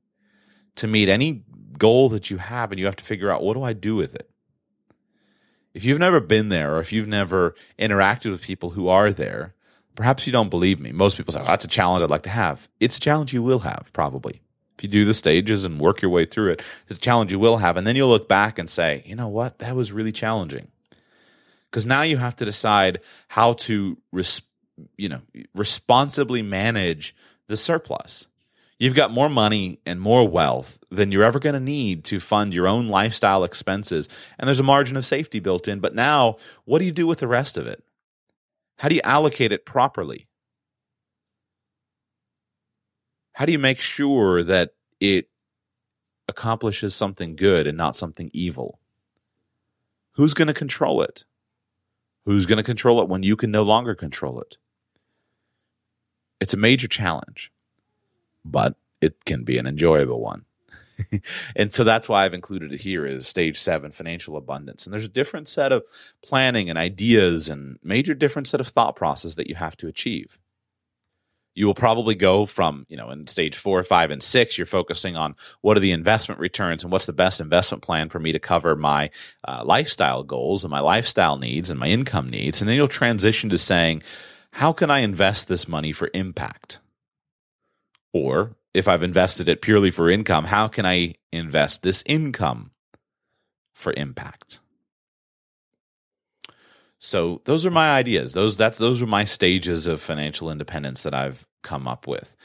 to 0.75 0.87
meet 0.87 1.09
any 1.09 1.43
goal 1.77 2.09
that 2.09 2.31
you 2.31 2.37
have 2.37 2.71
and 2.71 2.79
you 2.79 2.85
have 2.85 2.95
to 2.95 3.03
figure 3.03 3.29
out 3.29 3.43
what 3.43 3.53
do 3.53 3.63
I 3.63 3.73
do 3.73 3.95
with 3.95 4.15
it? 4.15 4.29
If 5.77 5.85
you've 5.85 5.99
never 5.99 6.19
been 6.19 6.49
there 6.49 6.73
or 6.73 6.79
if 6.79 6.91
you've 6.91 7.07
never 7.07 7.53
interacted 7.77 8.31
with 8.31 8.41
people 8.41 8.71
who 8.71 8.87
are 8.87 9.13
there, 9.13 9.53
perhaps 9.93 10.25
you 10.25 10.33
don't 10.33 10.49
believe 10.49 10.79
me. 10.79 10.91
Most 10.91 11.17
people 11.17 11.31
say, 11.31 11.39
oh, 11.39 11.45
that's 11.45 11.65
a 11.65 11.67
challenge 11.67 12.03
I'd 12.03 12.09
like 12.09 12.23
to 12.23 12.29
have. 12.29 12.67
It's 12.79 12.97
a 12.97 12.99
challenge 12.99 13.31
you 13.31 13.43
will 13.43 13.59
have, 13.59 13.91
probably. 13.93 14.41
If 14.75 14.83
you 14.83 14.89
do 14.89 15.05
the 15.05 15.13
stages 15.13 15.65
and 15.65 15.79
work 15.79 16.01
your 16.01 16.09
way 16.09 16.25
through 16.25 16.53
it, 16.53 16.63
it's 16.87 16.97
a 16.97 17.01
challenge 17.01 17.31
you 17.31 17.37
will 17.37 17.57
have. 17.57 17.77
And 17.77 17.85
then 17.85 17.95
you'll 17.95 18.09
look 18.09 18.27
back 18.27 18.57
and 18.57 18.67
say, 18.67 19.03
you 19.05 19.15
know 19.15 19.27
what? 19.27 19.59
That 19.59 19.75
was 19.75 19.91
really 19.91 20.11
challenging. 20.11 20.69
Because 21.69 21.85
now 21.85 22.01
you 22.01 22.17
have 22.17 22.35
to 22.37 22.45
decide 22.45 23.01
how 23.27 23.53
to, 23.53 23.99
res- 24.11 24.41
you 24.97 25.09
know, 25.09 25.21
responsibly 25.53 26.41
manage 26.41 27.15
the 27.45 27.55
surplus. 27.55 28.25
You've 28.79 28.95
got 28.95 29.11
more 29.11 29.29
money 29.29 29.79
and 29.87 29.99
more 29.99 30.27
wealth 30.27 30.79
than 30.91 31.11
you're 31.11 31.23
ever 31.23 31.39
going 31.39 31.55
to 31.55 31.59
need 31.59 32.03
to 32.05 32.19
fund 32.19 32.53
your 32.53 32.67
own 32.67 32.89
lifestyle 32.89 33.43
expenses. 33.43 34.07
And 34.37 34.47
there's 34.47 34.59
a 34.59 34.63
margin 34.63 34.97
of 34.97 35.05
safety 35.05 35.39
built 35.39 35.67
in. 35.67 35.79
But 35.79 35.95
now, 35.95 36.35
what 36.65 36.79
do 36.79 36.85
you 36.85 36.91
do 36.91 37.07
with 37.07 37.19
the 37.19 37.27
rest 37.27 37.57
of 37.57 37.65
it? 37.65 37.83
How 38.77 38.87
do 38.87 38.95
you 38.95 39.01
allocate 39.03 39.51
it 39.51 39.65
properly? 39.65 40.27
How 43.33 43.45
do 43.45 43.51
you 43.51 43.59
make 43.59 43.79
sure 43.79 44.43
that 44.43 44.71
it 44.99 45.29
accomplishes 46.27 46.93
something 46.93 47.35
good 47.35 47.65
and 47.65 47.77
not 47.77 47.95
something 47.95 48.29
evil? 48.31 48.79
Who's 50.13 50.35
going 50.35 50.47
to 50.49 50.53
control 50.53 51.01
it? 51.01 51.25
Who's 52.25 52.45
going 52.45 52.57
to 52.57 52.63
control 52.63 53.01
it 53.01 53.09
when 53.09 53.23
you 53.23 53.35
can 53.35 53.49
no 53.49 53.63
longer 53.63 53.95
control 53.95 54.39
it? 54.41 54.57
It's 56.39 56.53
a 56.53 56.57
major 56.57 56.87
challenge 56.87 57.51
but 58.51 58.75
it 59.01 59.25
can 59.25 59.43
be 59.43 59.57
an 59.57 59.67
enjoyable 59.67 60.19
one. 60.19 60.45
and 61.55 61.71
so 61.71 61.83
that's 61.83 62.09
why 62.09 62.25
I've 62.25 62.33
included 62.33 62.71
it 62.71 62.81
here 62.81 63.05
is 63.05 63.27
stage 63.27 63.59
seven 63.59 63.91
financial 63.91 64.37
abundance. 64.37 64.85
And 64.85 64.93
there's 64.93 65.05
a 65.05 65.09
different 65.09 65.47
set 65.47 65.71
of 65.71 65.83
planning 66.23 66.69
and 66.69 66.77
ideas 66.77 67.49
and 67.49 67.77
major 67.83 68.13
different 68.13 68.47
set 68.47 68.59
of 68.59 68.67
thought 68.67 68.95
process 68.95 69.35
that 69.35 69.47
you 69.47 69.55
have 69.55 69.77
to 69.77 69.87
achieve. 69.87 70.39
You 71.53 71.65
will 71.65 71.73
probably 71.73 72.13
go 72.13 72.45
from, 72.45 72.85
you 72.87 72.97
know, 72.97 73.09
in 73.09 73.25
stage 73.25 73.55
four, 73.55 73.81
five, 73.81 74.11
and 74.11 74.21
six, 74.21 74.57
you're 74.57 74.67
focusing 74.67 75.15
on 75.15 75.35
what 75.61 75.75
are 75.75 75.79
the 75.79 75.91
investment 75.91 76.39
returns 76.39 76.83
and 76.83 76.91
what's 76.91 77.05
the 77.05 77.13
best 77.13 77.39
investment 77.41 77.81
plan 77.81 78.09
for 78.09 78.19
me 78.19 78.31
to 78.31 78.39
cover 78.39 78.75
my 78.75 79.09
uh, 79.47 79.63
lifestyle 79.65 80.21
goals 80.21 80.63
and 80.63 80.69
my 80.69 80.81
lifestyle 80.81 81.37
needs 81.37 81.71
and 81.71 81.79
my 81.79 81.87
income 81.87 82.29
needs. 82.29 82.61
And 82.61 82.69
then 82.69 82.75
you'll 82.75 82.87
transition 82.87 83.49
to 83.49 83.57
saying, 83.57 84.03
how 84.51 84.71
can 84.71 84.91
I 84.91 84.99
invest 84.99 85.47
this 85.47 85.67
money 85.67 85.91
for 85.91 86.11
impact? 86.13 86.77
Or 88.17 88.55
if 88.73 88.87
I've 88.87 89.03
invested 89.03 89.47
it 89.47 89.61
purely 89.61 89.91
for 89.91 90.09
income, 90.09 90.45
how 90.45 90.67
can 90.67 90.85
I 90.85 91.15
invest 91.31 91.83
this 91.83 92.03
income 92.05 92.71
for 93.73 93.93
impact? 93.95 94.59
So 96.99 97.41
those 97.45 97.65
are 97.65 97.71
my 97.71 97.91
ideas. 97.91 98.33
Those 98.33 98.57
that's 98.57 98.79
those 98.79 99.01
are 99.01 99.07
my 99.07 99.23
stages 99.23 99.85
of 99.85 100.01
financial 100.01 100.49
independence 100.49 101.03
that 101.03 101.13
I've 101.13 101.45
come 101.61 101.87
up 101.87 102.07
with. 102.07 102.35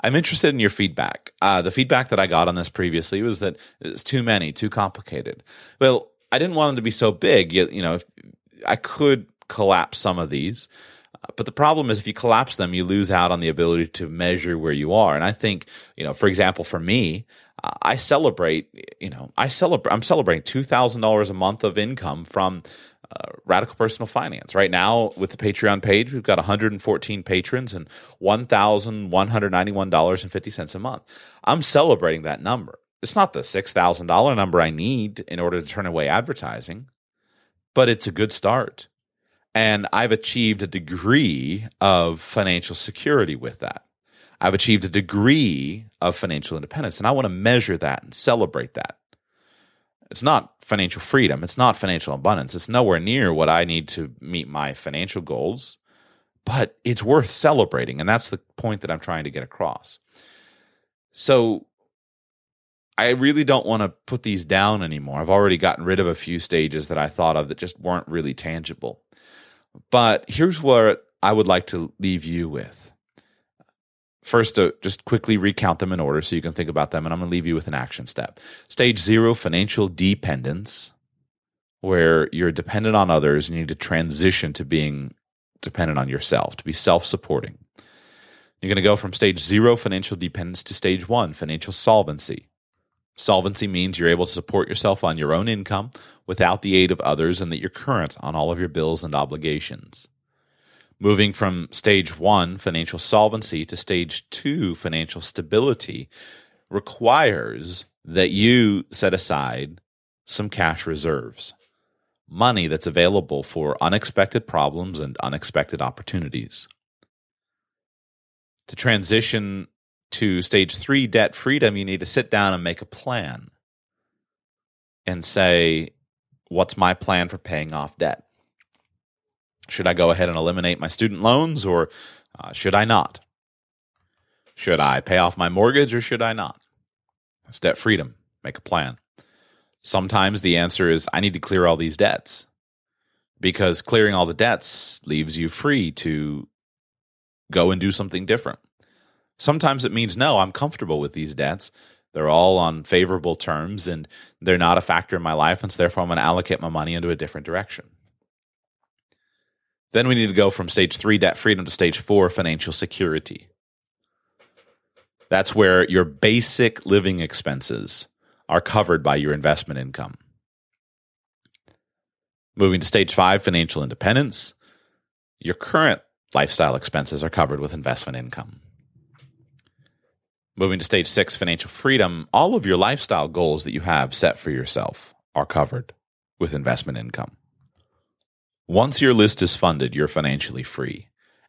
I'm 0.00 0.16
interested 0.16 0.48
in 0.48 0.58
your 0.58 0.70
feedback. 0.70 1.32
Uh, 1.40 1.62
the 1.62 1.70
feedback 1.70 2.08
that 2.08 2.18
I 2.18 2.26
got 2.26 2.48
on 2.48 2.56
this 2.56 2.68
previously 2.68 3.22
was 3.22 3.38
that 3.38 3.56
it's 3.80 4.02
too 4.02 4.24
many, 4.24 4.52
too 4.52 4.68
complicated. 4.68 5.44
Well, 5.80 6.08
I 6.32 6.38
didn't 6.38 6.56
want 6.56 6.70
them 6.70 6.76
to 6.76 6.82
be 6.82 6.90
so 6.90 7.12
big. 7.12 7.52
You, 7.52 7.68
you 7.70 7.82
know, 7.82 8.00
I 8.66 8.74
could 8.74 9.26
collapse 9.48 9.98
some 9.98 10.18
of 10.18 10.30
these, 10.30 10.66
but 11.36 11.46
the 11.46 11.52
problem 11.52 11.90
is 11.90 11.98
if 11.98 12.06
you 12.06 12.12
collapse 12.12 12.56
them, 12.56 12.74
you 12.74 12.84
lose 12.84 13.10
out 13.10 13.30
on 13.30 13.40
the 13.40 13.48
ability 13.48 13.86
to 13.88 14.06
measure 14.08 14.58
where 14.58 14.72
you 14.72 14.92
are. 14.92 15.14
And 15.14 15.24
I 15.24 15.32
think, 15.32 15.66
you 15.96 16.04
know, 16.04 16.12
for 16.14 16.26
example, 16.26 16.64
for 16.64 16.80
me, 16.80 17.26
I 17.82 17.96
celebrate, 17.96 18.68
you 19.00 19.10
know, 19.10 19.32
I 19.36 19.48
celebrate, 19.48 19.92
I'm 19.92 20.02
celebrating 20.02 20.42
$2,000 20.42 21.30
a 21.30 21.34
month 21.34 21.62
of 21.62 21.78
income 21.78 22.24
from 22.24 22.64
uh, 23.10 23.32
Radical 23.44 23.76
Personal 23.76 24.06
Finance. 24.06 24.54
Right 24.54 24.70
now, 24.70 25.12
with 25.16 25.30
the 25.30 25.36
Patreon 25.36 25.82
page, 25.82 26.12
we've 26.12 26.22
got 26.22 26.38
114 26.38 27.22
patrons 27.22 27.74
and 27.74 27.88
$1,191.50 28.20 30.74
a 30.74 30.78
month. 30.78 31.02
I'm 31.44 31.62
celebrating 31.62 32.22
that 32.22 32.42
number. 32.42 32.78
It's 33.02 33.14
not 33.14 33.32
the 33.32 33.40
$6,000 33.40 34.36
number 34.36 34.60
I 34.60 34.70
need 34.70 35.20
in 35.28 35.40
order 35.40 35.60
to 35.60 35.66
turn 35.66 35.86
away 35.86 36.08
advertising, 36.08 36.88
but 37.74 37.88
it's 37.88 38.06
a 38.06 38.12
good 38.12 38.32
start. 38.32 38.88
And 39.54 39.86
I've 39.92 40.12
achieved 40.12 40.62
a 40.62 40.66
degree 40.66 41.66
of 41.80 42.20
financial 42.20 42.74
security 42.74 43.36
with 43.36 43.58
that. 43.60 43.84
I've 44.40 44.54
achieved 44.54 44.84
a 44.84 44.88
degree 44.88 45.86
of 46.00 46.16
financial 46.16 46.56
independence, 46.56 46.98
and 46.98 47.06
I 47.06 47.12
want 47.12 47.26
to 47.26 47.30
measure 47.30 47.76
that 47.78 48.02
and 48.02 48.12
celebrate 48.14 48.74
that. 48.74 48.98
It's 50.10 50.22
not 50.22 50.54
financial 50.62 51.00
freedom, 51.00 51.44
it's 51.44 51.56
not 51.56 51.76
financial 51.76 52.12
abundance, 52.12 52.54
it's 52.54 52.68
nowhere 52.68 52.98
near 52.98 53.32
what 53.32 53.48
I 53.48 53.64
need 53.64 53.88
to 53.88 54.12
meet 54.20 54.48
my 54.48 54.74
financial 54.74 55.22
goals, 55.22 55.78
but 56.44 56.76
it's 56.84 57.02
worth 57.02 57.30
celebrating. 57.30 58.00
And 58.00 58.08
that's 58.08 58.30
the 58.30 58.38
point 58.56 58.80
that 58.80 58.90
I'm 58.90 59.00
trying 59.00 59.24
to 59.24 59.30
get 59.30 59.42
across. 59.42 60.00
So, 61.12 61.66
I 62.98 63.10
really 63.10 63.44
don't 63.44 63.64
want 63.64 63.82
to 63.82 63.88
put 63.88 64.22
these 64.22 64.44
down 64.44 64.82
anymore. 64.82 65.20
I've 65.20 65.30
already 65.30 65.56
gotten 65.56 65.84
rid 65.84 65.98
of 65.98 66.06
a 66.06 66.14
few 66.14 66.38
stages 66.38 66.88
that 66.88 66.98
I 66.98 67.08
thought 67.08 67.36
of 67.36 67.48
that 67.48 67.58
just 67.58 67.80
weren't 67.80 68.06
really 68.06 68.34
tangible. 68.34 69.00
But 69.90 70.24
here's 70.28 70.62
what 70.62 71.04
I 71.22 71.32
would 71.32 71.46
like 71.46 71.66
to 71.68 71.92
leave 71.98 72.24
you 72.24 72.48
with. 72.48 72.90
First, 74.22 74.54
to 74.54 74.74
just 74.82 75.04
quickly 75.04 75.36
recount 75.36 75.80
them 75.80 75.92
in 75.92 76.00
order 76.00 76.22
so 76.22 76.36
you 76.36 76.42
can 76.42 76.52
think 76.52 76.70
about 76.70 76.92
them, 76.92 77.04
and 77.04 77.12
I'm 77.12 77.18
going 77.18 77.28
to 77.28 77.32
leave 77.32 77.46
you 77.46 77.56
with 77.56 77.66
an 77.66 77.74
action 77.74 78.06
step. 78.06 78.38
Stage 78.68 79.00
zero 79.00 79.34
financial 79.34 79.88
dependence, 79.88 80.92
where 81.80 82.28
you're 82.32 82.52
dependent 82.52 82.94
on 82.94 83.10
others 83.10 83.48
and 83.48 83.56
you 83.56 83.62
need 83.62 83.68
to 83.68 83.74
transition 83.74 84.52
to 84.52 84.64
being 84.64 85.14
dependent 85.60 85.98
on 85.98 86.08
yourself, 86.08 86.56
to 86.56 86.64
be 86.64 86.72
self 86.72 87.04
supporting. 87.04 87.58
You're 88.60 88.68
going 88.68 88.76
to 88.76 88.82
go 88.82 88.94
from 88.94 89.12
stage 89.12 89.40
zero 89.40 89.74
financial 89.74 90.16
dependence 90.16 90.62
to 90.64 90.74
stage 90.74 91.08
one 91.08 91.32
financial 91.32 91.72
solvency. 91.72 92.46
Solvency 93.16 93.68
means 93.68 93.98
you're 93.98 94.08
able 94.08 94.26
to 94.26 94.32
support 94.32 94.68
yourself 94.68 95.04
on 95.04 95.18
your 95.18 95.34
own 95.34 95.48
income 95.48 95.90
without 96.26 96.62
the 96.62 96.76
aid 96.76 96.90
of 96.90 97.00
others 97.00 97.40
and 97.40 97.52
that 97.52 97.60
you're 97.60 97.70
current 97.70 98.16
on 98.20 98.34
all 98.34 98.50
of 98.50 98.58
your 98.58 98.68
bills 98.68 99.04
and 99.04 99.14
obligations. 99.14 100.08
Moving 100.98 101.32
from 101.32 101.68
stage 101.72 102.18
one, 102.18 102.56
financial 102.58 102.98
solvency, 102.98 103.64
to 103.66 103.76
stage 103.76 104.28
two, 104.30 104.74
financial 104.74 105.20
stability, 105.20 106.08
requires 106.70 107.86
that 108.04 108.30
you 108.30 108.84
set 108.90 109.12
aside 109.12 109.80
some 110.24 110.48
cash 110.48 110.86
reserves, 110.86 111.54
money 112.28 112.68
that's 112.68 112.86
available 112.86 113.42
for 113.42 113.76
unexpected 113.80 114.46
problems 114.46 115.00
and 115.00 115.16
unexpected 115.18 115.82
opportunities. 115.82 116.68
To 118.68 118.76
transition 118.76 119.66
to 120.12 120.42
stage 120.42 120.76
three, 120.76 121.06
debt 121.06 121.34
freedom, 121.34 121.76
you 121.76 121.84
need 121.84 122.00
to 122.00 122.06
sit 122.06 122.30
down 122.30 122.54
and 122.54 122.64
make 122.64 122.80
a 122.80 122.86
plan 122.86 123.50
and 125.06 125.24
say, 125.24 125.90
what's 126.48 126.76
my 126.76 126.94
plan 126.94 127.28
for 127.28 127.38
paying 127.38 127.72
off 127.72 127.96
debt? 127.98 128.24
Should 129.68 129.86
I 129.86 129.94
go 129.94 130.10
ahead 130.10 130.28
and 130.28 130.38
eliminate 130.38 130.80
my 130.80 130.88
student 130.88 131.22
loans 131.22 131.64
or 131.64 131.90
uh, 132.38 132.52
should 132.52 132.74
I 132.74 132.84
not? 132.84 133.20
Should 134.54 134.80
I 134.80 135.00
pay 135.00 135.18
off 135.18 135.38
my 135.38 135.48
mortgage 135.48 135.94
or 135.94 136.00
should 136.00 136.22
I 136.22 136.32
not? 136.32 136.60
Debt 137.60 137.76
freedom. 137.76 138.14
Make 138.42 138.56
a 138.56 138.62
plan. 138.62 138.98
Sometimes 139.82 140.40
the 140.40 140.56
answer 140.56 140.88
is 140.88 141.08
I 141.12 141.20
need 141.20 141.34
to 141.34 141.40
clear 141.40 141.66
all 141.66 141.76
these 141.76 141.96
debts 141.96 142.46
because 143.40 143.82
clearing 143.82 144.14
all 144.14 144.24
the 144.24 144.32
debts 144.32 145.00
leaves 145.06 145.36
you 145.36 145.48
free 145.48 145.90
to 145.92 146.48
go 147.50 147.70
and 147.70 147.80
do 147.80 147.92
something 147.92 148.24
different. 148.24 148.58
Sometimes 149.42 149.84
it 149.84 149.92
means 149.92 150.16
no, 150.16 150.38
I'm 150.38 150.52
comfortable 150.52 151.00
with 151.00 151.12
these 151.12 151.34
debts 151.34 151.72
they're 152.12 152.28
all 152.28 152.58
on 152.58 152.84
favorable 152.84 153.36
terms 153.36 153.88
and 153.88 154.06
they're 154.40 154.58
not 154.58 154.78
a 154.78 154.82
factor 154.82 155.16
in 155.16 155.22
my 155.22 155.32
life. 155.32 155.62
And 155.62 155.72
so 155.72 155.78
therefore 155.78 156.02
I'm 156.02 156.08
going 156.08 156.18
to 156.18 156.22
allocate 156.22 156.60
my 156.60 156.68
money 156.68 156.94
into 156.94 157.10
a 157.10 157.16
different 157.16 157.46
direction. 157.46 157.86
Then 159.92 160.08
we 160.08 160.14
need 160.14 160.28
to 160.28 160.34
go 160.34 160.50
from 160.50 160.68
stage 160.68 160.96
three 160.96 161.18
debt 161.18 161.38
freedom 161.38 161.64
to 161.64 161.70
stage 161.70 161.98
four 161.98 162.28
financial 162.30 162.72
security. 162.72 163.48
That's 165.28 165.54
where 165.54 165.88
your 165.88 166.04
basic 166.04 166.84
living 166.84 167.20
expenses 167.20 168.08
are 168.48 168.60
covered 168.60 169.02
by 169.02 169.16
your 169.16 169.32
investment 169.32 169.78
income. 169.80 170.16
Moving 172.54 172.80
to 172.80 172.86
stage 172.86 173.14
five, 173.14 173.42
financial 173.42 173.82
independence. 173.82 174.52
Your 175.40 175.54
current 175.54 176.02
lifestyle 176.34 176.74
expenses 176.74 177.24
are 177.24 177.30
covered 177.30 177.60
with 177.60 177.72
investment 177.72 178.16
income. 178.16 178.60
Moving 180.54 180.78
to 180.78 180.84
stage 180.84 181.06
six, 181.06 181.34
financial 181.34 181.70
freedom, 181.70 182.28
all 182.32 182.54
of 182.54 182.66
your 182.66 182.76
lifestyle 182.76 183.26
goals 183.26 183.64
that 183.64 183.72
you 183.72 183.80
have 183.80 184.14
set 184.14 184.38
for 184.38 184.50
yourself 184.50 185.14
are 185.34 185.46
covered 185.46 185.94
with 186.38 186.52
investment 186.52 186.98
income. 186.98 187.36
Once 188.68 189.00
your 189.00 189.14
list 189.14 189.40
is 189.40 189.56
funded, 189.56 189.94
you're 189.94 190.08
financially 190.08 190.62
free. 190.62 191.08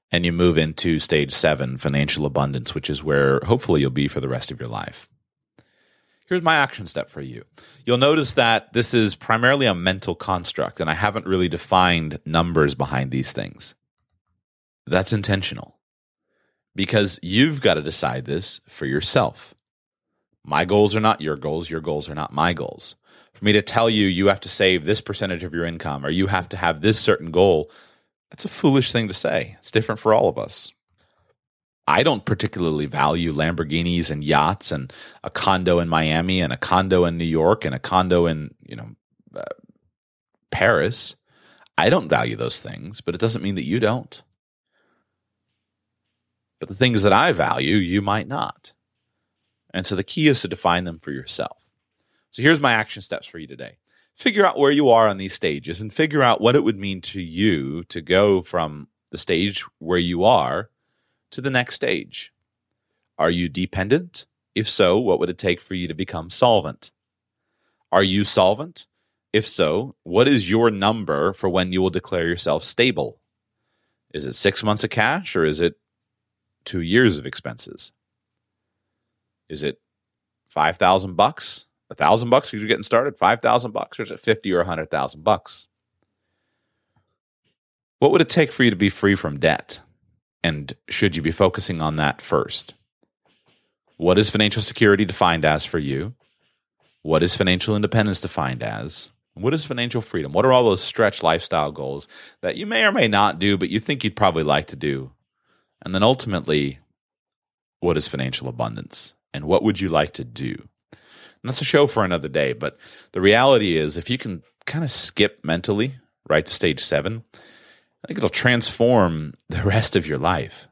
And 0.09 0.25
you 0.25 0.31
move 0.31 0.57
into 0.57 0.99
stage 0.99 1.33
seven, 1.33 1.77
financial 1.77 2.25
abundance, 2.25 2.73
which 2.73 2.89
is 2.89 3.03
where 3.03 3.41
hopefully 3.45 3.81
you'll 3.81 3.89
be 3.89 4.07
for 4.07 4.21
the 4.21 4.29
rest 4.29 4.51
of 4.51 4.59
your 4.59 4.69
life. 4.69 5.09
Here's 6.25 6.41
my 6.41 6.55
action 6.55 6.87
step 6.87 7.09
for 7.09 7.19
you. 7.19 7.43
You'll 7.85 7.97
notice 7.97 8.33
that 8.33 8.71
this 8.71 8.93
is 8.93 9.15
primarily 9.15 9.65
a 9.65 9.75
mental 9.75 10.15
construct, 10.15 10.79
and 10.79 10.89
I 10.89 10.93
haven't 10.93 11.25
really 11.25 11.49
defined 11.49 12.19
numbers 12.25 12.73
behind 12.73 13.11
these 13.11 13.33
things. 13.33 13.75
That's 14.85 15.13
intentional 15.13 15.72
because 16.75 17.19
you've 17.21 17.61
got 17.61 17.75
to 17.75 17.81
decide 17.81 18.25
this 18.25 18.61
for 18.67 18.85
yourself. 18.85 19.53
My 20.45 20.65
goals 20.65 20.95
are 20.95 20.99
not 20.99 21.21
your 21.21 21.37
goals. 21.37 21.69
Your 21.69 21.81
goals 21.81 22.09
are 22.09 22.15
not 22.15 22.33
my 22.33 22.53
goals. 22.53 22.95
For 23.33 23.45
me 23.45 23.53
to 23.53 23.61
tell 23.61 23.89
you, 23.89 24.07
you 24.07 24.27
have 24.27 24.41
to 24.41 24.49
save 24.49 24.85
this 24.85 25.01
percentage 25.01 25.43
of 25.43 25.53
your 25.53 25.65
income 25.65 26.05
or 26.05 26.09
you 26.09 26.27
have 26.27 26.49
to 26.49 26.57
have 26.57 26.81
this 26.81 26.99
certain 26.99 27.31
goal, 27.31 27.71
that's 28.29 28.45
a 28.45 28.49
foolish 28.49 28.91
thing 28.91 29.07
to 29.07 29.13
say. 29.13 29.55
It's 29.59 29.71
different 29.71 29.99
for 29.99 30.13
all 30.13 30.27
of 30.27 30.37
us. 30.37 30.71
I 31.85 32.03
don't 32.03 32.25
particularly 32.25 32.85
value 32.85 33.33
Lamborghinis 33.33 34.09
and 34.09 34.23
yachts 34.23 34.71
and 34.71 34.93
a 35.23 35.29
condo 35.29 35.79
in 35.79 35.89
Miami 35.89 36.41
and 36.41 36.53
a 36.53 36.57
condo 36.57 37.05
in 37.05 37.17
New 37.17 37.25
York 37.25 37.65
and 37.65 37.75
a 37.75 37.79
condo 37.79 38.25
in, 38.25 38.53
you 38.65 38.75
know, 38.75 38.89
uh, 39.35 39.43
Paris. 40.49 41.15
I 41.77 41.89
don't 41.89 42.07
value 42.07 42.35
those 42.35 42.61
things, 42.61 43.01
but 43.01 43.15
it 43.15 43.21
doesn't 43.21 43.41
mean 43.41 43.55
that 43.55 43.67
you 43.67 43.79
don't. 43.79 44.21
But 46.63 46.69
the 46.69 46.75
things 46.75 47.01
that 47.01 47.11
I 47.11 47.33
value, 47.33 47.75
you 47.75 48.01
might 48.01 48.25
not. 48.25 48.71
And 49.73 49.85
so 49.85 49.97
the 49.97 50.03
key 50.05 50.29
is 50.29 50.39
to 50.39 50.47
define 50.47 50.85
them 50.85 50.97
for 50.97 51.11
yourself. 51.11 51.57
So 52.31 52.41
here's 52.41 52.61
my 52.61 52.71
action 52.71 53.01
steps 53.01 53.27
for 53.27 53.37
you 53.37 53.47
today. 53.47 53.79
Figure 54.15 54.45
out 54.45 54.57
where 54.57 54.71
you 54.71 54.89
are 54.89 55.09
on 55.09 55.17
these 55.17 55.33
stages 55.33 55.81
and 55.81 55.91
figure 55.91 56.23
out 56.23 56.39
what 56.39 56.55
it 56.55 56.63
would 56.63 56.79
mean 56.79 57.01
to 57.01 57.19
you 57.19 57.83
to 57.89 57.99
go 57.99 58.43
from 58.43 58.87
the 59.11 59.17
stage 59.17 59.65
where 59.79 59.97
you 59.97 60.23
are 60.23 60.69
to 61.31 61.41
the 61.41 61.49
next 61.49 61.75
stage. 61.75 62.31
Are 63.17 63.29
you 63.29 63.49
dependent? 63.49 64.25
If 64.55 64.69
so, 64.69 64.97
what 64.97 65.19
would 65.19 65.29
it 65.29 65.37
take 65.37 65.59
for 65.59 65.73
you 65.73 65.89
to 65.89 65.93
become 65.93 66.29
solvent? 66.29 66.91
Are 67.91 68.03
you 68.03 68.23
solvent? 68.23 68.85
If 69.33 69.45
so, 69.45 69.95
what 70.03 70.29
is 70.29 70.49
your 70.49 70.71
number 70.71 71.33
for 71.33 71.49
when 71.49 71.73
you 71.73 71.81
will 71.81 71.89
declare 71.89 72.25
yourself 72.25 72.63
stable? 72.63 73.19
Is 74.13 74.23
it 74.23 74.31
six 74.31 74.63
months 74.63 74.85
of 74.85 74.91
cash 74.91 75.35
or 75.35 75.43
is 75.43 75.59
it 75.59 75.75
two 76.65 76.81
years 76.81 77.17
of 77.17 77.25
expenses? 77.25 77.91
Is 79.49 79.63
it 79.63 79.79
five 80.47 80.77
thousand 80.77 81.15
bucks? 81.15 81.65
A 81.89 81.95
thousand 81.95 82.29
bucks 82.29 82.49
because 82.49 82.61
you're 82.61 82.67
getting 82.67 82.83
started? 82.83 83.17
Five 83.17 83.41
thousand 83.41 83.71
bucks, 83.71 83.99
or 83.99 84.03
is 84.03 84.11
it 84.11 84.19
fifty 84.19 84.51
or 84.51 84.61
a 84.61 84.65
hundred 84.65 84.89
thousand 84.89 85.23
bucks? 85.23 85.67
What 87.99 88.11
would 88.11 88.21
it 88.21 88.29
take 88.29 88.51
for 88.51 88.63
you 88.63 88.69
to 88.69 88.75
be 88.75 88.89
free 88.89 89.15
from 89.15 89.39
debt? 89.39 89.79
And 90.43 90.73
should 90.89 91.15
you 91.15 91.21
be 91.21 91.31
focusing 91.31 91.81
on 91.81 91.95
that 91.95 92.21
first? 92.21 92.73
What 93.95 94.17
is 94.17 94.29
financial 94.29 94.61
security 94.61 95.05
defined 95.05 95.45
as 95.45 95.63
for 95.63 95.79
you? 95.79 96.13
What 97.01 97.23
is 97.23 97.33
financial 97.35 97.77
independence 97.77 98.19
defined 98.19 98.61
as? 98.61 99.09
What 99.35 99.53
is 99.53 99.63
financial 99.63 100.01
freedom? 100.01 100.33
What 100.33 100.45
are 100.45 100.51
all 100.51 100.65
those 100.65 100.83
stretch 100.83 101.23
lifestyle 101.23 101.71
goals 101.71 102.09
that 102.41 102.57
you 102.57 102.65
may 102.65 102.83
or 102.83 102.91
may 102.91 103.07
not 103.07 103.39
do, 103.39 103.57
but 103.57 103.69
you 103.69 103.79
think 103.79 104.03
you'd 104.03 104.17
probably 104.17 104.43
like 104.43 104.67
to 104.67 104.75
do? 104.75 105.12
And 105.83 105.93
then 105.93 106.03
ultimately, 106.03 106.79
what 107.79 107.97
is 107.97 108.07
financial 108.07 108.47
abundance? 108.47 109.13
And 109.33 109.45
what 109.45 109.63
would 109.63 109.81
you 109.81 109.89
like 109.89 110.13
to 110.13 110.23
do? 110.23 110.55
And 110.91 111.49
that's 111.49 111.61
a 111.61 111.65
show 111.65 111.87
for 111.87 112.05
another 112.05 112.29
day. 112.29 112.53
But 112.53 112.77
the 113.11 113.21
reality 113.21 113.77
is, 113.77 113.97
if 113.97 114.09
you 114.09 114.17
can 114.17 114.43
kind 114.65 114.83
of 114.83 114.91
skip 114.91 115.43
mentally 115.43 115.95
right 116.29 116.45
to 116.45 116.53
stage 116.53 116.79
seven, 116.79 117.23
I 117.33 118.07
think 118.07 118.17
it'll 118.17 118.29
transform 118.29 119.33
the 119.49 119.63
rest 119.63 119.95
of 119.95 120.07
your 120.07 120.17
life. 120.17 120.67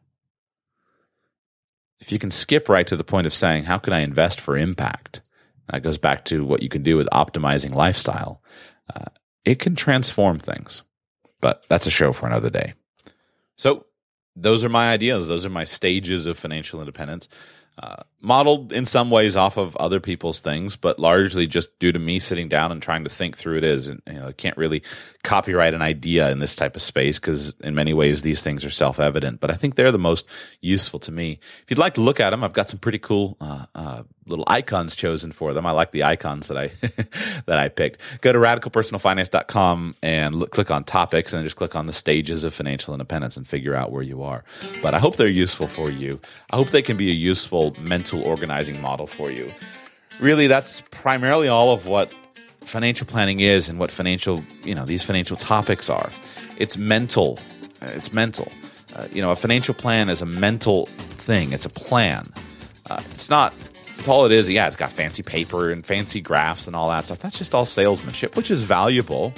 If 1.99 2.11
you 2.11 2.17
can 2.17 2.31
skip 2.31 2.67
right 2.67 2.87
to 2.87 2.95
the 2.95 3.03
point 3.03 3.27
of 3.27 3.33
saying, 3.33 3.65
How 3.65 3.77
can 3.77 3.93
I 3.93 3.99
invest 3.99 4.39
for 4.39 4.57
impact? 4.57 5.21
That 5.69 5.83
goes 5.83 5.97
back 5.97 6.25
to 6.25 6.43
what 6.43 6.63
you 6.63 6.69
can 6.69 6.83
do 6.83 6.97
with 6.97 7.07
optimizing 7.11 7.75
lifestyle. 7.75 8.41
Uh, 8.93 9.05
it 9.45 9.59
can 9.59 9.75
transform 9.75 10.39
things, 10.39 10.83
but 11.39 11.63
that's 11.69 11.87
a 11.87 11.91
show 11.91 12.11
for 12.11 12.27
another 12.27 12.49
day. 12.49 12.73
So, 13.57 13.85
those 14.35 14.63
are 14.63 14.69
my 14.69 14.91
ideas. 14.91 15.27
Those 15.27 15.45
are 15.45 15.49
my 15.49 15.63
stages 15.63 16.25
of 16.25 16.37
financial 16.37 16.79
independence 16.79 17.27
uh, 17.81 18.03
modeled 18.21 18.71
in 18.71 18.85
some 18.85 19.09
ways 19.09 19.35
off 19.35 19.57
of 19.57 19.75
other 19.77 19.99
people's 19.99 20.41
things, 20.41 20.75
but 20.75 20.99
largely 20.99 21.47
just 21.47 21.77
due 21.79 21.91
to 21.91 21.99
me 21.99 22.19
sitting 22.19 22.47
down 22.47 22.71
and 22.71 22.81
trying 22.81 23.03
to 23.03 23.09
think 23.09 23.35
through 23.35 23.57
it 23.57 23.63
is. 23.63 23.87
And 23.87 24.01
you 24.07 24.13
know, 24.13 24.27
I 24.27 24.31
can't 24.31 24.57
really 24.57 24.83
copyright 25.23 25.73
an 25.73 25.81
idea 25.81 26.31
in 26.31 26.39
this 26.39 26.55
type 26.55 26.75
of 26.75 26.81
space 26.81 27.19
because 27.19 27.53
in 27.61 27.75
many 27.75 27.93
ways 27.93 28.21
these 28.21 28.41
things 28.41 28.63
are 28.63 28.69
self 28.69 28.99
evident. 28.99 29.39
But 29.39 29.51
I 29.51 29.55
think 29.55 29.75
they're 29.75 29.91
the 29.91 29.99
most 29.99 30.27
useful 30.61 30.99
to 30.99 31.11
me. 31.11 31.39
If 31.63 31.71
you'd 31.71 31.79
like 31.79 31.95
to 31.95 32.01
look 32.01 32.19
at 32.19 32.29
them, 32.29 32.43
I've 32.43 32.53
got 32.53 32.69
some 32.69 32.79
pretty 32.79 32.99
cool 32.99 33.37
uh, 33.41 33.65
uh, 33.73 34.03
little 34.27 34.45
icons 34.47 34.95
chosen 34.95 35.31
for 35.31 35.53
them. 35.53 35.65
I 35.65 35.71
like 35.71 35.91
the 35.91 36.03
icons 36.03 36.47
that 36.47 36.57
I 36.57 36.67
that 37.45 37.57
I 37.57 37.69
picked. 37.69 38.01
Go 38.21 38.31
to 38.31 38.39
radicalpersonalfinance.com 38.39 39.95
and 40.03 40.35
look, 40.35 40.51
click 40.51 40.69
on 40.71 40.83
topics 40.83 41.33
and 41.33 41.43
just 41.43 41.55
click 41.55 41.75
on 41.75 41.87
the 41.87 41.93
stages 41.93 42.43
of 42.43 42.53
financial 42.53 42.93
independence 42.93 43.37
and 43.37 43.47
figure 43.47 43.75
out 43.75 43.91
where 43.91 44.03
you 44.03 44.23
are. 44.23 44.43
But 44.81 44.93
I 44.93 44.99
hope 44.99 45.15
they're 45.15 45.27
useful 45.27 45.67
for 45.67 45.89
you. 45.89 46.19
I 46.51 46.55
hope 46.55 46.69
they 46.69 46.81
can 46.81 46.97
be 46.97 47.09
a 47.09 47.13
useful 47.13 47.75
mental 47.79 48.10
organizing 48.19 48.81
model 48.81 49.07
for 49.07 49.31
you. 49.31 49.49
Really, 50.19 50.47
that's 50.47 50.81
primarily 50.91 51.47
all 51.47 51.71
of 51.71 51.87
what 51.87 52.13
financial 52.61 53.07
planning 53.07 53.39
is 53.39 53.69
and 53.69 53.79
what 53.79 53.91
financial, 53.91 54.43
you 54.63 54.75
know, 54.75 54.85
these 54.85 55.03
financial 55.03 55.37
topics 55.37 55.89
are. 55.89 56.11
It's 56.57 56.77
mental. 56.77 57.39
It's 57.81 58.13
mental. 58.13 58.51
Uh, 58.95 59.07
you 59.11 59.21
know, 59.21 59.31
a 59.31 59.35
financial 59.35 59.73
plan 59.73 60.09
is 60.09 60.21
a 60.21 60.25
mental 60.25 60.85
thing. 60.87 61.53
It's 61.53 61.65
a 61.65 61.69
plan. 61.69 62.31
Uh, 62.89 63.01
it's 63.11 63.29
not 63.29 63.53
it's 64.01 64.07
all 64.07 64.25
it 64.25 64.31
is. 64.31 64.49
Yeah, 64.49 64.65
it's 64.65 64.75
got 64.75 64.91
fancy 64.91 65.21
paper 65.21 65.69
and 65.69 65.85
fancy 65.85 66.21
graphs 66.21 66.65
and 66.65 66.75
all 66.75 66.89
that 66.89 67.05
stuff. 67.05 67.19
That's 67.19 67.37
just 67.37 67.53
all 67.53 67.65
salesmanship, 67.65 68.35
which 68.35 68.49
is 68.49 68.63
valuable. 68.63 69.31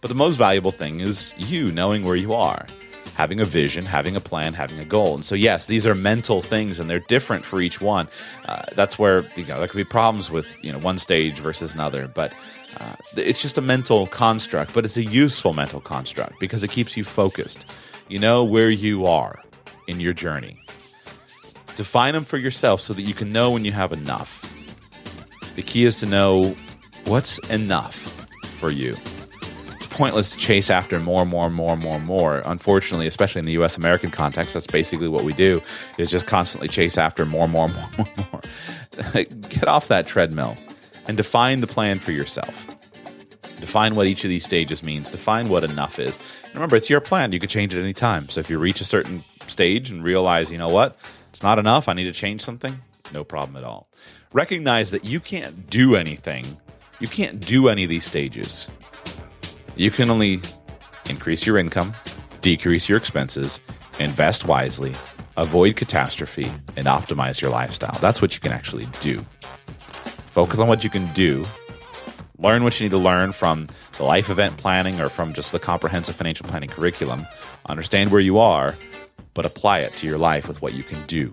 But 0.00 0.08
the 0.08 0.14
most 0.14 0.36
valuable 0.36 0.70
thing 0.70 1.00
is 1.00 1.34
you 1.36 1.70
knowing 1.72 2.04
where 2.04 2.16
you 2.16 2.32
are, 2.32 2.64
having 3.18 3.40
a 3.40 3.44
vision, 3.44 3.84
having 3.84 4.14
a 4.14 4.20
plan, 4.20 4.54
having 4.54 4.78
a 4.78 4.84
goal. 4.84 5.16
And 5.16 5.24
so, 5.24 5.34
yes, 5.34 5.66
these 5.66 5.84
are 5.88 5.94
mental 5.94 6.40
things, 6.40 6.78
and 6.78 6.88
they're 6.88 7.00
different 7.00 7.44
for 7.44 7.60
each 7.60 7.80
one. 7.80 8.08
Uh, 8.46 8.62
that's 8.76 8.96
where 8.96 9.26
you 9.34 9.44
know 9.44 9.58
there 9.58 9.66
could 9.66 9.76
be 9.76 9.82
problems 9.82 10.30
with 10.30 10.46
you 10.62 10.70
know 10.72 10.78
one 10.78 10.98
stage 10.98 11.40
versus 11.40 11.74
another, 11.74 12.06
but 12.06 12.32
uh, 12.78 12.94
it's 13.16 13.42
just 13.42 13.58
a 13.58 13.60
mental 13.60 14.06
construct. 14.06 14.72
But 14.72 14.84
it's 14.84 14.96
a 14.96 15.02
useful 15.02 15.52
mental 15.52 15.80
construct 15.80 16.38
because 16.38 16.62
it 16.62 16.70
keeps 16.70 16.96
you 16.96 17.02
focused. 17.02 17.66
You 18.08 18.20
know 18.20 18.44
where 18.44 18.70
you 18.70 19.04
are 19.06 19.40
in 19.88 19.98
your 19.98 20.12
journey. 20.12 20.56
Define 21.74 22.14
them 22.14 22.24
for 22.24 22.38
yourself 22.38 22.80
so 22.80 22.94
that 22.94 23.02
you 23.02 23.14
can 23.14 23.32
know 23.32 23.50
when 23.50 23.64
you 23.64 23.72
have 23.72 23.92
enough. 23.92 24.30
The 25.56 25.62
key 25.62 25.86
is 25.86 25.96
to 25.96 26.06
know 26.06 26.54
what's 27.04 27.40
enough 27.50 27.96
for 28.60 28.70
you. 28.70 28.94
Pointless 29.98 30.30
to 30.30 30.38
chase 30.38 30.70
after 30.70 31.00
more, 31.00 31.22
and 31.22 31.30
more, 31.30 31.46
and 31.46 31.54
more, 31.56 31.72
and 31.72 31.82
more, 31.82 31.96
and 31.96 32.04
more. 32.04 32.42
Unfortunately, 32.44 33.08
especially 33.08 33.40
in 33.40 33.46
the 33.46 33.52
US 33.60 33.76
American 33.76 34.12
context, 34.12 34.54
that's 34.54 34.64
basically 34.64 35.08
what 35.08 35.24
we 35.24 35.32
do 35.32 35.60
is 35.98 36.08
just 36.08 36.24
constantly 36.24 36.68
chase 36.68 36.96
after 36.96 37.26
more, 37.26 37.42
and 37.42 37.52
more, 37.52 37.66
and 37.66 37.74
more, 37.98 38.06
more, 38.16 38.40
more. 39.12 39.24
Get 39.24 39.66
off 39.66 39.88
that 39.88 40.06
treadmill 40.06 40.56
and 41.08 41.16
define 41.16 41.62
the 41.62 41.66
plan 41.66 41.98
for 41.98 42.12
yourself. 42.12 42.68
Define 43.58 43.96
what 43.96 44.06
each 44.06 44.22
of 44.22 44.30
these 44.30 44.44
stages 44.44 44.84
means. 44.84 45.10
Define 45.10 45.48
what 45.48 45.64
enough 45.64 45.98
is. 45.98 46.16
remember, 46.54 46.76
it's 46.76 46.88
your 46.88 47.00
plan. 47.00 47.32
You 47.32 47.40
can 47.40 47.48
change 47.48 47.74
it 47.74 47.82
any 47.82 47.92
time. 47.92 48.28
So 48.28 48.38
if 48.38 48.48
you 48.48 48.60
reach 48.60 48.80
a 48.80 48.84
certain 48.84 49.24
stage 49.48 49.90
and 49.90 50.04
realize, 50.04 50.48
you 50.48 50.58
know 50.58 50.68
what, 50.68 50.96
it's 51.30 51.42
not 51.42 51.58
enough. 51.58 51.88
I 51.88 51.94
need 51.94 52.04
to 52.04 52.12
change 52.12 52.40
something. 52.40 52.78
No 53.12 53.24
problem 53.24 53.56
at 53.56 53.64
all. 53.64 53.88
Recognize 54.32 54.92
that 54.92 55.04
you 55.04 55.18
can't 55.18 55.68
do 55.68 55.96
anything. 55.96 56.44
You 57.00 57.08
can't 57.08 57.40
do 57.44 57.68
any 57.68 57.82
of 57.82 57.90
these 57.90 58.04
stages. 58.04 58.68
You 59.78 59.92
can 59.92 60.10
only 60.10 60.42
increase 61.08 61.46
your 61.46 61.56
income, 61.56 61.92
decrease 62.40 62.88
your 62.88 62.98
expenses, 62.98 63.60
invest 64.00 64.44
wisely, 64.44 64.92
avoid 65.36 65.76
catastrophe, 65.76 66.52
and 66.76 66.88
optimize 66.88 67.40
your 67.40 67.52
lifestyle. 67.52 67.96
That's 68.00 68.20
what 68.20 68.34
you 68.34 68.40
can 68.40 68.50
actually 68.50 68.86
do. 69.00 69.20
Focus 70.32 70.58
on 70.58 70.66
what 70.66 70.82
you 70.82 70.90
can 70.90 71.06
do. 71.14 71.44
Learn 72.38 72.64
what 72.64 72.78
you 72.80 72.86
need 72.86 72.90
to 72.90 72.98
learn 72.98 73.30
from 73.30 73.68
the 73.98 74.02
life 74.02 74.30
event 74.30 74.56
planning 74.56 75.00
or 75.00 75.08
from 75.08 75.32
just 75.32 75.52
the 75.52 75.60
comprehensive 75.60 76.16
financial 76.16 76.48
planning 76.48 76.68
curriculum. 76.68 77.24
Understand 77.68 78.10
where 78.10 78.20
you 78.20 78.38
are 78.38 78.76
but 79.32 79.46
apply 79.46 79.78
it 79.78 79.92
to 79.92 80.08
your 80.08 80.18
life 80.18 80.48
with 80.48 80.60
what 80.60 80.74
you 80.74 80.82
can 80.82 81.00
do. 81.06 81.32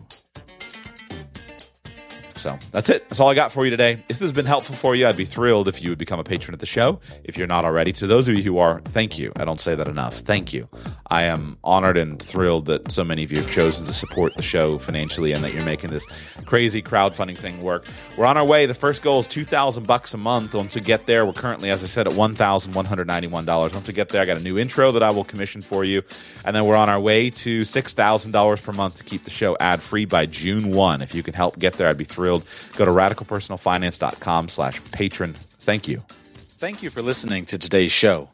So 2.46 2.60
that's 2.72 2.90
it. 2.90 3.10
That's 3.10 3.20
all 3.20 3.30
I 3.30 3.34
got 3.34 3.52
for 3.52 3.66
you 3.66 3.72
today. 3.72 3.94
If 3.94 4.08
this 4.08 4.20
has 4.20 4.32
been 4.32 4.46
helpful 4.46 4.76
for 4.76 4.94
you, 4.94 5.08
I'd 5.08 5.18
be 5.18 5.26
thrilled 5.26 5.68
if 5.68 5.82
you 5.82 5.90
would 5.90 5.98
become 5.98 6.20
a 6.20 6.24
patron 6.24 6.54
of 6.54 6.60
the 6.60 6.68
show. 6.68 7.00
If 7.24 7.40
you're 7.40 7.48
not 7.48 7.66
already, 7.66 7.92
to 7.94 8.06
those 8.06 8.28
of 8.28 8.36
you 8.36 8.44
who 8.44 8.60
are, 8.60 8.82
thank 8.82 9.18
you. 9.18 9.32
I 9.38 9.46
don't 9.46 9.60
say 9.60 9.74
that 9.74 9.88
enough. 9.88 10.20
Thank 10.20 10.54
you. 10.54 10.70
I 11.10 11.24
am 11.24 11.58
honored 11.64 11.98
and 11.98 12.22
thrilled 12.22 12.68
that 12.68 12.92
so 12.92 13.04
many 13.04 13.24
of 13.24 13.32
you 13.32 13.42
have 13.42 13.50
chosen 13.50 13.88
to 13.88 13.94
support 13.94 14.36
the 14.36 14.44
show 14.44 14.78
financially 14.78 15.32
and 15.32 15.44
that 15.44 15.56
you're 15.56 15.66
making 15.66 15.90
this 15.90 16.06
crazy 16.46 16.84
crowdfunding 16.84 17.36
thing 17.36 17.64
work. 17.64 17.88
We're 18.16 18.28
on 18.28 18.38
our 18.38 18.46
way. 18.46 18.68
The 18.68 18.76
first 18.76 19.02
goal 19.02 19.22
is 19.22 19.26
2000 19.26 19.88
bucks 19.88 20.14
a 20.14 20.18
month. 20.18 20.54
Once 20.54 20.76
we 20.76 20.82
get 20.82 21.08
there, 21.08 21.26
we're 21.26 21.34
currently, 21.34 21.72
as 21.72 21.84
I 21.84 21.88
said, 21.88 22.06
at 22.06 22.14
$1,191. 22.14 23.74
Once 23.74 23.88
we 23.88 23.94
get 23.96 24.10
there, 24.10 24.22
I 24.22 24.26
got 24.26 24.38
a 24.38 24.44
new 24.44 24.60
intro 24.60 24.92
that 24.92 25.02
I 25.02 25.10
will 25.10 25.24
commission 25.24 25.64
for 25.64 25.84
you. 25.84 26.04
And 26.44 26.56
then 26.56 26.66
we're 26.66 26.76
on 26.76 26.90
our 26.90 27.00
way 27.00 27.32
to 27.32 27.62
$6,000 27.62 28.64
per 28.64 28.72
month 28.72 28.98
to 28.98 29.04
keep 29.04 29.24
the 29.24 29.32
show 29.32 29.58
ad 29.60 29.82
free 29.82 30.06
by 30.06 30.28
June 30.28 30.70
1. 30.70 31.02
If 31.02 31.16
you 31.16 31.24
can 31.24 31.34
help 31.34 31.58
get 31.58 31.74
there, 31.74 31.88
I'd 31.88 31.98
be 31.98 32.04
thrilled 32.04 32.35
Go 32.76 32.86
to 32.86 32.92
radicalpersonalfinance.com 32.92 34.50
slash 34.50 34.82
patron. 34.92 35.34
Thank 35.34 35.88
you. 35.88 36.04
Thank 36.58 36.84
you 36.84 36.90
for 36.90 37.02
listening 37.02 37.46
to 37.48 37.58
today's 37.58 37.92
show. 37.92 38.30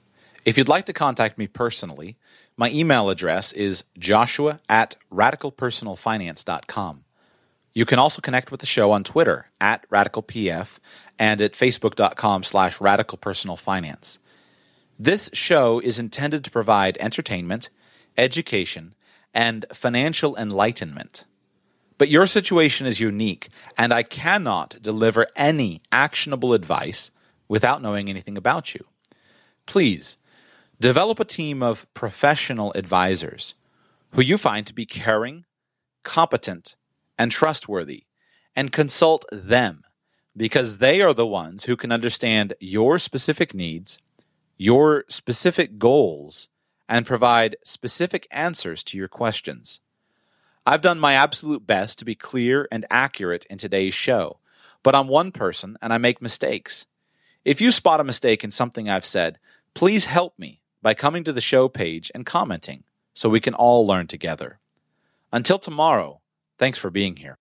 If 0.45 0.57
you'd 0.57 0.67
like 0.67 0.85
to 0.85 0.93
contact 0.93 1.37
me 1.37 1.47
personally, 1.47 2.17
my 2.57 2.71
email 2.71 3.09
address 3.09 3.51
is 3.53 3.83
joshua 3.97 4.59
at 4.67 4.95
radicalpersonalfinance.com. 5.11 7.03
You 7.73 7.85
can 7.85 7.99
also 7.99 8.21
connect 8.21 8.51
with 8.51 8.59
the 8.59 8.65
show 8.65 8.91
on 8.91 9.03
Twitter 9.03 9.49
at 9.59 9.89
radicalpf 9.89 10.77
and 11.17 11.41
at 11.41 11.53
facebook.com 11.53 12.43
slash 12.43 12.77
radicalpersonalfinance. 12.79 14.17
This 14.99 15.29
show 15.33 15.79
is 15.79 15.97
intended 15.97 16.43
to 16.43 16.51
provide 16.51 16.97
entertainment, 16.99 17.69
education, 18.17 18.93
and 19.33 19.65
financial 19.73 20.35
enlightenment 20.35 21.23
But 22.01 22.09
your 22.09 22.25
situation 22.25 22.87
is 22.87 22.99
unique, 22.99 23.49
and 23.77 23.93
I 23.93 24.01
cannot 24.01 24.81
deliver 24.81 25.27
any 25.35 25.83
actionable 25.91 26.55
advice 26.55 27.11
without 27.47 27.79
knowing 27.79 28.09
anything 28.09 28.37
about 28.37 28.73
you. 28.73 28.87
Please 29.67 30.17
develop 30.79 31.19
a 31.19 31.25
team 31.25 31.61
of 31.61 31.85
professional 31.93 32.73
advisors 32.73 33.53
who 34.13 34.21
you 34.23 34.39
find 34.39 34.65
to 34.65 34.73
be 34.73 34.83
caring, 34.83 35.45
competent, 36.01 36.75
and 37.19 37.31
trustworthy, 37.31 38.05
and 38.55 38.71
consult 38.71 39.23
them 39.31 39.83
because 40.35 40.79
they 40.79 41.03
are 41.03 41.13
the 41.13 41.27
ones 41.27 41.65
who 41.65 41.77
can 41.77 41.91
understand 41.91 42.55
your 42.59 42.97
specific 42.97 43.53
needs, 43.53 43.99
your 44.57 45.05
specific 45.07 45.77
goals, 45.77 46.49
and 46.89 47.05
provide 47.05 47.57
specific 47.63 48.27
answers 48.31 48.81
to 48.85 48.97
your 48.97 49.07
questions. 49.07 49.81
I've 50.65 50.81
done 50.81 50.99
my 50.99 51.13
absolute 51.13 51.65
best 51.65 51.97
to 51.99 52.05
be 52.05 52.13
clear 52.13 52.67
and 52.71 52.85
accurate 52.91 53.45
in 53.49 53.57
today's 53.57 53.95
show, 53.95 54.39
but 54.83 54.93
I'm 54.93 55.07
one 55.07 55.31
person 55.31 55.75
and 55.81 55.91
I 55.91 55.97
make 55.97 56.21
mistakes. 56.21 56.85
If 57.43 57.61
you 57.61 57.71
spot 57.71 57.99
a 57.99 58.03
mistake 58.03 58.43
in 58.43 58.51
something 58.51 58.87
I've 58.87 59.05
said, 59.05 59.39
please 59.73 60.05
help 60.05 60.37
me 60.37 60.61
by 60.83 60.93
coming 60.93 61.23
to 61.23 61.33
the 61.33 61.41
show 61.41 61.67
page 61.67 62.11
and 62.13 62.27
commenting 62.27 62.83
so 63.15 63.27
we 63.27 63.39
can 63.39 63.55
all 63.55 63.87
learn 63.87 64.05
together. 64.05 64.59
Until 65.33 65.57
tomorrow, 65.57 66.21
thanks 66.59 66.77
for 66.77 66.91
being 66.91 67.15
here. 67.15 67.39